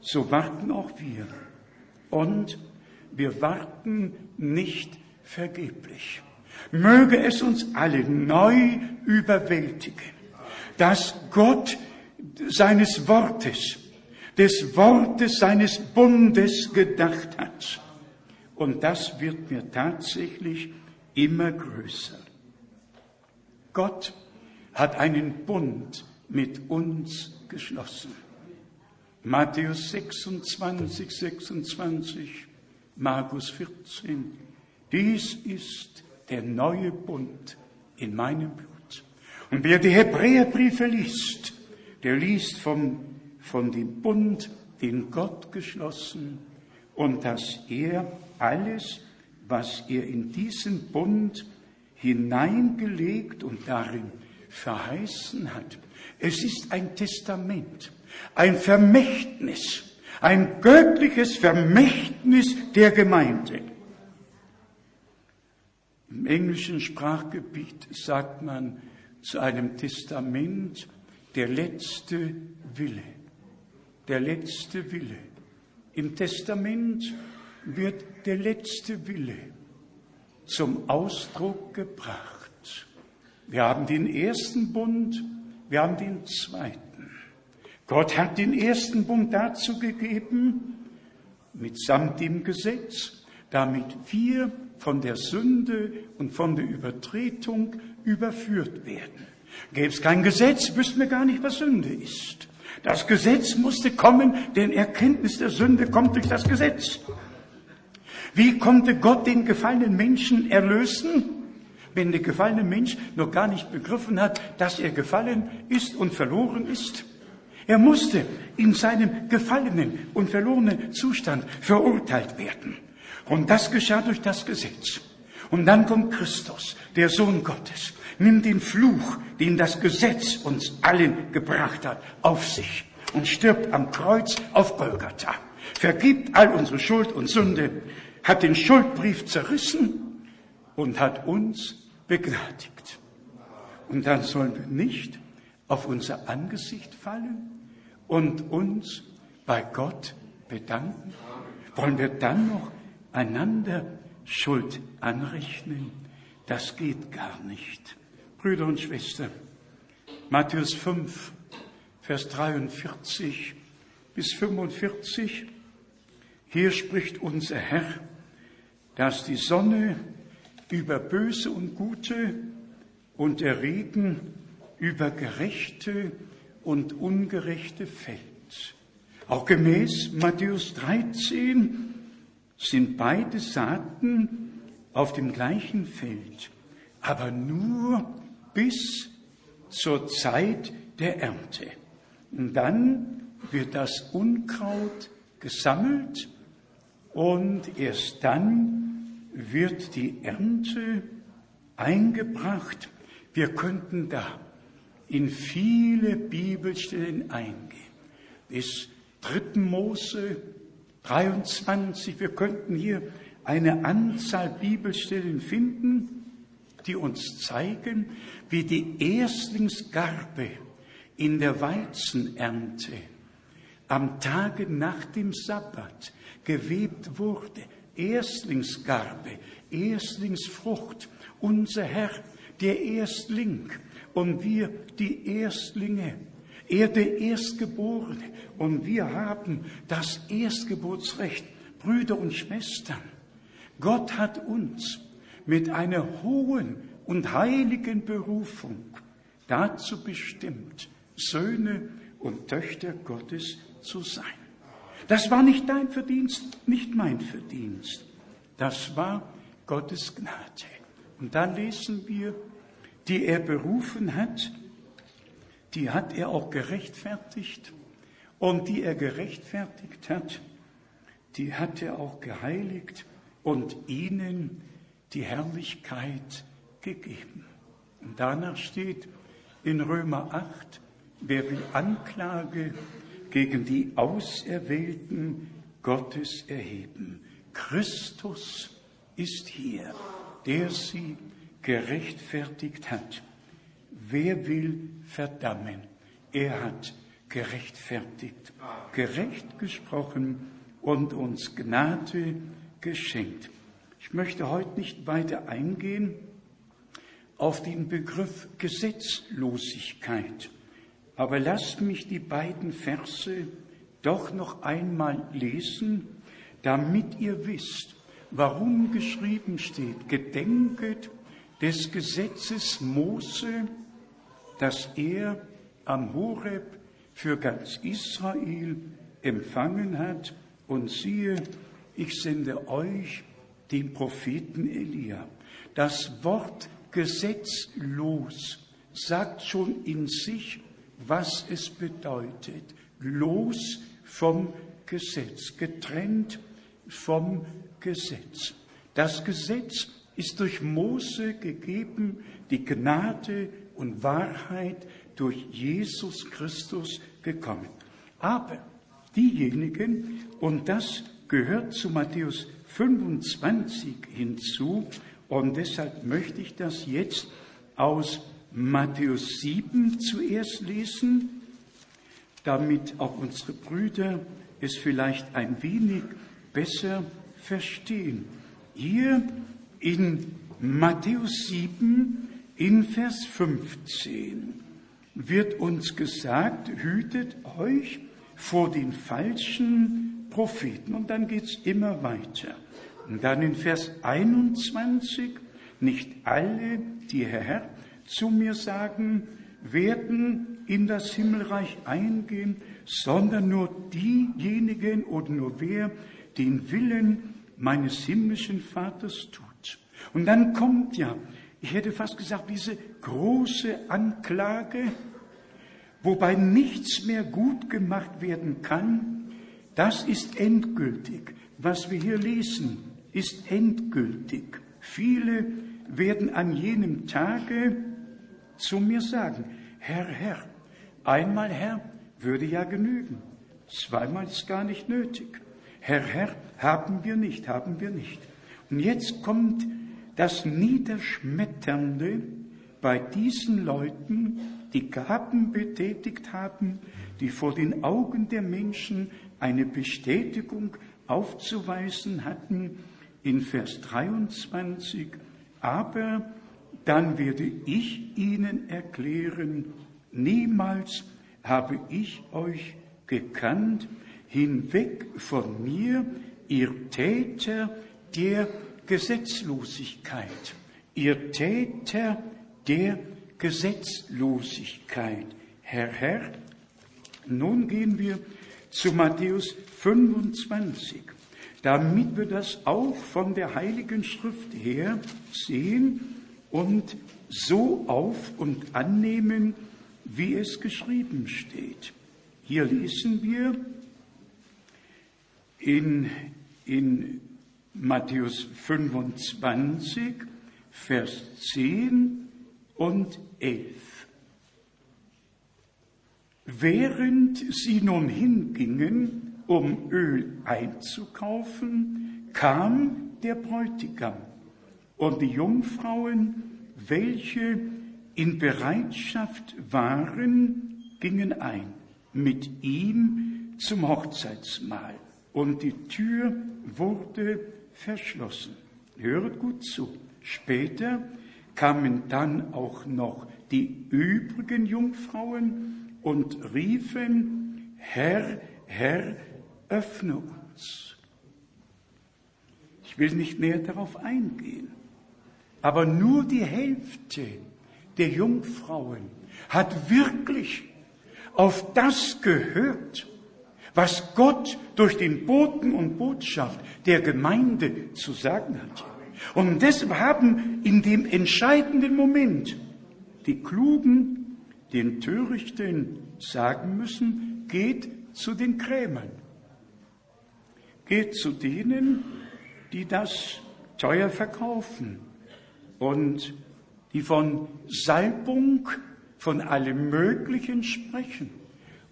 so 0.00 0.30
warten 0.30 0.70
auch 0.70 0.90
wir. 0.98 1.26
Und 2.10 2.58
wir 3.12 3.40
warten 3.40 4.12
nicht 4.36 4.98
vergeblich. 5.22 6.22
Möge 6.70 7.18
es 7.24 7.42
uns 7.42 7.74
alle 7.74 8.00
neu 8.04 8.78
überwältigen, 9.06 10.12
dass 10.76 11.14
Gott 11.30 11.78
seines 12.48 13.06
Wortes, 13.08 13.78
des 14.36 14.76
Wortes 14.76 15.38
seines 15.38 15.78
Bundes 15.78 16.72
gedacht 16.72 17.38
hat. 17.38 17.80
Und 18.56 18.82
das 18.82 19.20
wird 19.20 19.50
mir 19.50 19.70
tatsächlich 19.70 20.70
immer 21.14 21.52
größer. 21.52 22.18
Gott 23.72 24.12
hat 24.72 24.96
einen 24.96 25.44
Bund 25.46 26.04
mit 26.28 26.70
uns 26.70 27.32
geschlossen. 27.48 28.12
Matthäus 29.22 29.90
26, 29.90 31.10
26, 31.10 32.46
Markus 32.96 33.50
14. 33.50 34.32
Dies 34.92 35.34
ist 35.34 36.04
der 36.28 36.42
neue 36.42 36.92
Bund 36.92 37.56
in 37.96 38.14
meinem 38.14 38.50
Blut. 38.50 39.04
Und 39.50 39.64
wer 39.64 39.78
die 39.78 39.90
Hebräerbriefe 39.90 40.86
liest, 40.86 41.54
der 42.02 42.16
liest 42.16 42.58
vom, 42.58 43.00
von 43.40 43.72
dem 43.72 44.02
Bund, 44.02 44.50
den 44.82 45.10
Gott 45.10 45.50
geschlossen 45.52 46.38
und 46.94 47.24
dass 47.24 47.60
er 47.68 48.12
alles, 48.38 49.00
was 49.54 49.84
er 49.88 50.04
in 50.04 50.32
diesen 50.32 50.90
Bund 50.90 51.46
hineingelegt 51.94 53.44
und 53.44 53.68
darin 53.68 54.10
verheißen 54.48 55.54
hat. 55.54 55.78
Es 56.18 56.42
ist 56.42 56.72
ein 56.72 56.96
Testament, 56.96 57.92
ein 58.34 58.56
Vermächtnis, 58.56 59.84
ein 60.20 60.60
göttliches 60.60 61.36
Vermächtnis 61.36 62.72
der 62.72 62.90
Gemeinde. 62.90 63.60
Im 66.10 66.26
englischen 66.26 66.80
Sprachgebiet 66.80 67.86
sagt 67.92 68.42
man 68.42 68.82
zu 69.22 69.38
einem 69.38 69.76
Testament 69.76 70.88
der 71.36 71.46
letzte 71.46 72.34
Wille. 72.74 73.04
Der 74.08 74.18
letzte 74.18 74.90
Wille. 74.90 75.18
Im 75.92 76.16
Testament 76.16 77.04
wird 77.64 78.04
der 78.26 78.36
letzte 78.36 79.06
Wille 79.06 79.36
zum 80.46 80.88
Ausdruck 80.88 81.74
gebracht. 81.74 82.86
Wir 83.46 83.64
haben 83.64 83.86
den 83.86 84.06
ersten 84.06 84.72
Bund, 84.72 85.22
wir 85.68 85.82
haben 85.82 85.96
den 85.96 86.26
zweiten. 86.26 87.10
Gott 87.86 88.16
hat 88.16 88.38
den 88.38 88.58
ersten 88.58 89.04
Bund 89.04 89.32
dazu 89.32 89.78
gegeben, 89.78 90.88
mitsamt 91.52 92.20
dem 92.20 92.44
Gesetz, 92.44 93.24
damit 93.50 93.84
wir 94.10 94.50
von 94.78 95.00
der 95.00 95.16
Sünde 95.16 95.92
und 96.18 96.32
von 96.32 96.56
der 96.56 96.64
Übertretung 96.64 97.76
überführt 98.04 98.84
werden. 98.86 99.26
Gäbe 99.72 99.88
es 99.88 100.00
kein 100.00 100.22
Gesetz, 100.22 100.74
wüssten 100.76 101.00
wir 101.00 101.06
gar 101.06 101.24
nicht, 101.24 101.42
was 101.42 101.58
Sünde 101.58 101.90
ist. 101.90 102.48
Das 102.82 103.06
Gesetz 103.06 103.56
musste 103.56 103.92
kommen, 103.92 104.34
denn 104.56 104.72
Erkenntnis 104.72 105.38
der 105.38 105.50
Sünde 105.50 105.86
kommt 105.86 106.16
durch 106.16 106.26
das 106.26 106.44
Gesetz. 106.44 107.00
Wie 108.34 108.58
konnte 108.58 108.96
Gott 108.96 109.26
den 109.26 109.44
gefallenen 109.44 109.96
Menschen 109.96 110.50
erlösen, 110.50 111.30
wenn 111.94 112.10
der 112.10 112.20
gefallene 112.20 112.64
Mensch 112.64 112.96
noch 113.14 113.30
gar 113.30 113.46
nicht 113.46 113.70
begriffen 113.70 114.20
hat, 114.20 114.40
dass 114.58 114.80
er 114.80 114.90
gefallen 114.90 115.48
ist 115.68 115.94
und 115.94 116.12
verloren 116.12 116.66
ist? 116.66 117.04
Er 117.66 117.78
musste 117.78 118.26
in 118.56 118.74
seinem 118.74 119.28
gefallenen 119.28 120.08
und 120.12 120.30
verlorenen 120.30 120.92
Zustand 120.92 121.44
verurteilt 121.60 122.36
werden. 122.38 122.76
Und 123.26 123.48
das 123.48 123.70
geschah 123.70 124.02
durch 124.02 124.20
das 124.20 124.44
Gesetz. 124.44 125.00
Und 125.50 125.66
dann 125.66 125.86
kommt 125.86 126.12
Christus, 126.12 126.76
der 126.96 127.08
Sohn 127.08 127.44
Gottes, 127.44 127.94
nimmt 128.18 128.44
den 128.44 128.60
Fluch, 128.60 129.18
den 129.38 129.56
das 129.56 129.80
Gesetz 129.80 130.36
uns 130.36 130.78
allen 130.82 131.32
gebracht 131.32 131.86
hat, 131.86 132.02
auf 132.22 132.46
sich 132.46 132.84
und 133.12 133.28
stirbt 133.28 133.72
am 133.72 133.90
Kreuz 133.90 134.36
auf 134.52 134.76
Golgatha. 134.76 135.34
Vergibt 135.78 136.34
all 136.34 136.48
unsere 136.48 136.78
Schuld 136.78 137.12
und 137.12 137.30
Sünde, 137.30 137.82
hat 138.24 138.42
den 138.42 138.54
Schuldbrief 138.54 139.26
zerrissen 139.26 140.26
und 140.76 140.98
hat 140.98 141.26
uns 141.26 141.88
begnadigt. 142.08 142.98
Und 143.88 144.06
dann 144.06 144.22
sollen 144.22 144.54
wir 144.54 144.66
nicht 144.66 145.18
auf 145.68 145.86
unser 145.86 146.28
Angesicht 146.28 146.94
fallen 146.94 147.70
und 148.08 148.50
uns 148.50 149.02
bei 149.46 149.62
Gott 149.62 150.14
bedanken. 150.48 151.12
Wollen 151.76 151.98
wir 151.98 152.08
dann 152.08 152.48
noch 152.48 152.72
einander 153.12 153.98
Schuld 154.24 154.80
anrechnen, 155.00 155.90
das 156.46 156.76
geht 156.76 157.12
gar 157.12 157.40
nicht. 157.40 157.96
Brüder 158.38 158.66
und 158.66 158.80
Schwestern, 158.80 159.30
Matthäus 160.30 160.72
5, 160.72 161.32
Vers 162.00 162.28
43 162.28 163.54
bis 164.14 164.32
45, 164.32 165.46
hier 166.46 166.70
spricht 166.70 167.18
unser 167.18 167.56
Herr, 167.56 168.00
dass 168.96 169.24
die 169.24 169.36
Sonne 169.36 169.96
über 170.70 170.98
Böse 170.98 171.50
und 171.50 171.74
Gute 171.74 172.34
und 173.16 173.40
der 173.40 173.62
Regen 173.62 174.34
über 174.78 175.10
Gerechte 175.10 176.12
und 176.62 176.92
Ungerechte 176.92 177.86
fällt. 177.86 178.20
Auch 179.28 179.44
gemäß 179.44 180.12
Matthäus 180.12 180.74
13 180.74 181.94
sind 182.56 182.96
beide 182.96 183.40
Saaten 183.40 184.60
auf 184.92 185.12
dem 185.12 185.32
gleichen 185.32 185.86
Feld, 185.86 186.50
aber 187.00 187.30
nur 187.30 188.06
bis 188.52 189.10
zur 189.68 190.06
Zeit 190.06 190.72
der 190.98 191.20
Ernte. 191.20 191.66
Und 192.30 192.54
dann 192.54 193.22
wird 193.50 193.74
das 193.74 194.10
Unkraut 194.12 195.10
gesammelt 195.40 196.28
und 197.14 197.78
erst 197.78 198.22
dann 198.22 199.28
wird 199.32 199.94
die 199.94 200.22
Ernte 200.22 201.02
eingebracht. 201.76 202.88
Wir 203.32 203.54
könnten 203.54 204.08
da 204.08 204.40
in 205.08 205.28
viele 205.28 206.16
Bibelstellen 206.16 207.30
eingehen. 207.30 207.94
Bis 208.48 208.88
3. 209.22 209.60
Mose 209.60 210.42
23. 211.04 212.18
Wir 212.18 212.30
könnten 212.30 212.76
hier 212.76 213.02
eine 213.44 213.84
Anzahl 213.84 214.56
Bibelstellen 214.60 215.40
finden, 215.40 216.24
die 216.86 216.96
uns 216.96 217.38
zeigen, 217.40 218.06
wie 218.50 218.64
die 218.64 218.96
Erstlingsgarbe 218.98 220.50
in 221.16 221.38
der 221.38 221.60
Weizenernte 221.60 222.92
am 223.88 224.18
Tage 224.18 224.66
nach 224.68 225.04
dem 225.04 225.32
Sabbat 225.32 226.12
gewebt 226.44 227.18
wurde. 227.18 227.62
Erstlingsgarbe, 227.96 229.38
Erstlingsfrucht, 229.70 231.08
unser 231.40 231.84
Herr, 231.84 232.10
der 232.60 232.80
Erstling 232.80 233.70
und 234.14 234.42
wir 234.42 234.70
die 234.98 235.26
Erstlinge. 235.26 236.14
Er 236.68 236.88
der 236.88 237.18
Erstgeborene 237.18 238.24
und 238.58 238.86
wir 238.86 239.12
haben 239.12 239.64
das 239.86 240.20
Erstgeburtsrecht, 240.28 241.44
Brüder 241.78 242.18
und 242.18 242.32
Schwestern. 242.32 243.02
Gott 243.80 244.16
hat 244.16 244.46
uns 244.46 245.00
mit 245.46 245.68
einer 245.68 246.22
hohen 246.22 246.76
und 247.04 247.32
heiligen 247.32 248.04
Berufung 248.04 248.84
dazu 249.46 250.02
bestimmt, 250.02 250.88
Söhne 251.16 251.90
und 252.18 252.48
Töchter 252.48 252.92
Gottes 252.92 253.58
zu 253.82 254.00
sein. 254.00 254.24
Das 255.06 255.30
war 255.30 255.42
nicht 255.42 255.68
dein 255.68 255.90
Verdienst, 255.90 256.66
nicht 256.66 256.94
mein 256.94 257.20
Verdienst. 257.20 258.04
Das 258.56 258.96
war 258.96 259.22
Gottes 259.66 260.14
Gnade. 260.14 260.64
Und 261.20 261.34
dann 261.34 261.54
lesen 261.54 262.06
wir, 262.06 262.34
die 263.08 263.26
er 263.26 263.40
berufen 263.40 264.14
hat, 264.14 264.52
die 265.74 265.90
hat 265.90 266.16
er 266.16 266.28
auch 266.28 266.50
gerechtfertigt. 266.50 267.72
Und 268.38 268.68
die 268.68 268.82
er 268.82 268.94
gerechtfertigt 268.94 270.08
hat, 270.10 270.40
die 271.36 271.54
hat 271.54 271.82
er 271.82 271.98
auch 271.98 272.20
geheiligt 272.20 273.06
und 273.42 273.76
ihnen 273.86 274.62
die 275.12 275.22
Herrlichkeit 275.22 276.44
gegeben. 276.80 277.46
Und 278.00 278.20
danach 278.20 278.56
steht 278.56 279.08
in 279.62 279.80
Römer 279.80 280.28
8, 280.32 280.80
wer 281.20 281.50
will 281.50 281.62
Anklage 281.72 282.74
gegen 283.34 283.64
die 283.64 283.90
Auserwählten 283.96 285.48
Gottes 285.82 286.44
erheben? 286.46 287.18
Christus 287.52 288.80
ist 289.16 289.48
hier, 289.48 289.92
der 290.46 290.70
sie 290.70 291.16
gerechtfertigt 291.60 292.92
hat. 292.92 293.24
Wer 293.90 294.46
will 294.46 294.88
verdammen? 295.04 295.80
Er 296.32 296.62
hat 296.62 296.94
gerechtfertigt, 297.28 298.52
gerecht 298.92 299.58
gesprochen 299.58 300.46
und 300.80 301.12
uns 301.12 301.56
Gnade 301.56 302.36
geschenkt. 302.80 303.50
Ich 303.98 304.14
möchte 304.14 304.48
heute 304.48 304.78
nicht 304.78 305.08
weiter 305.08 305.48
eingehen 305.48 306.14
auf 307.36 307.64
den 307.64 307.88
Begriff 307.88 308.46
Gesetzlosigkeit, 308.58 310.50
aber 311.16 311.38
lasst 311.38 311.80
mich 311.80 312.08
die 312.08 312.18
beiden 312.18 312.72
Verse 312.72 313.46
doch 314.02 314.32
noch 314.32 314.62
einmal 314.62 315.28
lesen, 315.32 316.08
damit 316.62 317.20
ihr 317.20 317.46
wisst, 317.46 317.94
warum 318.30 318.90
geschrieben 318.90 319.58
steht, 319.58 320.08
gedenket 320.08 321.10
des 321.60 321.90
Gesetzes 321.90 322.80
Mose, 322.80 323.68
das 324.58 324.90
er 324.96 325.40
am 325.84 326.14
Horeb 326.14 326.78
für 327.12 327.38
ganz 327.38 327.78
Israel 327.82 328.76
empfangen 329.22 329.98
hat. 329.98 330.34
Und 330.66 330.90
siehe, 330.90 331.42
ich 331.94 332.20
sende 332.20 332.68
euch 332.68 333.22
den 333.70 333.92
Propheten 333.92 334.68
Elia. 334.68 335.26
Das 335.74 336.24
Wort 336.24 336.68
gesetzlos 336.90 338.58
sagt 338.92 339.42
schon 339.42 339.84
in 339.84 340.06
sich, 340.06 340.60
was 340.98 341.46
es 341.50 341.68
bedeutet. 341.70 342.74
Los 343.00 343.80
vom 344.04 344.52
Gesetz, 344.86 345.56
getrennt 345.56 346.38
vom 346.88 347.44
Gesetz. 347.80 348.54
Das 348.94 349.24
Gesetz 349.24 349.88
ist 350.16 350.38
durch 350.40 350.62
Mose 350.62 351.34
gegeben, 351.34 352.18
die 352.50 352.64
Gnade 352.64 353.48
und 353.74 354.02
Wahrheit 354.02 354.86
durch 355.16 355.46
Jesus 355.50 356.30
Christus 356.30 357.00
gekommen. 357.22 357.68
Aber 358.20 358.58
diejenigen, 359.16 360.20
und 360.40 360.68
das 360.68 361.04
gehört 361.28 361.72
zu 361.72 361.90
Matthäus 361.90 362.46
25 362.66 363.96
hinzu, 364.10 364.86
und 365.28 365.56
deshalb 365.56 366.04
möchte 366.04 366.40
ich 366.40 366.54
das 366.54 366.86
jetzt 366.86 367.28
aus 367.76 368.20
Matthäus 368.54 369.40
7 369.40 369.98
zuerst 369.98 370.60
lesen, 370.60 371.42
damit 372.44 372.94
auch 372.98 373.18
unsere 373.18 373.52
Brüder 373.52 374.20
es 374.60 374.76
vielleicht 374.76 375.34
ein 375.34 375.62
wenig 375.62 376.02
besser 376.52 377.02
verstehen. 377.36 378.24
Hier 378.74 379.26
in 379.80 380.36
Matthäus 380.60 381.48
7 381.48 382.28
in 382.56 382.84
Vers 382.84 383.24
15 383.26 384.54
wird 385.16 385.58
uns 385.58 385.96
gesagt, 385.96 386.68
hütet 386.68 387.36
euch 387.58 388.00
vor 388.36 388.70
den 388.70 388.92
falschen 388.92 390.26
Propheten. 390.30 390.94
Und 390.94 391.10
dann 391.10 391.26
geht's 391.26 391.58
immer 391.64 392.02
weiter. 392.02 392.54
Und 393.08 393.22
dann 393.22 393.42
in 393.42 393.54
Vers 393.54 393.90
21, 394.02 395.32
nicht 395.80 396.12
alle, 396.24 396.78
die 397.10 397.26
Herr 397.26 397.68
zu 398.04 398.30
mir 398.30 398.54
sagen, 398.54 399.28
werden 399.62 400.54
in 400.66 400.86
das 400.86 401.12
Himmelreich 401.12 401.78
eingehen, 401.84 402.56
sondern 402.84 403.48
nur 403.48 403.68
diejenigen 403.92 405.04
oder 405.04 405.30
nur 405.30 405.60
wer 405.60 405.90
den 406.36 406.70
Willen 406.70 407.34
meines 407.56 408.04
himmlischen 408.04 408.60
Vaters 408.60 409.28
tut. 409.30 409.78
Und 410.12 410.26
dann 410.26 410.52
kommt 410.52 410.96
ja, 410.96 411.16
ich 411.60 411.72
hätte 411.72 411.92
fast 411.92 412.16
gesagt, 412.16 412.50
diese 412.50 412.76
große 413.00 413.88
Anklage, 413.88 414.92
wobei 416.02 416.34
nichts 416.34 417.06
mehr 417.06 417.24
gut 417.24 417.70
gemacht 417.70 418.20
werden 418.20 418.60
kann, 418.62 419.32
das 419.74 420.04
ist 420.04 420.38
endgültig. 420.38 421.34
Was 421.58 421.90
wir 421.90 422.00
hier 422.00 422.18
lesen, 422.18 422.84
ist 423.12 423.50
endgültig. 423.50 424.60
Viele 424.80 425.46
werden 425.88 426.34
an 426.34 426.54
jenem 426.54 427.06
Tage 427.06 427.76
zu 428.56 428.80
mir 428.80 429.00
sagen, 429.00 429.44
Herr, 429.78 430.06
Herr, 430.06 430.44
einmal 431.04 431.50
Herr 431.50 431.80
würde 432.18 432.46
ja 432.46 432.64
genügen, 432.64 433.22
zweimal 433.68 434.24
ist 434.24 434.46
gar 434.46 434.64
nicht 434.64 434.88
nötig. 434.88 435.40
Herr, 435.80 436.00
Herr, 436.00 436.34
haben 436.58 437.04
wir 437.04 437.16
nicht, 437.16 437.48
haben 437.48 437.80
wir 437.80 437.90
nicht. 437.90 438.20
Und 438.70 438.80
jetzt 438.80 439.22
kommt 439.22 439.66
das 440.16 440.44
Niederschmetternde 440.44 442.22
bei 442.80 442.98
diesen 442.98 443.64
Leuten, 443.64 444.40
die 444.72 444.90
Gaben 444.90 445.52
betätigt 445.52 446.32
haben, 446.32 446.78
die 447.20 447.28
vor 447.28 447.54
den 447.54 447.84
Augen 447.84 448.28
der 448.28 448.42
Menschen 448.42 449.10
eine 449.40 449.66
Bestätigung 449.66 450.76
aufzuweisen 451.06 452.24
hatten, 452.24 452.78
in 453.22 453.40
Vers 453.40 453.80
23, 453.80 455.08
aber 455.60 456.30
dann 456.84 457.18
werde 457.18 457.50
ich 457.66 458.16
ihnen 458.16 458.68
erklären, 458.68 459.72
niemals 460.12 461.04
habe 461.42 461.80
ich 461.88 462.22
euch 462.32 462.74
gekannt, 463.06 463.88
hinweg 464.28 465.06
von 465.16 465.62
mir, 465.62 466.04
ihr 466.48 466.90
Täter 466.90 467.70
der 468.14 468.48
Gesetzlosigkeit, 468.86 470.54
ihr 470.94 471.30
Täter 471.32 472.22
der 472.66 472.98
Gesetzlosigkeit. 473.38 475.26
Herr, 475.62 475.88
Herr, 475.88 476.32
nun 477.26 477.68
gehen 477.68 477.98
wir 477.98 478.18
zu 478.70 478.92
Matthäus 478.92 479.54
25, 479.76 481.02
damit 481.62 482.16
wir 482.16 482.26
das 482.26 482.66
auch 482.66 482.94
von 482.96 483.34
der 483.34 483.54
Heiligen 483.54 484.04
Schrift 484.04 484.52
her 484.52 484.98
sehen 485.32 486.13
und 486.54 486.96
so 487.28 487.84
auf 487.88 488.30
und 488.38 488.76
annehmen, 488.76 489.54
wie 490.04 490.34
es 490.34 490.60
geschrieben 490.60 491.26
steht. 491.26 491.92
Hier 492.44 492.64
lesen 492.64 493.20
wir 493.24 493.56
in, 495.58 496.08
in 496.64 497.20
Matthäus 497.72 498.46
25, 498.54 500.14
Vers 500.70 501.24
10 501.54 502.28
und 502.76 503.18
11. 503.40 504.06
Während 506.44 507.52
sie 507.52 507.80
nun 507.80 508.08
hingingen, 508.08 509.42
um 509.48 509.90
Öl 509.90 510.38
einzukaufen, 510.44 512.28
kam 512.32 513.18
der 513.24 513.34
Bräutigam 513.34 514.14
und 515.04 515.20
die 515.20 515.26
Jungfrauen, 515.26 516.42
welche 516.88 517.60
in 518.14 518.38
Bereitschaft 518.38 519.54
waren, 519.70 520.82
gingen 521.00 521.32
ein 521.40 521.74
mit 522.12 522.62
ihm 522.62 523.54
zum 523.58 523.86
Hochzeitsmahl 523.86 524.94
und 525.32 525.62
die 525.62 525.72
Tür 525.88 526.34
wurde 526.76 527.40
verschlossen. 527.72 528.56
Höret 528.96 529.38
gut 529.38 529.64
zu. 529.64 529.88
Später 530.22 531.02
kamen 531.54 532.04
dann 532.08 532.54
auch 532.54 532.86
noch 532.86 533.26
die 533.50 533.84
übrigen 533.90 534.64
Jungfrauen 534.64 535.98
und 536.02 536.54
riefen, 536.54 537.74
Herr, 537.76 538.40
Herr, 538.66 539.16
öffne 539.68 540.16
uns. 540.16 540.96
Ich 542.84 542.98
will 542.98 543.14
nicht 543.14 543.40
näher 543.40 543.58
darauf 543.58 543.96
eingehen, 543.96 544.73
aber 545.64 545.86
nur 545.86 546.24
die 546.24 546.44
Hälfte 546.44 547.26
der 547.96 548.10
Jungfrauen 548.10 549.08
hat 549.48 549.88
wirklich 549.88 550.64
auf 551.32 551.72
das 551.72 552.20
gehört, 552.20 553.06
was 553.74 554.14
Gott 554.14 554.58
durch 554.76 554.98
den 554.98 555.24
Boten 555.24 555.72
und 555.72 555.96
Botschaft 555.96 556.60
der 556.84 557.00
Gemeinde 557.00 557.94
zu 557.94 558.12
sagen 558.12 558.60
hat. 558.60 558.84
Und 559.34 559.62
deshalb 559.62 559.98
haben 559.98 560.60
in 560.64 560.82
dem 560.82 561.06
entscheidenden 561.06 561.96
Moment 561.96 562.58
die 563.24 563.42
Klugen 563.42 564.36
den 564.74 565.00
Törichten 565.00 566.00
sagen 566.18 566.76
müssen, 566.76 567.46
geht 567.48 567.88
zu 568.12 568.34
den 568.34 568.58
Krämern. 568.58 569.12
Geht 570.84 571.14
zu 571.14 571.30
denen, 571.30 572.04
die 572.70 572.84
das 572.84 573.40
teuer 573.78 574.10
verkaufen 574.10 575.13
und 575.84 576.34
die 576.92 577.02
von 577.02 577.48
Salbung, 577.68 578.68
von 579.18 579.40
allem 579.40 579.90
Möglichen 579.90 580.62
sprechen. 580.62 581.30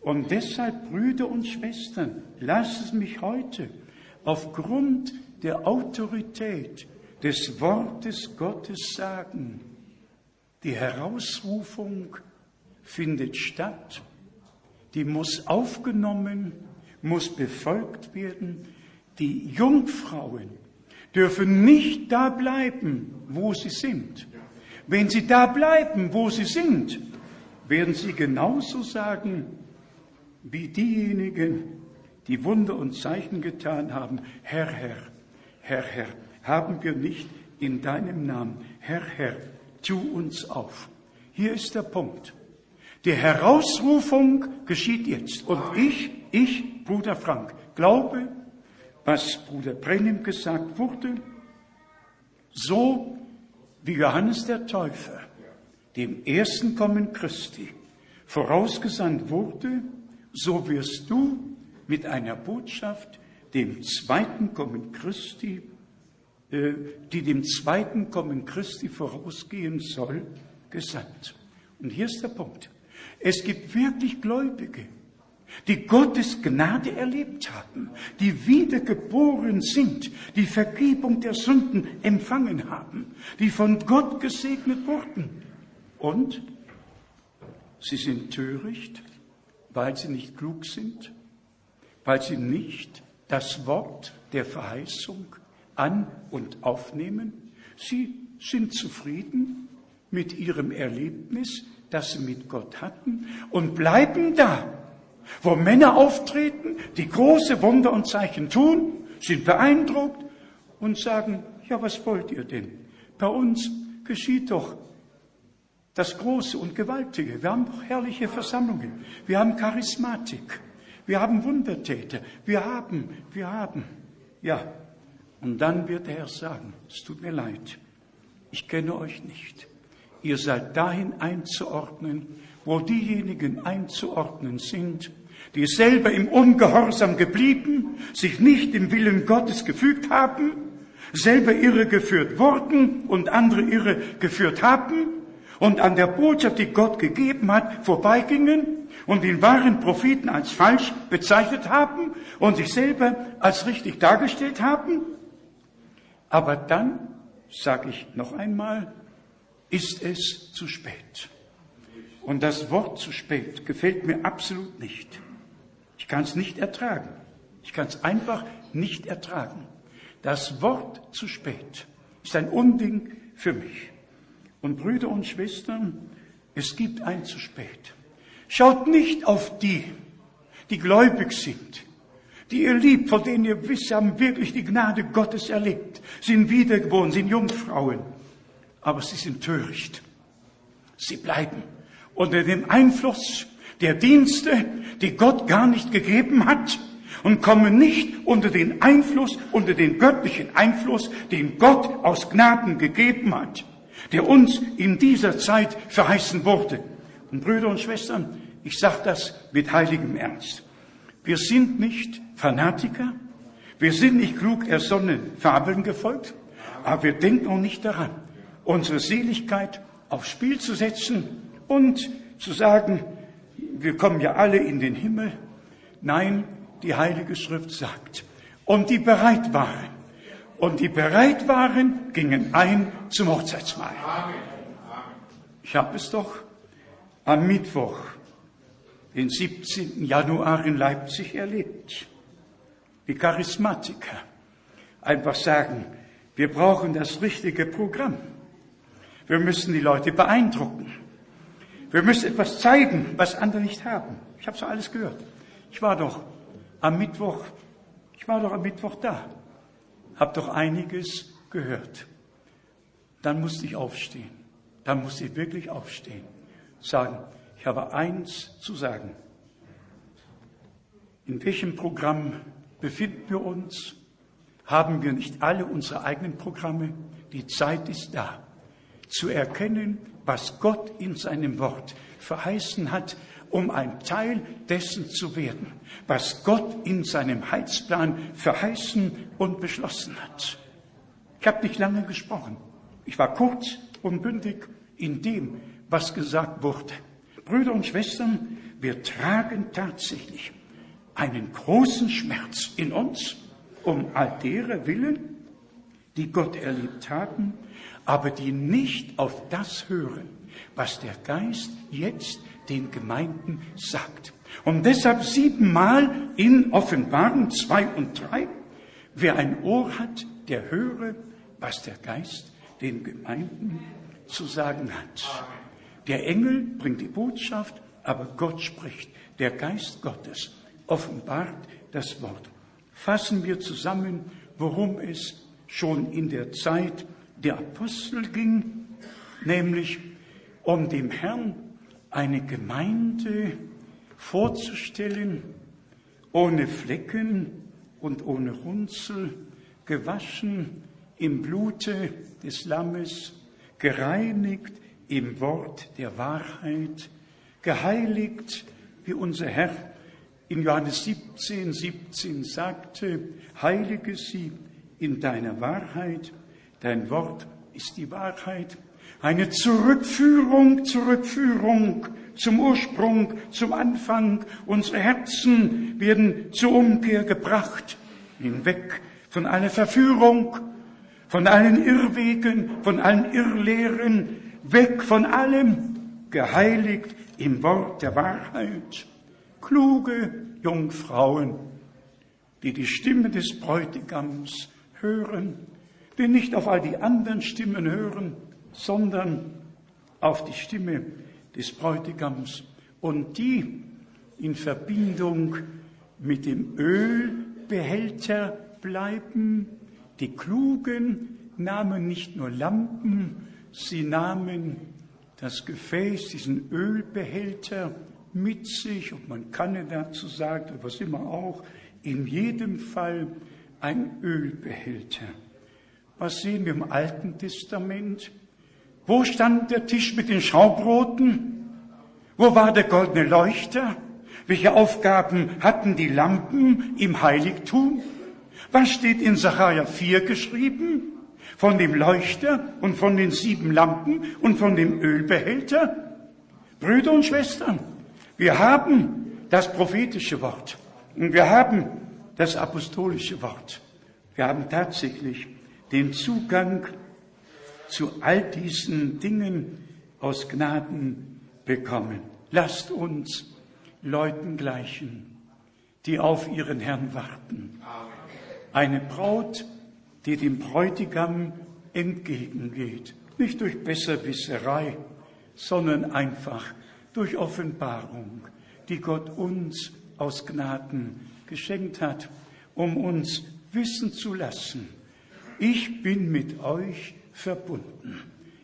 Und 0.01 0.31
deshalb, 0.31 0.91
Brüder 0.91 1.29
und 1.29 1.47
Schwestern, 1.47 2.23
lasst 2.41 2.87
es 2.87 2.93
mich 2.93 3.21
heute 3.21 3.69
aufgrund 4.25 5.13
der 5.43 5.67
Autorität 5.67 6.87
des 7.23 7.61
Wortes 7.61 8.37
Gottes 8.37 8.95
sagen. 8.97 9.61
Die 10.63 10.75
Herausrufung 10.75 12.17
findet 12.83 13.37
statt, 13.37 14.03
die 14.95 15.05
muss 15.05 15.47
aufgenommen, 15.47 16.53
muss 17.03 17.29
befolgt 17.29 18.15
werden. 18.15 18.67
Die 19.19 19.47
Jungfrauen 19.47 20.62
dürfen 21.15 21.65
nicht 21.65 22.11
da 22.11 22.29
bleiben, 22.29 23.15
wo 23.29 23.55
sie 23.55 23.71
sind. 23.71 24.27
Wenn 24.87 25.09
sie 25.09 25.27
da 25.27 25.47
bleiben, 25.47 26.13
wo 26.13 26.31
sie 26.31 26.45
sind, 26.45 27.01
werden 27.69 27.95
sie 27.95 28.13
genauso 28.13 28.83
sagen 28.83 29.59
wie 30.43 30.69
diejenigen, 30.69 31.83
die 32.29 32.45
Wunder 32.45 32.77
und 32.77 32.95
Zeichen 32.95 33.41
getan 33.41 33.95
haben, 33.95 34.21
Herr, 34.43 34.67
Herr, 34.67 34.97
Herr, 35.61 35.83
Herr, 35.83 36.09
haben 36.43 36.83
wir 36.83 36.95
nicht 36.95 37.29
in 37.59 37.81
deinem 37.81 38.27
Namen, 38.27 38.59
Herr, 38.81 39.03
Herr, 39.17 39.37
tu 39.83 39.99
uns 39.99 40.49
auf. 40.51 40.89
Hier 41.33 41.53
ist 41.53 41.75
der 41.75 41.83
Punkt. 41.83 42.35
Die 43.05 43.13
Herausrufung 43.13 44.45
geschieht 44.67 45.07
jetzt. 45.07 45.47
Und 45.49 45.63
ich, 45.77 46.11
ich, 46.31 46.85
Bruder 46.85 47.17
Frank, 47.17 47.55
glaube, 47.75 48.29
was 49.05 49.39
Bruder 49.47 49.75
Brennim 49.75 50.23
gesagt 50.23 50.79
wurde, 50.79 51.15
so 52.53 53.19
wie 53.83 53.95
Johannes 53.95 54.45
der 54.47 54.67
Täufer 54.67 55.21
dem 55.97 56.25
ersten 56.25 56.75
Kommen 56.75 57.13
Christi 57.13 57.69
vorausgesandt 58.27 59.29
wurde, 59.29 59.83
so 60.33 60.67
wirst 60.69 61.11
du 61.11 61.39
mit 61.87 62.07
einer 62.07 62.37
Botschaft 62.37 63.19
dem 63.53 63.83
zweiten 63.83 64.55
Kommen 64.55 64.93
Christi 64.93 65.63
äh, 66.53 66.75
die 67.11 67.23
dem 67.23 67.45
zweiten 67.45 68.11
Kommen 68.11 68.45
Christi 68.45 68.91
vorausgehen 68.91 69.81
soll, 69.81 70.27
gesandt. 70.69 71.35
Und 71.79 71.91
hier 71.91 72.05
ist 72.05 72.23
der 72.23 72.29
Punkt. 72.29 72.69
Es 73.19 73.43
gibt 73.43 73.75
wirklich 73.75 74.21
Gläubige, 74.21 74.85
die 75.67 75.87
Gottes 75.87 76.43
Gnade 76.43 76.93
erlebt 76.93 77.53
haben, 77.53 77.91
die 78.21 78.47
wiedergeboren 78.47 79.61
sind, 79.61 80.11
die 80.35 80.47
Vergebung 80.47 81.21
der 81.21 81.35
Sünden 81.35 81.87
empfangen 82.03 82.69
haben, 82.71 83.15
die 83.39 83.51
von 83.51 83.79
Gott 83.81 84.21
gesegnet 84.21 84.87
wurden. 84.87 85.43
Und 85.99 86.43
sie 87.81 87.97
sind 87.97 88.33
töricht, 88.33 89.03
weil 89.71 89.97
sie 89.97 90.09
nicht 90.09 90.37
klug 90.37 90.67
sind, 90.67 91.13
weil 92.05 92.23
sie 92.23 92.37
nicht 92.37 93.03
das 93.29 93.67
Wort 93.67 94.13
der 94.33 94.45
Verheißung 94.45 95.37
an 95.75 96.07
und 96.31 96.63
aufnehmen. 96.63 97.53
Sie 97.77 98.15
sind 98.39 98.75
zufrieden 98.75 99.69
mit 100.11 100.37
ihrem 100.39 100.71
Erlebnis, 100.71 101.65
das 101.91 102.13
sie 102.13 102.19
mit 102.19 102.49
Gott 102.49 102.81
hatten 102.81 103.27
und 103.51 103.75
bleiben 103.75 104.35
da. 104.35 104.82
Wo 105.43 105.57
Männer 105.57 105.97
auftreten, 105.97 106.77
die 106.97 107.09
große 107.09 107.63
Wunder 107.63 107.93
und 107.93 108.07
Zeichen 108.07 108.49
tun, 108.49 109.05
sind 109.21 109.45
beeindruckt 109.45 110.25
und 110.81 110.99
sagen, 110.99 111.45
ja, 111.69 111.81
was 111.81 112.05
wollt 112.05 112.31
ihr 112.33 112.45
denn? 112.45 112.87
Bei 113.19 113.29
uns 113.29 113.71
geschieht 114.05 114.51
doch 114.51 114.77
das 115.95 116.19
Große 116.19 116.59
und 116.59 116.75
Gewaltige. 116.75 117.43
Wir 117.43 117.51
haben 117.51 117.67
doch 117.67 117.83
herrliche 117.83 118.29
Versammlungen. 118.29 119.05
Wir 119.27 119.39
haben 119.39 119.57
Charismatik. 119.57 120.61
Wir 121.07 121.21
haben 121.21 121.45
Wundertäter. 121.45 122.21
Wir 122.45 122.65
haben, 122.65 123.11
wir 123.33 123.51
haben. 123.51 123.85
Ja, 124.41 124.73
und 125.41 125.59
dann 125.59 125.89
wird 125.89 126.07
der 126.07 126.15
Herr 126.19 126.29
sagen, 126.29 126.73
es 126.89 127.03
tut 127.03 127.21
mir 127.21 127.33
leid, 127.33 127.79
ich 128.51 128.69
kenne 128.69 128.95
euch 128.95 129.23
nicht. 129.25 129.67
Ihr 130.23 130.39
seid 130.39 130.77
dahin 130.77 131.15
einzuordnen, 131.21 132.42
wo 132.65 132.81
diejenigen 132.81 133.65
einzuordnen 133.65 134.59
sind, 134.59 135.11
die 135.55 135.67
selber 135.67 136.13
im 136.13 136.29
Ungehorsam 136.29 137.17
geblieben, 137.17 137.99
sich 138.15 138.41
nicht 138.41 138.75
im 138.75 138.91
Willen 138.91 139.27
Gottes 139.27 139.65
gefügt 139.65 140.11
haben, 140.11 140.53
selber 141.13 141.55
irregeführt 141.55 142.39
wurden 142.39 143.03
und 143.09 143.29
andere 143.29 143.63
irregeführt 143.63 144.63
haben 144.63 145.09
und 145.59 145.81
an 145.81 145.97
der 145.97 146.07
Botschaft, 146.07 146.59
die 146.59 146.73
Gott 146.73 146.99
gegeben 146.99 147.51
hat, 147.53 147.85
vorbeigingen 147.85 148.89
und 149.07 149.25
den 149.25 149.43
wahren 149.43 149.81
Propheten 149.81 150.29
als 150.29 150.51
falsch 150.51 150.93
bezeichnet 151.11 151.69
haben 151.69 152.13
und 152.39 152.57
sich 152.57 152.73
selber 152.73 153.17
als 153.41 153.67
richtig 153.67 153.99
dargestellt 153.99 154.63
haben 154.63 155.03
aber 156.33 156.57
dann, 156.57 157.09
sage 157.51 157.91
ich 157.91 158.07
noch 158.15 158.33
einmal, 158.33 158.91
ist 159.69 160.03
es 160.03 160.51
zu 160.53 160.67
spät. 160.67 161.29
Und 162.23 162.43
das 162.43 162.71
Wort 162.71 162.99
zu 162.99 163.13
spät 163.13 163.67
gefällt 163.67 164.07
mir 164.07 164.25
absolut 164.25 164.79
nicht. 164.79 165.21
Ich 165.99 166.09
kann 166.09 166.23
es 166.23 166.37
nicht 166.37 166.59
ertragen. 166.59 167.09
Ich 167.65 167.73
kann 167.73 167.87
es 167.87 168.05
einfach 168.05 168.45
nicht 168.73 169.07
ertragen. 169.07 169.67
Das 170.23 170.63
Wort 170.63 171.15
zu 171.15 171.27
spät 171.27 171.87
ist 172.23 172.37
ein 172.37 172.49
Unding 172.49 173.17
für 173.35 173.53
mich. 173.53 173.91
Und 174.61 174.77
Brüder 174.77 175.09
und 175.09 175.27
Schwestern, 175.27 176.11
es 176.55 176.77
gibt 176.77 177.03
ein 177.03 177.25
zu 177.25 177.39
spät. 177.39 177.95
Schaut 178.47 178.87
nicht 178.87 179.27
auf 179.27 179.59
die, 179.59 179.85
die 180.71 180.79
gläubig 180.79 181.33
sind, 181.33 181.85
die 182.51 182.63
ihr 182.63 182.75
liebt, 182.75 183.09
von 183.09 183.25
denen 183.25 183.45
ihr 183.45 183.69
wisst, 183.69 183.89
sie 183.89 183.95
haben 183.95 184.21
wirklich 184.21 184.53
die 184.53 184.63
Gnade 184.63 185.05
Gottes 185.05 185.51
erlebt, 185.51 186.03
sind 186.21 186.51
wiedergeboren, 186.51 187.11
sind 187.11 187.29
Jungfrauen. 187.29 188.01
Aber 188.83 189.01
sie 189.01 189.17
sind 189.17 189.43
töricht. 189.43 190.03
Sie 190.97 191.17
bleiben 191.17 191.63
unter 192.15 192.43
dem 192.43 192.71
Einfluss 192.71 193.47
der 193.81 193.95
Dienste, 193.95 194.65
die 195.01 195.17
Gott 195.17 195.47
gar 195.47 195.67
nicht 195.67 195.91
gegeben 195.93 196.47
hat 196.47 196.79
und 197.23 197.43
kommen 197.43 197.79
nicht 197.79 198.27
unter 198.27 198.51
den 198.51 198.83
Einfluss, 198.83 199.39
unter 199.51 199.75
den 199.75 199.99
göttlichen 199.99 200.55
Einfluss, 200.55 201.11
den 201.31 201.59
Gott 201.59 202.05
aus 202.05 202.31
Gnaden 202.31 202.79
gegeben 202.79 203.35
hat. 203.35 203.65
der 204.11 204.29
uns 204.29 204.61
in 204.77 204.99
dieser 204.99 205.39
Zeit 205.39 205.77
verheißen 205.89 206.45
wurde. 206.45 206.83
Und 207.31 207.43
Brüder 207.45 207.69
und 207.69 207.81
Schwestern, 207.81 208.41
ich 208.65 208.79
sage 208.79 208.99
das 209.05 209.35
mit 209.53 209.73
heiligem 209.73 210.17
Ernst. 210.17 210.65
Wir 211.25 211.37
sind 211.37 211.79
nicht 211.79 212.21
Fanatiker, 212.35 213.13
wir 213.79 213.93
sind 213.93 214.17
nicht 214.17 214.39
klug 214.39 214.69
ersonnenen 214.69 215.33
Fabeln 215.39 215.83
gefolgt, 215.83 216.35
aber 216.85 217.05
wir 217.05 217.13
denken 217.13 217.47
auch 217.47 217.59
nicht 217.59 217.85
daran, 217.85 218.11
unsere 218.65 218.99
Seligkeit 218.99 219.81
aufs 220.09 220.31
Spiel 220.31 220.59
zu 220.59 220.75
setzen 220.75 221.52
und 221.73 222.11
zu 222.39 222.53
sagen, 222.53 223.03
wir 223.57 223.97
kommen 223.97 224.21
ja 224.21 224.35
alle 224.35 224.59
in 224.59 224.81
den 224.81 224.95
Himmel. 224.95 225.33
Nein, 226.01 226.45
die 226.83 226.95
Heilige 226.95 227.37
Schrift 227.37 227.71
sagt, 227.71 228.25
und 228.65 228.91
die 228.91 228.99
bereit 228.99 229.53
waren, 229.53 229.91
und 230.59 230.81
die 230.81 230.89
bereit 230.89 231.49
waren, 231.49 232.13
gingen 232.13 232.55
ein 232.55 232.93
zum 233.09 233.29
Hochzeitsmahl. 233.29 233.95
Ich 235.63 235.75
habe 235.75 235.97
es 235.97 236.11
doch 236.11 236.37
am 237.25 237.47
Mittwoch, 237.47 237.99
den 239.15 239.29
17. 239.29 240.05
Januar 240.05 240.65
in 240.65 240.77
Leipzig 240.77 241.35
erlebt. 241.35 242.07
Die 243.09 243.15
Charismatiker 243.15 244.17
einfach 245.01 245.35
sagen, 245.35 245.85
wir 246.37 246.51
brauchen 246.51 246.95
das 246.95 247.21
richtige 247.21 247.67
Programm. 247.67 248.17
Wir 249.27 249.39
müssen 249.39 249.73
die 249.73 249.81
Leute 249.81 250.13
beeindrucken. 250.13 251.02
Wir 251.93 252.03
müssen 252.03 252.31
etwas 252.31 252.59
zeigen, 252.59 253.15
was 253.19 253.35
andere 253.35 253.61
nicht 253.61 253.85
haben. 253.85 254.17
Ich 254.41 254.47
habe 254.47 254.57
so 254.57 254.65
alles 254.65 254.91
gehört. 254.91 255.23
Ich 255.71 255.83
war 255.83 255.95
doch 255.95 256.21
am 256.81 256.99
Mittwoch, 256.99 257.45
ich 258.19 258.27
war 258.27 258.41
doch 258.41 258.53
am 258.53 258.63
Mittwoch 258.63 258.95
da, 258.97 259.27
habe 260.17 260.33
doch 260.33 260.49
einiges 260.49 261.35
gehört. 261.51 262.07
Dann 263.21 263.41
musste 263.41 263.67
ich 263.67 263.77
aufstehen. 263.77 264.31
Dann 264.85 265.03
musste 265.03 265.25
ich 265.25 265.37
wirklich 265.37 265.69
aufstehen. 265.69 266.25
Sagen, 266.81 267.19
ich 267.59 267.67
habe 267.67 267.93
eins 267.93 268.59
zu 268.61 268.75
sagen. 268.75 269.15
In 271.27 271.45
welchem 271.45 271.77
Programm 271.77 272.41
befinden 272.81 273.29
wir 273.29 273.41
uns? 273.41 273.95
Haben 274.65 275.03
wir 275.03 275.13
nicht 275.13 275.43
alle 275.43 275.67
unsere 275.67 276.05
eigenen 276.05 276.39
Programme? 276.39 276.95
Die 277.33 277.47
Zeit 277.47 277.89
ist 277.89 278.15
da, 278.15 278.43
zu 279.09 279.29
erkennen, 279.29 279.99
was 280.25 280.59
Gott 280.61 280.93
in 281.01 281.17
seinem 281.17 281.59
Wort 281.59 281.95
verheißen 282.19 282.91
hat, 282.91 283.17
um 283.51 283.71
ein 283.71 284.01
Teil 284.01 284.41
dessen 284.69 285.11
zu 285.11 285.37
werden, 285.37 285.73
was 286.07 286.43
Gott 286.45 286.87
in 286.87 287.05
seinem 287.05 287.51
Heilsplan 287.51 288.19
verheißen 288.35 289.13
und 289.39 289.61
beschlossen 289.61 290.17
hat. 290.21 290.59
Ich 291.41 291.47
habe 291.47 291.67
nicht 291.67 291.79
lange 291.79 292.03
gesprochen. 292.03 292.57
Ich 293.05 293.19
war 293.19 293.35
kurz 293.35 293.79
und 294.01 294.23
bündig 294.23 294.69
in 294.97 295.21
dem, 295.23 295.61
was 295.91 296.15
gesagt 296.15 296.63
wurde. 296.63 296.95
Brüder 297.45 297.73
und 297.73 297.85
Schwestern, 297.85 298.59
wir 298.81 299.03
tragen 299.03 299.67
tatsächlich 299.73 300.53
einen 301.15 301.53
großen 301.53 302.09
Schmerz 302.09 302.71
in 302.77 302.93
uns 302.93 303.37
um 303.85 304.07
all 304.15 304.39
derer 304.43 304.87
willen, 304.87 305.37
die 306.17 306.31
Gott 306.31 306.57
erlebt 306.57 307.11
haben, 307.11 307.55
aber 308.05 308.31
die 308.31 308.53
nicht 308.53 309.19
auf 309.19 309.49
das 309.49 309.89
hören, 309.89 310.29
was 310.75 311.01
der 311.01 311.15
Geist 311.25 311.71
jetzt 311.91 312.41
den 312.69 312.91
Gemeinden 312.91 313.63
sagt. 313.77 314.33
Und 314.65 314.85
deshalb 314.85 315.25
siebenmal 315.25 316.31
in 316.37 316.73
Offenbarung 316.73 317.51
zwei 317.51 317.87
und 317.87 318.21
drei, 318.21 318.49
wer 319.15 319.37
ein 319.37 319.63
Ohr 319.63 319.99
hat, 319.99 320.27
der 320.49 320.71
höre, 320.71 321.15
was 321.59 321.83
der 321.83 321.97
Geist 321.97 322.53
den 322.81 323.05
Gemeinden 323.05 323.81
zu 324.27 324.45
sagen 324.45 324.91
hat. 324.93 325.47
Der 326.07 326.27
Engel 326.27 326.63
bringt 326.79 327.01
die 327.01 327.09
Botschaft, 327.09 327.81
aber 328.03 328.25
Gott 328.37 328.61
spricht. 328.61 329.11
Der 329.39 329.53
Geist 329.53 330.03
Gottes 330.03 330.53
offenbart 330.87 331.69
das 331.93 332.21
Wort. 332.21 332.51
Fassen 332.93 333.45
wir 333.45 333.61
zusammen, 333.61 334.31
worum 334.59 334.99
es 334.99 335.47
schon 335.67 336.13
in 336.13 336.29
der 336.29 336.53
Zeit 336.53 337.07
der 337.43 337.59
Apostel 337.59 338.23
ging, 338.29 338.87
nämlich 339.45 339.99
um 340.63 340.89
dem 340.89 341.11
Herrn 341.11 341.55
eine 342.11 342.45
Gemeinde 342.45 343.59
vorzustellen, 344.17 345.43
ohne 346.33 346.67
Flecken 346.67 347.63
und 348.01 348.25
ohne 348.25 348.53
Runzel, 348.53 349.35
gewaschen 349.85 350.83
im 351.17 351.43
Blute 351.43 352.11
des 352.43 352.65
Lammes, 352.65 353.33
gereinigt 353.79 354.73
im 355.09 355.41
Wort 355.41 355.91
der 355.99 356.17
Wahrheit, 356.17 357.11
geheiligt, 357.61 358.65
wie 359.05 359.15
unser 359.15 359.47
Herr 359.47 359.93
in 360.49 360.63
Johannes 360.63 361.05
17, 361.05 361.73
17 361.73 362.45
sagte, 362.45 363.29
heilige 363.61 364.17
sie 364.17 364.53
in 364.99 365.19
deiner 365.21 365.61
Wahrheit, 365.61 366.33
dein 366.83 367.09
Wort 367.11 367.47
ist 367.73 367.97
die 367.97 368.11
Wahrheit. 368.11 368.77
Eine 369.21 369.49
Zurückführung, 369.49 370.85
Zurückführung 370.85 372.07
zum 372.35 372.61
Ursprung, 372.61 373.35
zum 373.51 373.73
Anfang. 373.73 374.45
Unsere 374.67 374.99
Herzen 374.99 375.99
werden 376.01 376.53
zur 376.53 376.73
Umkehr 376.73 377.25
gebracht, 377.25 377.97
hinweg 378.41 379.01
von 379.31 379.47
aller 379.47 379.71
Verführung, 379.71 380.59
von 381.29 381.47
allen 381.47 381.85
Irrwegen, 381.85 382.83
von 382.83 383.01
allen 383.01 383.33
Irrlehren, 383.33 384.29
weg 384.65 385.03
von 385.03 385.25
allem, 385.25 386.27
geheiligt 386.31 387.15
im 387.39 387.63
Wort 387.63 388.03
der 388.03 388.17
Wahrheit. 388.17 389.07
Kluge 389.61 390.47
Jungfrauen, 390.63 391.55
die 392.63 392.73
die 392.73 392.87
Stimme 392.87 393.31
des 393.31 393.59
Bräutigams 393.61 394.69
hören, 395.01 395.72
die 396.19 396.29
nicht 396.29 396.55
auf 396.55 396.69
all 396.69 396.81
die 396.81 396.97
anderen 396.97 397.43
Stimmen 397.43 397.91
hören, 397.91 398.37
sondern 398.73 399.53
auf 400.21 400.45
die 400.45 400.53
Stimme 400.53 401.05
des 401.57 401.73
Bräutigams 401.73 402.65
und 403.01 403.39
die 403.39 403.85
in 404.39 404.55
Verbindung 404.55 405.57
mit 406.19 406.47
dem 406.47 406.79
Ölbehälter 406.79 408.57
bleiben. 408.81 409.67
Die 410.21 410.35
Klugen 410.35 411.51
nahmen 411.57 412.09
nicht 412.09 412.37
nur 412.37 412.51
Lampen, 412.51 413.49
sie 413.73 414.03
nahmen 414.03 414.77
das 415.37 415.65
Gefäß, 415.65 416.29
diesen 416.29 416.71
Ölbehälter 416.71 417.95
mit 418.33 418.67
sich, 418.67 419.13
ob 419.13 419.29
man 419.29 419.51
Kanne 419.51 419.85
dazu 419.85 420.29
sagt 420.29 420.71
oder 420.71 420.85
was 420.85 421.01
immer 421.01 421.21
auch, 421.21 421.63
in 422.03 422.27
jedem 422.27 422.79
Fall 422.79 423.27
ein 423.81 424.23
Ölbehälter. 424.23 425.27
Was 426.19 426.43
sehen 426.43 426.65
wir 426.65 426.73
im 426.73 426.91
Alten 426.91 427.39
Testament? 427.39 428.31
Wo 429.07 429.25
stand 429.25 429.71
der 429.71 429.87
Tisch 429.87 430.15
mit 430.15 430.29
den 430.29 430.41
Schaubroten? 430.41 431.71
Wo 432.37 432.55
war 432.55 432.73
der 432.73 432.85
goldene 432.85 433.25
Leuchter? 433.25 433.97
Welche 434.47 434.73
Aufgaben 434.73 435.51
hatten 435.61 435.97
die 435.97 436.09
Lampen 436.09 436.95
im 436.99 437.23
Heiligtum? 437.23 438.03
Was 438.71 438.91
steht 438.91 439.21
in 439.21 439.37
Sacharja 439.37 439.85
4 439.85 440.25
geschrieben? 440.25 441.03
Von 441.57 441.79
dem 441.79 441.95
Leuchter 441.95 442.73
und 442.81 442.97
von 442.97 443.17
den 443.17 443.31
sieben 443.31 443.73
Lampen 443.73 444.23
und 444.41 444.59
von 444.59 444.77
dem 444.77 445.01
Ölbehälter? 445.01 446.17
Brüder 446.81 447.13
und 447.13 447.25
Schwestern, 447.25 447.79
wir 448.37 448.59
haben 448.59 449.33
das 449.51 449.73
prophetische 449.73 450.41
Wort 450.41 450.77
und 451.15 451.33
wir 451.33 451.49
haben 451.49 451.87
das 452.37 452.57
apostolische 452.57 453.41
Wort. 453.43 453.81
Wir 454.35 454.49
haben 454.49 454.69
tatsächlich 454.69 455.47
den 455.93 456.13
Zugang 456.13 456.89
zu 457.89 458.23
all 458.23 458.51
diesen 458.51 459.21
Dingen 459.21 459.79
aus 460.19 460.49
Gnaden 460.49 461.41
bekommen. 461.65 462.21
Lasst 462.51 462.91
uns 462.91 463.55
Leuten 464.03 464.57
gleichen, 464.57 465.37
die 466.07 466.19
auf 466.19 466.51
ihren 466.51 466.81
Herrn 466.81 467.15
warten. 467.15 467.81
Eine 468.73 469.01
Braut, 469.01 469.67
die 470.25 470.37
dem 470.37 470.59
Bräutigam 470.59 471.53
entgegengeht, 471.93 473.15
nicht 473.37 473.61
durch 473.61 473.85
Besserwisserei, 473.85 474.97
sondern 475.55 476.13
einfach 476.13 476.73
durch 477.13 477.37
Offenbarung, 477.37 478.43
die 478.89 479.01
Gott 479.01 479.29
uns 479.37 479.93
aus 480.17 480.47
Gnaden 480.47 481.29
geschenkt 481.47 482.01
hat, 482.01 482.31
um 482.75 482.97
uns 482.97 483.45
wissen 483.73 484.13
zu 484.13 484.35
lassen, 484.35 484.89
ich 485.63 486.03
bin 486.03 486.33
mit 486.33 486.59
euch 486.61 487.15
verbunden. 487.33 488.21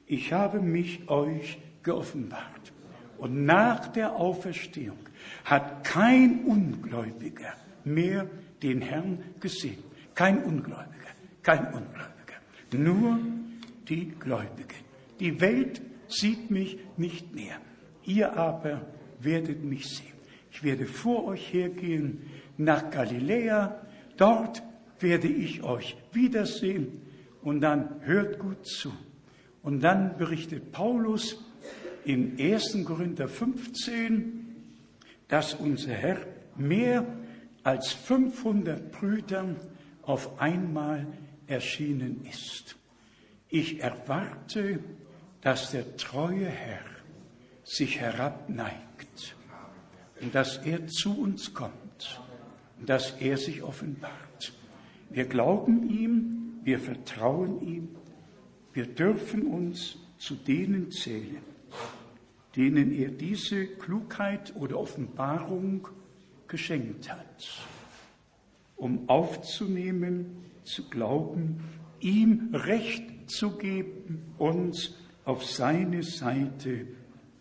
Ich 0.08 0.32
habe 0.32 0.60
mich 0.60 1.08
euch 1.08 1.58
geoffenbart. 1.84 2.72
Und 3.18 3.44
nach 3.44 3.86
der 3.86 4.16
Auferstehung 4.16 4.98
hat 5.44 5.84
kein 5.84 6.44
Ungläubiger 6.44 7.54
mehr 7.84 8.26
den 8.64 8.82
Herrn 8.82 9.22
gesehen. 9.38 9.78
Kein 10.16 10.42
Ungläubiger, 10.42 11.12
kein 11.44 11.66
Ungläubiger. 11.66 12.38
Nur 12.72 13.20
die 13.88 14.08
Gläubigen. 14.18 14.82
Die 15.20 15.40
Welt 15.40 15.80
sieht 16.08 16.50
mich 16.50 16.78
nicht 16.96 17.32
mehr. 17.32 17.58
Ihr 18.04 18.36
aber 18.36 18.82
werdet 19.20 19.62
mich 19.62 19.86
sehen. 19.86 20.18
Ich 20.50 20.64
werde 20.64 20.86
vor 20.86 21.26
euch 21.26 21.52
hergehen 21.52 22.22
nach 22.56 22.90
Galiläa. 22.90 23.80
Dort 24.16 24.62
werde 25.00 25.28
ich 25.28 25.62
euch 25.62 25.96
wiedersehen. 26.12 27.02
Und 27.42 27.60
dann 27.60 28.00
hört 28.02 28.38
gut 28.38 28.66
zu. 28.66 28.92
Und 29.62 29.80
dann 29.80 30.16
berichtet 30.16 30.72
Paulus 30.72 31.42
in 32.04 32.38
1. 32.38 32.84
Korinther 32.84 33.28
15, 33.28 34.56
dass 35.28 35.54
unser 35.54 35.92
Herr 35.92 36.18
mehr 36.56 37.06
als 37.62 37.92
500 37.92 38.90
Brüdern 38.92 39.56
auf 40.02 40.40
einmal 40.40 41.06
erschienen 41.46 42.24
ist. 42.28 42.76
Ich 43.48 43.80
erwarte, 43.80 44.80
dass 45.40 45.70
der 45.70 45.96
treue 45.96 46.46
Herr 46.46 46.84
sich 47.62 48.00
herabneigt 48.00 49.36
und 50.20 50.34
dass 50.34 50.58
er 50.58 50.86
zu 50.86 51.18
uns 51.18 51.52
kommt 51.52 52.20
und 52.78 52.88
dass 52.88 53.12
er 53.20 53.36
sich 53.36 53.62
offenbart. 53.62 54.27
Wir 55.10 55.24
glauben 55.24 55.88
ihm, 55.88 56.60
wir 56.64 56.78
vertrauen 56.78 57.60
ihm, 57.62 57.88
wir 58.72 58.86
dürfen 58.86 59.46
uns 59.46 59.98
zu 60.18 60.34
denen 60.34 60.90
zählen, 60.90 61.42
denen 62.54 62.92
er 62.92 63.10
diese 63.10 63.66
Klugheit 63.66 64.54
oder 64.56 64.78
Offenbarung 64.78 65.88
geschenkt 66.46 67.10
hat, 67.10 67.66
um 68.76 69.08
aufzunehmen, 69.08 70.44
zu 70.64 70.88
glauben, 70.90 71.64
ihm 72.00 72.50
Recht 72.52 73.30
zu 73.30 73.56
geben, 73.56 74.34
uns 74.36 74.94
auf 75.24 75.44
seine 75.44 76.02
Seite 76.02 76.86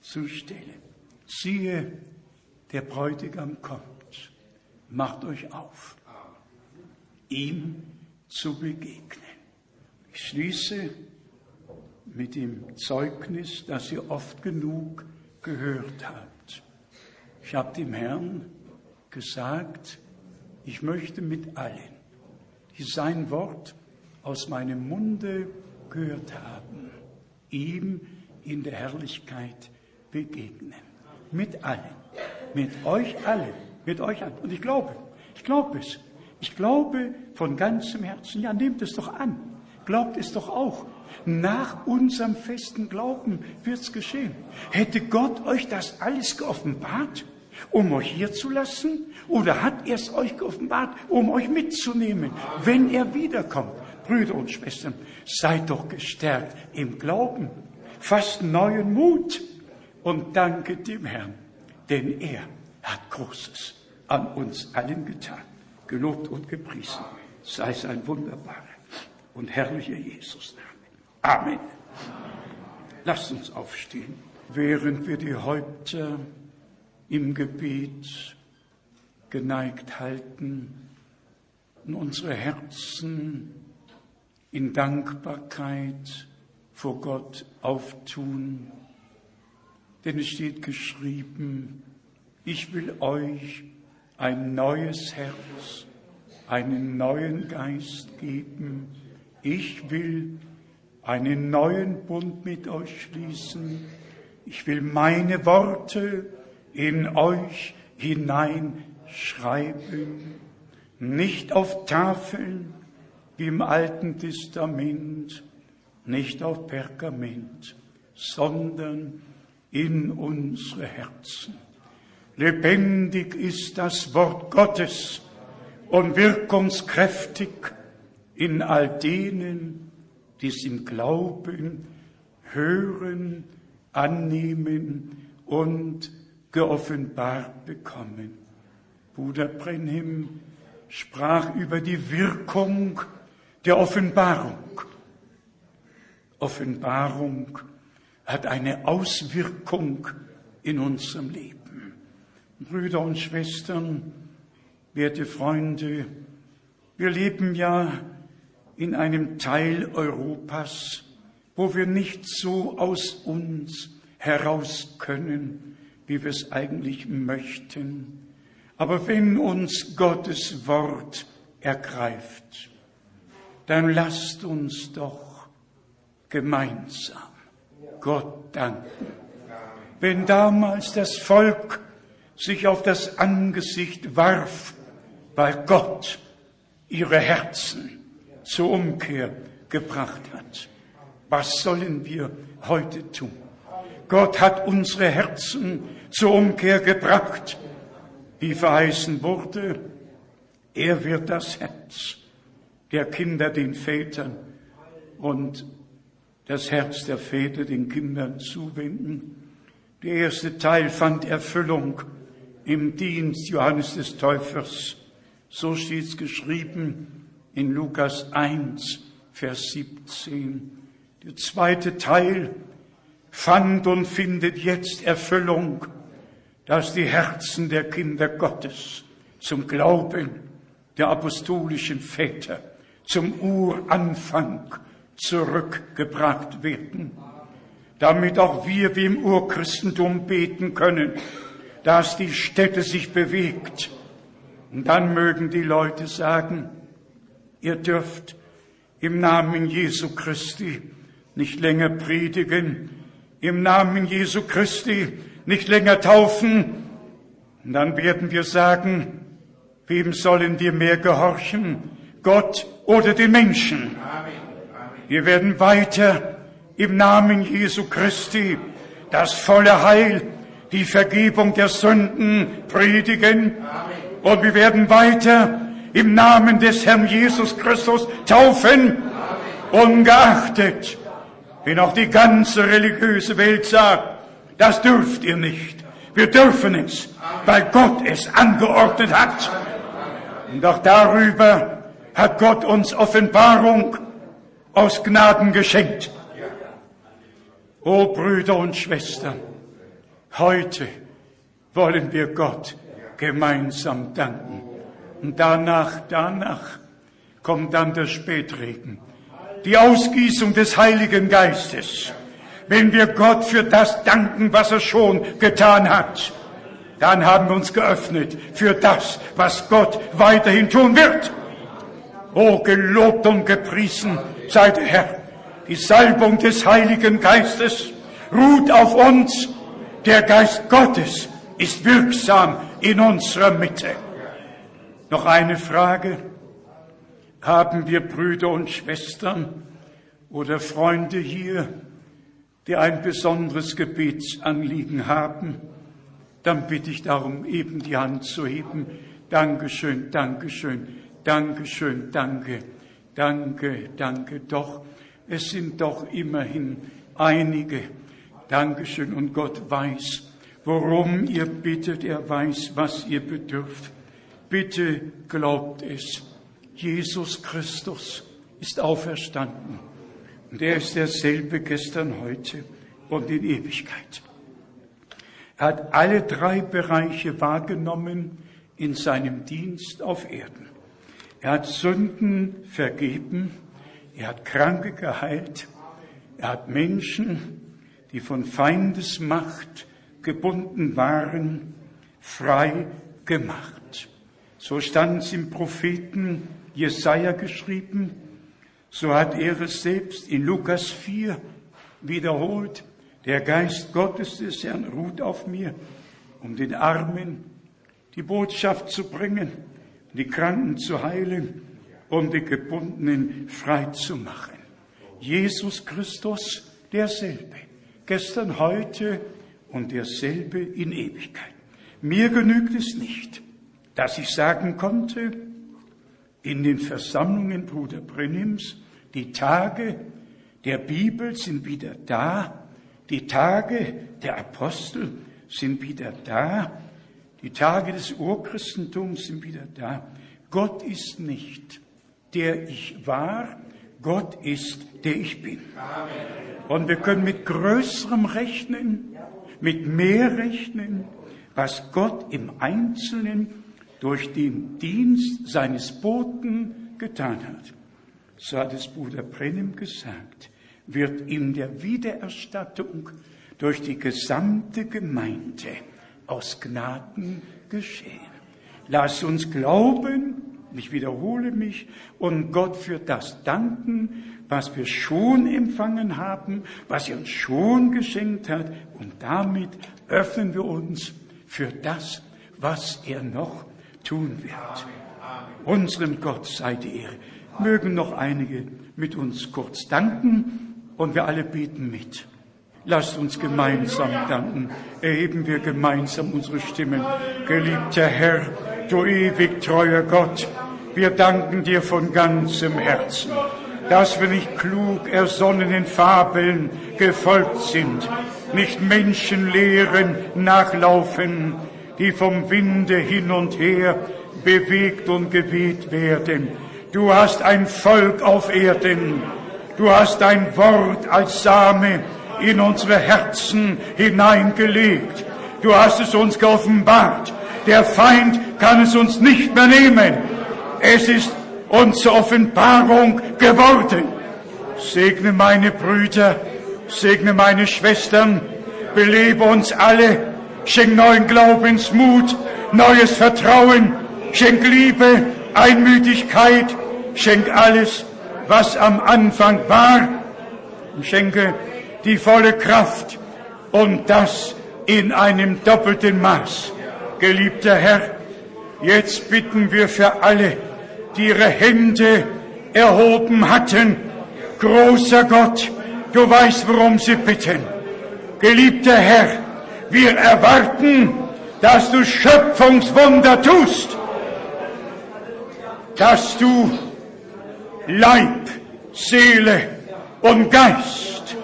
zu 0.01 0.27
stellen. 0.27 0.81
Siehe, 1.25 1.91
der 2.71 2.81
Bräutigam 2.81 3.61
kommt, 3.61 4.31
macht 4.89 5.25
euch 5.25 5.51
auf, 5.53 5.96
ihm 7.29 7.83
zu 8.27 8.59
begegnen. 8.59 9.23
Ich 10.13 10.27
schließe 10.27 10.89
mit 12.05 12.35
dem 12.35 12.75
Zeugnis, 12.77 13.65
das 13.65 13.91
ihr 13.91 14.09
oft 14.09 14.41
genug 14.41 15.05
gehört 15.41 16.07
habt. 16.07 16.63
Ich 17.43 17.55
habe 17.55 17.73
dem 17.73 17.93
Herrn 17.93 18.45
gesagt, 19.09 19.99
ich 20.65 20.81
möchte 20.81 21.21
mit 21.21 21.55
allen, 21.57 21.95
die 22.77 22.83
sein 22.83 23.29
Wort 23.29 23.75
aus 24.23 24.49
meinem 24.49 24.89
Munde 24.89 25.47
gehört 25.89 26.33
haben, 26.33 26.91
ihm 27.49 28.01
in 28.43 28.63
der 28.63 28.73
Herrlichkeit 28.73 29.69
begegnen. 30.11 30.73
Mit 31.31 31.63
allen. 31.63 31.95
Mit 32.53 32.71
euch 32.85 33.15
allen. 33.25 33.53
Mit 33.85 34.01
euch 34.01 34.21
allen. 34.21 34.37
Und 34.41 34.51
ich 34.51 34.61
glaube, 34.61 34.95
ich 35.35 35.43
glaube 35.43 35.79
es. 35.79 35.99
Ich 36.39 36.55
glaube 36.55 37.13
von 37.33 37.57
ganzem 37.57 38.03
Herzen. 38.03 38.41
Ja, 38.41 38.53
nehmt 38.53 38.81
es 38.81 38.93
doch 38.93 39.13
an. 39.13 39.39
Glaubt 39.85 40.17
es 40.17 40.33
doch 40.33 40.49
auch. 40.49 40.85
Nach 41.25 41.87
unserem 41.87 42.35
festen 42.35 42.89
Glauben 42.89 43.39
wird 43.63 43.79
es 43.79 43.93
geschehen. 43.93 44.35
Hätte 44.71 45.01
Gott 45.01 45.45
euch 45.45 45.67
das 45.67 46.01
alles 46.01 46.37
geoffenbart, 46.37 47.25
um 47.71 47.91
euch 47.93 48.11
hier 48.11 48.31
zu 48.31 48.49
lassen? 48.49 49.07
Oder 49.27 49.63
hat 49.63 49.87
er 49.87 49.95
es 49.95 50.13
euch 50.13 50.37
geoffenbart, 50.37 50.95
um 51.09 51.29
euch 51.29 51.49
mitzunehmen, 51.49 52.31
wenn 52.63 52.89
er 52.91 53.13
wiederkommt? 53.13 53.71
Brüder 54.05 54.35
und 54.35 54.51
Schwestern, 54.51 54.93
seid 55.25 55.69
doch 55.69 55.89
gestärkt 55.89 56.55
im 56.73 56.97
Glauben, 56.97 57.49
fasst 57.99 58.41
neuen 58.41 58.93
Mut 58.93 59.41
und 60.03 60.35
danket 60.35 60.87
dem 60.87 61.05
Herrn, 61.05 61.33
denn 61.89 62.21
er 62.21 62.43
hat 62.83 63.09
Großes 63.09 63.75
an 64.07 64.27
uns 64.33 64.73
allen 64.73 65.05
getan. 65.05 65.46
Gelobt 65.87 66.27
und 66.27 66.49
gepriesen 66.49 67.05
sei 67.41 67.71
sein 67.73 68.05
wunderbarer 68.05 68.63
und 69.33 69.47
herrlicher 69.47 69.95
Jesus-Name. 69.95 70.67
Amen. 71.21 71.59
Lasst 73.05 73.31
uns 73.31 73.51
aufstehen, 73.51 74.15
während 74.49 75.07
wir 75.07 75.17
die 75.17 75.35
Häupter 75.35 76.19
im 77.09 77.33
Gebet 77.33 78.35
geneigt 79.29 79.99
halten 79.99 80.89
und 81.85 81.95
unsere 81.95 82.33
Herzen 82.33 83.55
in 84.51 84.73
Dankbarkeit 84.73 86.27
vor 86.73 86.99
Gott 86.99 87.45
auftun. 87.61 88.71
Denn 90.03 90.19
es 90.19 90.27
steht 90.27 90.61
geschrieben, 90.61 91.83
ich 92.43 92.73
will 92.73 92.95
euch 92.99 93.63
ein 94.17 94.55
neues 94.55 95.15
Herz, 95.15 95.85
einen 96.47 96.97
neuen 96.97 97.47
Geist 97.47 98.19
geben. 98.19 98.89
Ich 99.43 99.89
will 99.89 100.39
einen 101.03 101.49
neuen 101.49 102.05
Bund 102.05 102.43
mit 102.43 102.67
euch 102.67 103.03
schließen. 103.03 103.85
Ich 104.45 104.67
will 104.67 104.81
meine 104.81 105.45
Worte 105.45 106.25
in 106.73 107.15
euch 107.15 107.73
hineinschreiben, 107.97 110.35
nicht 110.99 111.53
auf 111.53 111.85
Tafeln 111.85 112.73
wie 113.37 113.47
im 113.47 113.61
Alten 113.61 114.17
Testament, 114.17 115.43
nicht 116.05 116.43
auf 116.43 116.67
Pergament, 116.67 117.77
sondern 118.15 119.21
in 119.71 120.11
unsere 120.11 120.87
Herzen. 120.87 121.66
Lebendig 122.37 123.33
ist 123.33 123.79
das 123.79 124.13
Wort 124.13 124.51
Gottes 124.51 125.21
und 125.89 126.15
wirkungskräftig 126.15 127.49
in 128.35 128.61
all 128.61 128.99
denen, 128.99 129.91
die 130.39 130.49
es 130.49 130.63
im 130.63 130.85
Glauben 130.85 131.87
hören, 132.53 133.43
annehmen 133.91 135.29
und 135.47 136.11
geoffenbart 136.51 137.65
bekommen. 137.65 138.37
Bruder 139.15 139.47
Brenhim 139.47 140.41
sprach 140.89 141.55
über 141.55 141.81
die 141.81 142.11
Wirkung 142.11 143.01
der 143.65 143.79
Offenbarung. 143.79 144.81
Offenbarung 146.37 147.57
hat 148.25 148.45
eine 148.45 148.85
Auswirkung 148.85 150.07
in 150.61 150.77
unserem 150.77 151.31
Leben. 151.31 151.56
Brüder 152.59 153.01
und 153.01 153.17
Schwestern, 153.19 154.13
werte 154.93 155.25
Freunde, 155.25 156.07
wir 156.97 157.11
leben 157.11 157.53
ja 157.53 157.93
in 158.75 158.95
einem 158.95 159.37
Teil 159.37 159.91
Europas, 159.93 161.03
wo 161.55 161.75
wir 161.75 161.85
nicht 161.85 162.27
so 162.27 162.79
aus 162.79 163.13
uns 163.13 163.89
heraus 164.17 164.95
können, 164.97 165.77
wie 166.07 166.23
wir 166.23 166.31
es 166.31 166.51
eigentlich 166.51 167.07
möchten. 167.07 168.27
Aber 168.77 169.07
wenn 169.07 169.37
uns 169.37 169.95
Gottes 169.95 170.65
Wort 170.65 171.27
ergreift, 171.61 172.71
dann 173.67 173.89
lasst 173.89 174.43
uns 174.43 174.93
doch 174.93 175.47
gemeinsam 176.29 177.21
Gott 177.99 178.55
danken. 178.55 179.07
Wenn 179.99 180.25
damals 180.25 180.93
das 180.93 181.17
Volk 181.17 181.81
sich 182.37 182.67
auf 182.67 182.83
das 182.83 183.17
Angesicht 183.17 184.15
warf, 184.15 184.73
weil 185.35 185.63
Gott 185.65 186.19
ihre 186.87 187.19
Herzen 187.19 187.99
zur 188.43 188.69
Umkehr 188.71 189.35
gebracht 189.69 190.21
hat, 190.33 190.69
was 191.29 191.61
sollen 191.61 192.05
wir 192.05 192.31
heute 192.67 193.11
tun? 193.11 193.31
Gott 194.07 194.39
hat 194.39 194.67
unsere 194.67 195.09
Herzen 195.09 195.83
zur 196.11 196.33
Umkehr 196.33 196.79
gebracht, 196.79 197.57
wie 198.39 198.53
verheißen 198.53 199.21
wurde. 199.21 199.79
Er 200.73 201.03
wird 201.03 201.29
das 201.29 201.59
Herz 201.59 202.17
der 202.91 203.05
Kinder 203.05 203.49
den 203.49 203.73
Vätern 203.73 204.37
und 205.17 205.65
das 206.45 206.71
Herz 206.71 207.03
der 207.05 207.17
Väter 207.17 207.65
den 207.65 207.89
Kindern 207.89 208.39
zuwenden. 208.39 209.51
Der 210.03 210.13
erste 210.13 210.57
Teil 210.57 210.89
fand 210.89 211.25
Erfüllung 211.25 212.01
im 212.67 212.97
Dienst 212.97 213.49
Johannes 213.49 213.95
des 213.95 214.17
Täufers. 214.17 214.97
So 215.47 215.75
steht 215.75 216.03
es 216.03 216.17
geschrieben 216.17 217.25
in 217.53 217.71
Lukas 217.71 218.33
1, 218.33 218.99
Vers 219.31 219.71
17. 219.71 220.71
Der 221.23 221.35
zweite 221.37 221.97
Teil 221.97 222.53
fand 223.31 223.87
und 223.87 224.05
findet 224.05 224.57
jetzt 224.57 225.05
Erfüllung, 225.05 225.87
dass 226.65 226.93
die 226.93 227.05
Herzen 227.05 227.69
der 227.69 227.89
Kinder 227.89 228.27
Gottes 228.27 229.05
zum 229.39 229.65
Glauben 229.65 230.29
der 230.97 231.07
apostolischen 231.07 232.01
Väter 232.01 232.59
zum 233.05 233.39
Uranfang 233.39 234.75
zurückgebracht 235.15 236.61
werden. 236.63 237.11
damit 237.99 238.37
auch 238.37 238.67
wir 238.67 238.95
wie 238.95 239.05
im 239.05 239.23
Urchristentum 239.23 240.27
beten 240.27 240.73
können, 240.73 241.13
dass 241.87 242.17
die 242.17 242.33
Stätte 242.33 242.81
sich 242.83 243.13
bewegt. 243.13 243.89
Und 244.73 244.89
dann 244.89 245.13
mögen 245.13 245.49
die 245.49 245.63
Leute 245.63 246.07
sagen, 246.07 246.69
ihr 247.61 247.77
dürft 247.77 248.35
im 248.99 249.21
Namen 249.21 249.67
Jesu 249.67 250.13
Christi 250.13 250.81
nicht 251.35 251.61
länger 251.61 251.87
predigen, 251.87 252.89
im 253.39 253.63
Namen 253.63 254.05
Jesu 254.05 254.41
Christi 254.41 255.13
nicht 255.45 255.69
länger 255.69 256.01
taufen. 256.01 256.89
Und 257.63 257.71
dann 257.71 257.95
werden 257.95 258.31
wir 258.31 258.43
sagen, 258.43 259.21
wem 259.87 260.11
sollen 260.11 260.59
wir 260.59 260.73
mehr 260.73 260.97
gehorchen, 260.97 261.83
Gott 262.21 262.67
oder 262.85 263.13
den 263.13 263.31
Menschen? 263.31 263.95
Wir 265.07 265.25
werden 265.25 265.57
weiter 265.61 266.37
im 266.75 266.97
Namen 266.97 267.43
Jesu 267.43 267.85
Christi 267.85 268.57
das 269.09 269.35
volle 269.35 269.83
Heil, 269.83 270.21
die 270.71 270.85
Vergebung 270.85 271.53
der 271.53 271.69
Sünden 271.69 272.47
predigen. 272.67 273.55
Und 274.23 274.43
wir 274.43 274.53
werden 274.53 274.89
weiter 274.89 275.61
im 275.93 276.13
Namen 276.13 276.59
des 276.59 276.85
Herrn 276.85 277.07
Jesus 277.07 277.57
Christus 277.57 278.07
taufen, 278.25 278.97
ungeachtet, 279.71 280.97
wenn 281.65 281.79
auch 281.79 281.93
die 281.93 282.07
ganze 282.07 282.67
religiöse 282.67 283.37
Welt 283.37 283.65
sagt, 283.65 284.03
das 284.57 284.81
dürft 284.81 285.23
ihr 285.23 285.37
nicht. 285.37 285.83
Wir 286.13 286.27
dürfen 286.27 286.75
es, 286.75 287.09
weil 287.45 287.69
Gott 287.71 288.01
es 288.05 288.33
angeordnet 288.33 289.13
hat. 289.13 289.51
Und 290.51 290.65
auch 290.65 290.79
darüber 290.79 291.83
hat 292.15 292.39
Gott 292.39 292.65
uns 292.65 292.93
Offenbarung 292.93 293.97
aus 294.73 295.03
Gnaden 295.03 295.51
geschenkt. 295.51 296.09
O 297.81 298.07
Brüder 298.07 298.57
und 298.57 298.75
Schwestern, 298.75 299.39
heute 300.37 300.87
wollen 301.73 302.11
wir 302.11 302.27
Gott 302.33 302.75
gemeinsam 303.17 304.13
danken. 304.13 304.61
Und 305.21 305.39
danach, 305.39 306.01
danach 306.09 306.79
kommt 307.41 307.73
dann 307.73 307.93
der 307.93 308.05
Spätregen, 308.05 308.99
die 309.65 309.77
Ausgießung 309.77 310.53
des 310.53 310.77
Heiligen 310.77 311.29
Geistes. 311.29 312.11
Wenn 312.67 312.91
wir 312.91 313.07
Gott 313.07 313.45
für 313.45 313.63
das 313.63 314.03
danken, 314.03 314.51
was 314.51 314.71
er 314.71 314.79
schon 314.79 315.39
getan 315.39 315.89
hat, 315.89 316.31
dann 316.99 317.25
haben 317.25 317.47
wir 317.47 317.55
uns 317.55 317.73
geöffnet 317.73 318.37
für 318.53 318.73
das, 318.73 319.19
was 319.35 319.69
Gott 319.69 319.99
weiterhin 320.13 320.69
tun 320.69 320.95
wird. 320.95 321.31
O 322.33 322.59
gelobt 322.59 323.25
und 323.25 323.45
gepriesen 323.45 324.19
sei 324.49 324.71
der 324.71 324.85
Herr 324.85 325.17
die 325.67 325.75
Salbung 325.75 326.37
des 326.37 326.65
Heiligen 326.65 327.19
Geistes 327.19 327.91
ruht 328.31 328.71
auf 328.71 328.95
uns. 328.95 329.49
Der 330.07 330.21
Geist 330.21 330.69
Gottes 330.69 331.27
ist 331.57 331.83
wirksam 331.83 332.55
in 332.79 333.01
unserer 333.01 333.51
Mitte. 333.51 333.93
Noch 335.09 335.25
eine 335.25 335.57
Frage. 335.57 336.17
Haben 337.41 337.87
wir 337.87 337.99
Brüder 337.99 338.47
und 338.47 338.69
Schwestern 338.69 339.63
oder 340.29 340.61
Freunde 340.61 341.19
hier, 341.19 341.67
die 342.67 342.77
ein 342.77 343.01
besonderes 343.01 343.75
Gebetsanliegen 343.75 345.07
haben? 345.07 345.55
Dann 346.41 346.67
bitte 346.67 346.89
ich 346.89 347.01
darum, 347.01 347.43
eben 347.43 347.79
die 347.79 347.97
Hand 347.97 348.23
zu 348.23 348.47
heben. 348.47 348.85
Dankeschön, 349.29 350.09
Dankeschön, 350.09 350.87
Dankeschön, 351.25 352.13
danke, 352.13 352.59
danke, 353.13 353.89
danke. 353.97 354.39
Doch, 354.39 354.85
es 355.27 355.49
sind 355.49 355.81
doch 355.81 356.09
immerhin 356.13 356.77
einige. 357.15 357.89
Dankeschön. 358.49 359.13
Und 359.13 359.33
Gott 359.33 359.69
weiß, 359.69 360.23
worum 360.65 361.25
ihr 361.25 361.45
bittet. 361.45 362.03
Er 362.03 362.27
weiß, 362.27 362.71
was 362.75 363.07
ihr 363.07 363.19
bedürft. 363.19 363.91
Bitte 364.49 365.11
glaubt 365.27 365.81
es. 365.81 366.23
Jesus 366.75 367.41
Christus 367.41 368.23
ist 368.59 368.79
auferstanden. 368.79 369.79
Und 370.51 370.61
er 370.61 370.77
ist 370.77 370.95
derselbe 370.95 371.59
gestern, 371.59 372.21
heute 372.21 372.63
und 373.09 373.29
in 373.29 373.43
Ewigkeit. 373.43 374.21
Er 375.57 375.67
hat 375.67 375.93
alle 375.93 376.21
drei 376.21 376.61
Bereiche 376.61 377.41
wahrgenommen 377.41 378.37
in 378.77 378.93
seinem 378.93 379.45
Dienst 379.45 380.01
auf 380.01 380.31
Erden. 380.31 380.67
Er 381.41 381.51
hat 381.51 381.65
Sünden 381.65 382.63
vergeben, 382.65 383.51
er 384.15 384.29
hat 384.29 384.45
Kranke 384.45 384.93
geheilt. 384.93 385.67
Er 386.39 386.49
hat 386.49 386.69
Menschen, 386.69 387.61
die 388.11 388.19
von 388.19 388.45
Feindesmacht 388.45 389.87
gebunden 390.21 390.95
waren, 390.95 391.75
frei 392.19 392.87
gemacht. 393.25 394.09
So 394.57 394.79
stand 394.79 395.23
es 395.23 395.33
im 395.33 395.49
Propheten 395.49 396.47
Jesaja 396.73 397.31
geschrieben. 397.31 398.11
So 398.89 399.13
hat 399.13 399.37
er 399.39 399.59
es 399.61 399.81
selbst 399.81 400.27
in 400.29 400.43
Lukas 400.43 400.89
4 400.89 401.39
wiederholt. 402.01 402.83
Der 403.25 403.41
Geist 403.41 403.93
Gottes 403.93 404.37
des 404.37 404.63
Herrn 404.63 404.85
ruht 404.85 405.21
auf 405.21 405.47
mir, 405.47 405.75
um 406.41 406.55
den 406.55 406.73
Armen 406.73 407.43
die 408.15 408.23
Botschaft 408.23 408.89
zu 408.89 409.09
bringen, 409.09 409.51
die 410.13 410.27
Kranken 410.27 410.77
zu 410.77 411.03
heilen 411.03 411.61
um 412.09 412.31
die 412.31 412.43
Gebundenen 412.43 413.49
frei 413.49 413.85
zu 413.85 414.15
machen. 414.15 414.55
Jesus 415.19 415.85
Christus 415.85 416.71
derselbe, 416.91 417.55
gestern, 418.07 418.57
heute 418.57 419.21
und 419.69 419.91
derselbe 419.91 420.59
in 420.59 420.91
Ewigkeit. 420.91 421.53
Mir 422.01 422.29
genügt 422.29 422.73
es 422.73 422.95
nicht, 422.95 423.41
dass 423.93 424.17
ich 424.17 424.29
sagen 424.29 424.77
konnte, 424.77 425.31
in 426.41 426.63
den 426.63 426.79
Versammlungen 426.79 427.65
Bruder 427.65 428.01
Brennims, 428.01 428.77
die 429.13 429.31
Tage 429.31 429.99
der 430.65 430.79
Bibel 430.79 431.35
sind 431.35 431.65
wieder 431.65 431.95
da, 432.05 432.67
die 433.09 433.27
Tage 433.27 433.93
der 434.23 434.39
Apostel 434.39 435.11
sind 435.47 435.81
wieder 435.81 436.13
da, 436.23 436.81
die 437.43 437.51
Tage 437.51 437.91
des 437.93 438.13
Urchristentums 438.13 439.27
sind 439.27 439.43
wieder 439.43 439.67
da. 439.75 440.07
Gott 440.49 440.81
ist 440.81 441.19
nicht 441.19 441.81
der 442.33 442.69
ich 442.69 442.95
war, 443.05 443.59
Gott 444.01 444.43
ist, 444.45 444.85
der 445.03 445.15
ich 445.15 445.41
bin. 445.41 445.61
Und 446.67 446.87
wir 446.87 446.97
können 446.97 447.23
mit 447.23 447.45
größerem 447.45 448.25
rechnen, 448.25 449.15
mit 449.61 449.87
mehr 449.87 450.37
rechnen, 450.37 451.05
was 451.55 451.91
Gott 451.91 452.33
im 452.33 452.51
Einzelnen 452.59 453.63
durch 453.99 454.31
den 454.33 454.77
Dienst 454.77 455.47
seines 455.47 456.01
Boten 456.01 456.95
getan 456.97 457.45
hat. 457.47 457.73
So 458.37 458.57
hat 458.57 458.73
es 458.73 458.87
Bruder 458.87 459.23
Brennim 459.23 459.75
gesagt, 459.75 460.51
wird 460.85 461.21
in 461.21 461.53
der 461.53 461.81
Wiedererstattung 461.81 463.09
durch 463.57 463.81
die 463.81 463.97
gesamte 463.97 464.85
Gemeinde 464.85 465.77
aus 466.27 466.59
Gnaden 466.59 467.41
geschehen. 467.69 468.19
Lass 468.87 469.23
uns 469.23 469.49
glauben, 469.49 470.56
ich 470.75 470.91
wiederhole 470.91 471.51
mich, 471.51 471.87
und 472.19 472.51
Gott 472.51 472.75
für 472.75 472.99
das 472.99 473.43
danken, 473.43 474.23
was 474.49 474.75
wir 474.75 474.85
schon 474.85 475.47
empfangen 475.47 476.17
haben, 476.17 476.63
was 476.87 477.09
er 477.09 477.17
uns 477.17 477.29
schon 477.29 477.91
geschenkt 477.91 478.49
hat, 478.49 478.71
und 478.99 479.13
damit 479.19 479.69
öffnen 480.07 480.53
wir 480.53 480.65
uns 480.65 481.13
für 481.47 481.67
das, 481.67 482.21
was 482.57 483.01
er 483.05 483.23
noch 483.23 483.65
tun 484.03 484.43
wird. 484.43 484.87
Unserem 485.65 486.21
Gott 486.21 486.45
sei 486.45 486.75
die 486.75 487.01
Ehre. 487.01 487.15
Mögen 487.59 487.93
noch 487.93 488.13
einige 488.13 488.65
mit 488.95 489.15
uns 489.15 489.51
kurz 489.51 489.87
danken 489.87 490.93
und 490.95 491.15
wir 491.15 491.25
alle 491.25 491.43
beten 491.43 491.89
mit. 491.89 492.27
Lasst 492.85 493.17
uns 493.17 493.37
gemeinsam 493.37 494.09
danken. 494.29 494.69
Erheben 495.01 495.45
wir 495.45 495.59
gemeinsam 495.59 496.31
unsere 496.31 496.61
Stimmen. 496.61 497.03
Geliebter 497.45 498.07
Herr, 498.07 498.45
du 498.91 499.05
ewig 499.05 499.61
treuer 499.61 500.03
Gott, 500.03 500.47
wir 500.95 501.11
danken 501.11 501.63
dir 501.63 501.81
von 501.81 502.13
ganzem 502.13 502.73
Herzen, 502.73 503.31
dass 503.89 504.19
wir 504.19 504.27
nicht 504.27 504.57
klug 504.57 505.07
ersonnenen 505.11 505.85
Fabeln 505.85 506.69
gefolgt 506.97 507.61
sind, 507.61 508.07
nicht 508.53 508.81
Menschenlehren 508.81 510.15
nachlaufen, 510.35 511.55
die 511.99 512.11
vom 512.11 512.49
Winde 512.49 512.97
hin 512.97 513.31
und 513.31 513.59
her 513.59 513.95
bewegt 514.43 515.09
und 515.09 515.31
geweht 515.31 515.91
werden. 515.91 516.49
Du 516.91 517.13
hast 517.13 517.41
ein 517.41 517.67
Volk 517.67 518.21
auf 518.21 518.53
Erden. 518.53 519.21
Du 519.77 519.91
hast 519.91 520.21
dein 520.21 520.55
Wort 520.57 521.07
als 521.07 521.43
Same 521.43 521.99
in 522.41 522.59
unsere 522.59 522.97
Herzen 522.97 523.77
hineingelegt. 523.95 525.25
Du 525.61 525.75
hast 525.75 525.99
es 525.99 526.15
uns 526.15 526.39
geoffenbart. 526.39 527.33
Der 527.65 527.83
Feind 527.83 528.39
kann 528.59 528.81
es 528.81 528.95
uns 528.95 529.19
nicht 529.19 529.53
mehr 529.55 529.67
nehmen. 529.67 530.17
Es 530.79 531.07
ist 531.07 531.31
uns 531.69 531.99
zur 531.99 532.13
Offenbarung 532.13 533.21
geworden. 533.37 534.03
Segne 534.77 535.33
meine 535.33 535.71
Brüder 535.71 536.35
Segne 536.89 537.33
meine 537.33 537.67
Schwestern, 537.67 538.41
belebe 538.95 539.43
uns 539.43 539.71
alle, 539.71 540.33
schenk 540.65 540.95
neuen 540.95 541.27
Glaubensmut, 541.27 542.35
neues 542.71 543.11
Vertrauen, 543.11 543.93
schenk 544.31 544.65
Liebe, 544.65 545.23
Einmütigkeit, 545.53 546.75
schenk 547.15 547.49
alles, 547.49 548.05
was 548.47 548.77
am 548.77 548.99
Anfang 549.01 549.59
war, 549.67 550.07
schenke 551.01 551.53
die 552.05 552.17
volle 552.17 552.53
Kraft 552.53 553.19
und 553.71 554.09
das 554.09 554.55
in 554.85 555.11
einem 555.11 555.63
doppelten 555.65 556.21
Maß. 556.21 556.71
Geliebter 557.19 557.75
Herr, 557.75 558.16
jetzt 558.81 559.29
bitten 559.29 559.71
wir 559.71 559.87
für 559.89 560.21
alle, 560.21 560.57
die 561.15 561.27
ihre 561.27 561.49
Hände 561.49 562.23
erhoben 562.73 563.49
hatten, 563.49 563.97
großer 564.59 565.23
Gott, 565.23 565.71
du 566.13 566.29
weißt, 566.29 566.67
worum 566.67 566.99
sie 566.99 567.15
bitten. 567.15 567.59
Geliebter 568.39 568.97
Herr, 568.97 569.29
wir 569.89 570.11
erwarten, 570.15 571.13
dass 571.61 571.91
du 571.91 572.05
Schöpfungswunder 572.05 573.41
tust, 573.41 573.89
dass 575.95 576.37
du 576.37 576.77
Leib, 577.87 578.49
Seele 578.93 579.69
und 580.21 580.51
Geist 580.51 581.35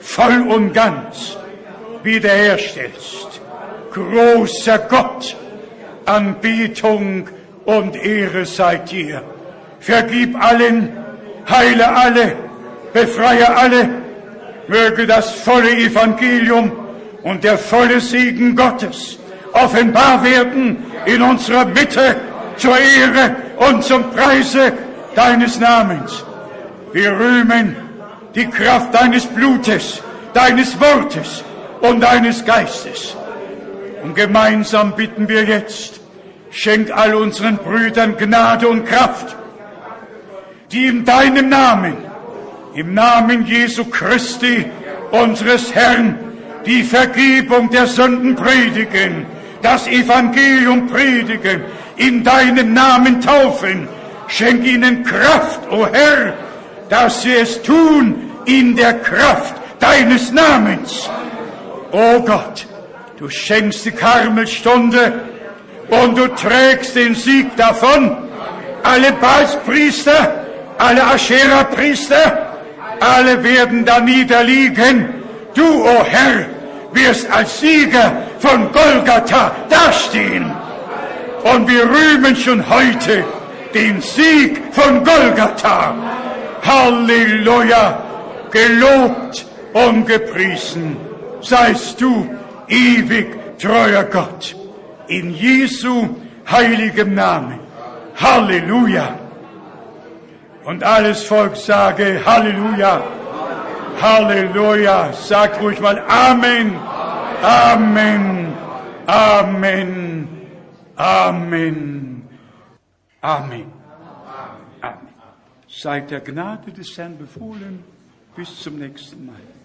voll 0.00 0.40
und 0.48 0.72
ganz 0.72 1.36
wiederherstellst. 2.02 3.40
Großer 3.92 4.78
Gott, 4.80 5.36
Anbetung 6.08 7.28
und 7.64 7.96
Ehre 7.96 8.46
sei 8.46 8.76
dir. 8.76 9.22
Vergib 9.80 10.42
allen, 10.42 10.92
heile 11.48 11.88
alle, 11.94 12.32
befreie 12.92 13.56
alle, 13.56 13.88
möge 14.66 15.06
das 15.06 15.32
volle 15.34 15.70
Evangelium 15.70 16.72
und 17.22 17.44
der 17.44 17.58
volle 17.58 18.00
Segen 18.00 18.56
Gottes 18.56 19.18
offenbar 19.52 20.22
werden 20.24 20.76
in 21.06 21.22
unserer 21.22 21.64
Mitte 21.64 22.16
zur 22.56 22.76
Ehre 22.78 23.36
und 23.56 23.82
zum 23.84 24.10
Preise 24.10 24.72
deines 25.14 25.58
Namens. 25.58 26.24
Wir 26.92 27.12
rühmen 27.12 27.76
die 28.34 28.46
Kraft 28.46 28.94
deines 28.94 29.26
Blutes, 29.26 30.02
deines 30.32 30.78
Wortes 30.80 31.44
und 31.80 32.00
deines 32.00 32.44
Geistes. 32.44 33.16
Und 34.02 34.14
gemeinsam 34.14 34.94
bitten 34.94 35.28
wir 35.28 35.44
jetzt, 35.44 36.00
schenk 36.50 36.90
all 36.90 37.14
unseren 37.14 37.56
Brüdern 37.56 38.16
Gnade 38.16 38.68
und 38.68 38.86
Kraft, 38.86 39.36
die 40.72 40.86
in 40.86 41.04
deinem 41.04 41.48
Namen, 41.48 41.96
im 42.74 42.94
Namen 42.94 43.46
Jesu 43.46 43.84
Christi, 43.84 44.66
unseres 45.10 45.74
Herrn, 45.74 46.18
die 46.66 46.82
Vergebung 46.82 47.70
der 47.70 47.86
Sünden 47.86 48.36
predigen, 48.36 49.26
das 49.62 49.86
Evangelium 49.88 50.86
predigen, 50.86 51.62
in 51.96 52.22
deinem 52.22 52.74
Namen 52.74 53.20
taufen. 53.20 53.88
Schenk 54.28 54.64
ihnen 54.64 55.02
Kraft, 55.04 55.60
o 55.70 55.82
oh 55.82 55.86
Herr, 55.90 56.34
dass 56.88 57.22
sie 57.22 57.34
es 57.34 57.62
tun 57.62 58.30
in 58.44 58.76
der 58.76 58.94
Kraft 59.00 59.54
deines 59.80 60.32
Namens. 60.32 61.08
O 61.90 62.16
oh 62.16 62.20
Gott, 62.20 62.66
du 63.18 63.28
schenkst 63.28 63.84
die 63.84 63.90
Karmelstunde 63.90 65.12
und 65.90 66.16
du 66.16 66.28
trägst 66.28 66.94
den 66.94 67.14
Sieg 67.14 67.56
davon. 67.56 68.16
Alle 68.82 69.12
Balspriester, 69.12 70.46
alle 70.78 71.02
Aschera-Priester, 71.02 72.54
alle 73.00 73.42
werden 73.42 73.84
da 73.84 74.00
niederliegen. 74.00 75.14
Du, 75.54 75.64
o 75.64 75.88
oh 75.88 76.04
Herr, 76.04 76.46
wirst 76.92 77.30
als 77.30 77.60
Sieger 77.60 78.12
von 78.38 78.70
Golgatha 78.72 79.52
dastehen. 79.68 80.50
Und 81.42 81.68
wir 81.68 81.84
rühmen 81.84 82.36
schon 82.36 82.68
heute 82.68 83.24
den 83.74 84.00
Sieg 84.00 84.60
von 84.72 85.04
Golgatha. 85.04 85.94
Halleluja! 86.64 88.04
Gelobt 88.50 89.44
und 89.74 90.06
gepriesen 90.06 90.96
seist 91.40 92.00
du, 92.00 92.26
ewig 92.68 93.58
treuer 93.58 94.04
Gott. 94.04 94.54
In 95.08 95.34
Jesu 95.34 96.08
heiligem 96.50 97.14
Namen. 97.14 97.60
Halleluja! 98.16 99.18
Und 100.64 100.82
alles 100.82 101.24
Volk 101.24 101.56
sage 101.56 102.20
Halleluja! 102.24 103.02
Halleluja! 104.00 105.12
Sagt 105.12 105.60
ruhig 105.60 105.80
mal 105.80 105.98
Amen! 106.08 106.76
Amen! 107.42 108.52
Amen! 109.06 110.28
Amen! 110.96 112.28
Amen! 113.20 113.72
Amen! 114.80 115.08
Seid 115.68 116.10
der 116.10 116.20
Gnade 116.20 116.72
des 116.72 116.96
Herrn 116.98 117.16
befohlen. 117.16 117.84
Bis 118.34 118.60
zum 118.60 118.78
nächsten 118.78 119.26
Mal. 119.26 119.57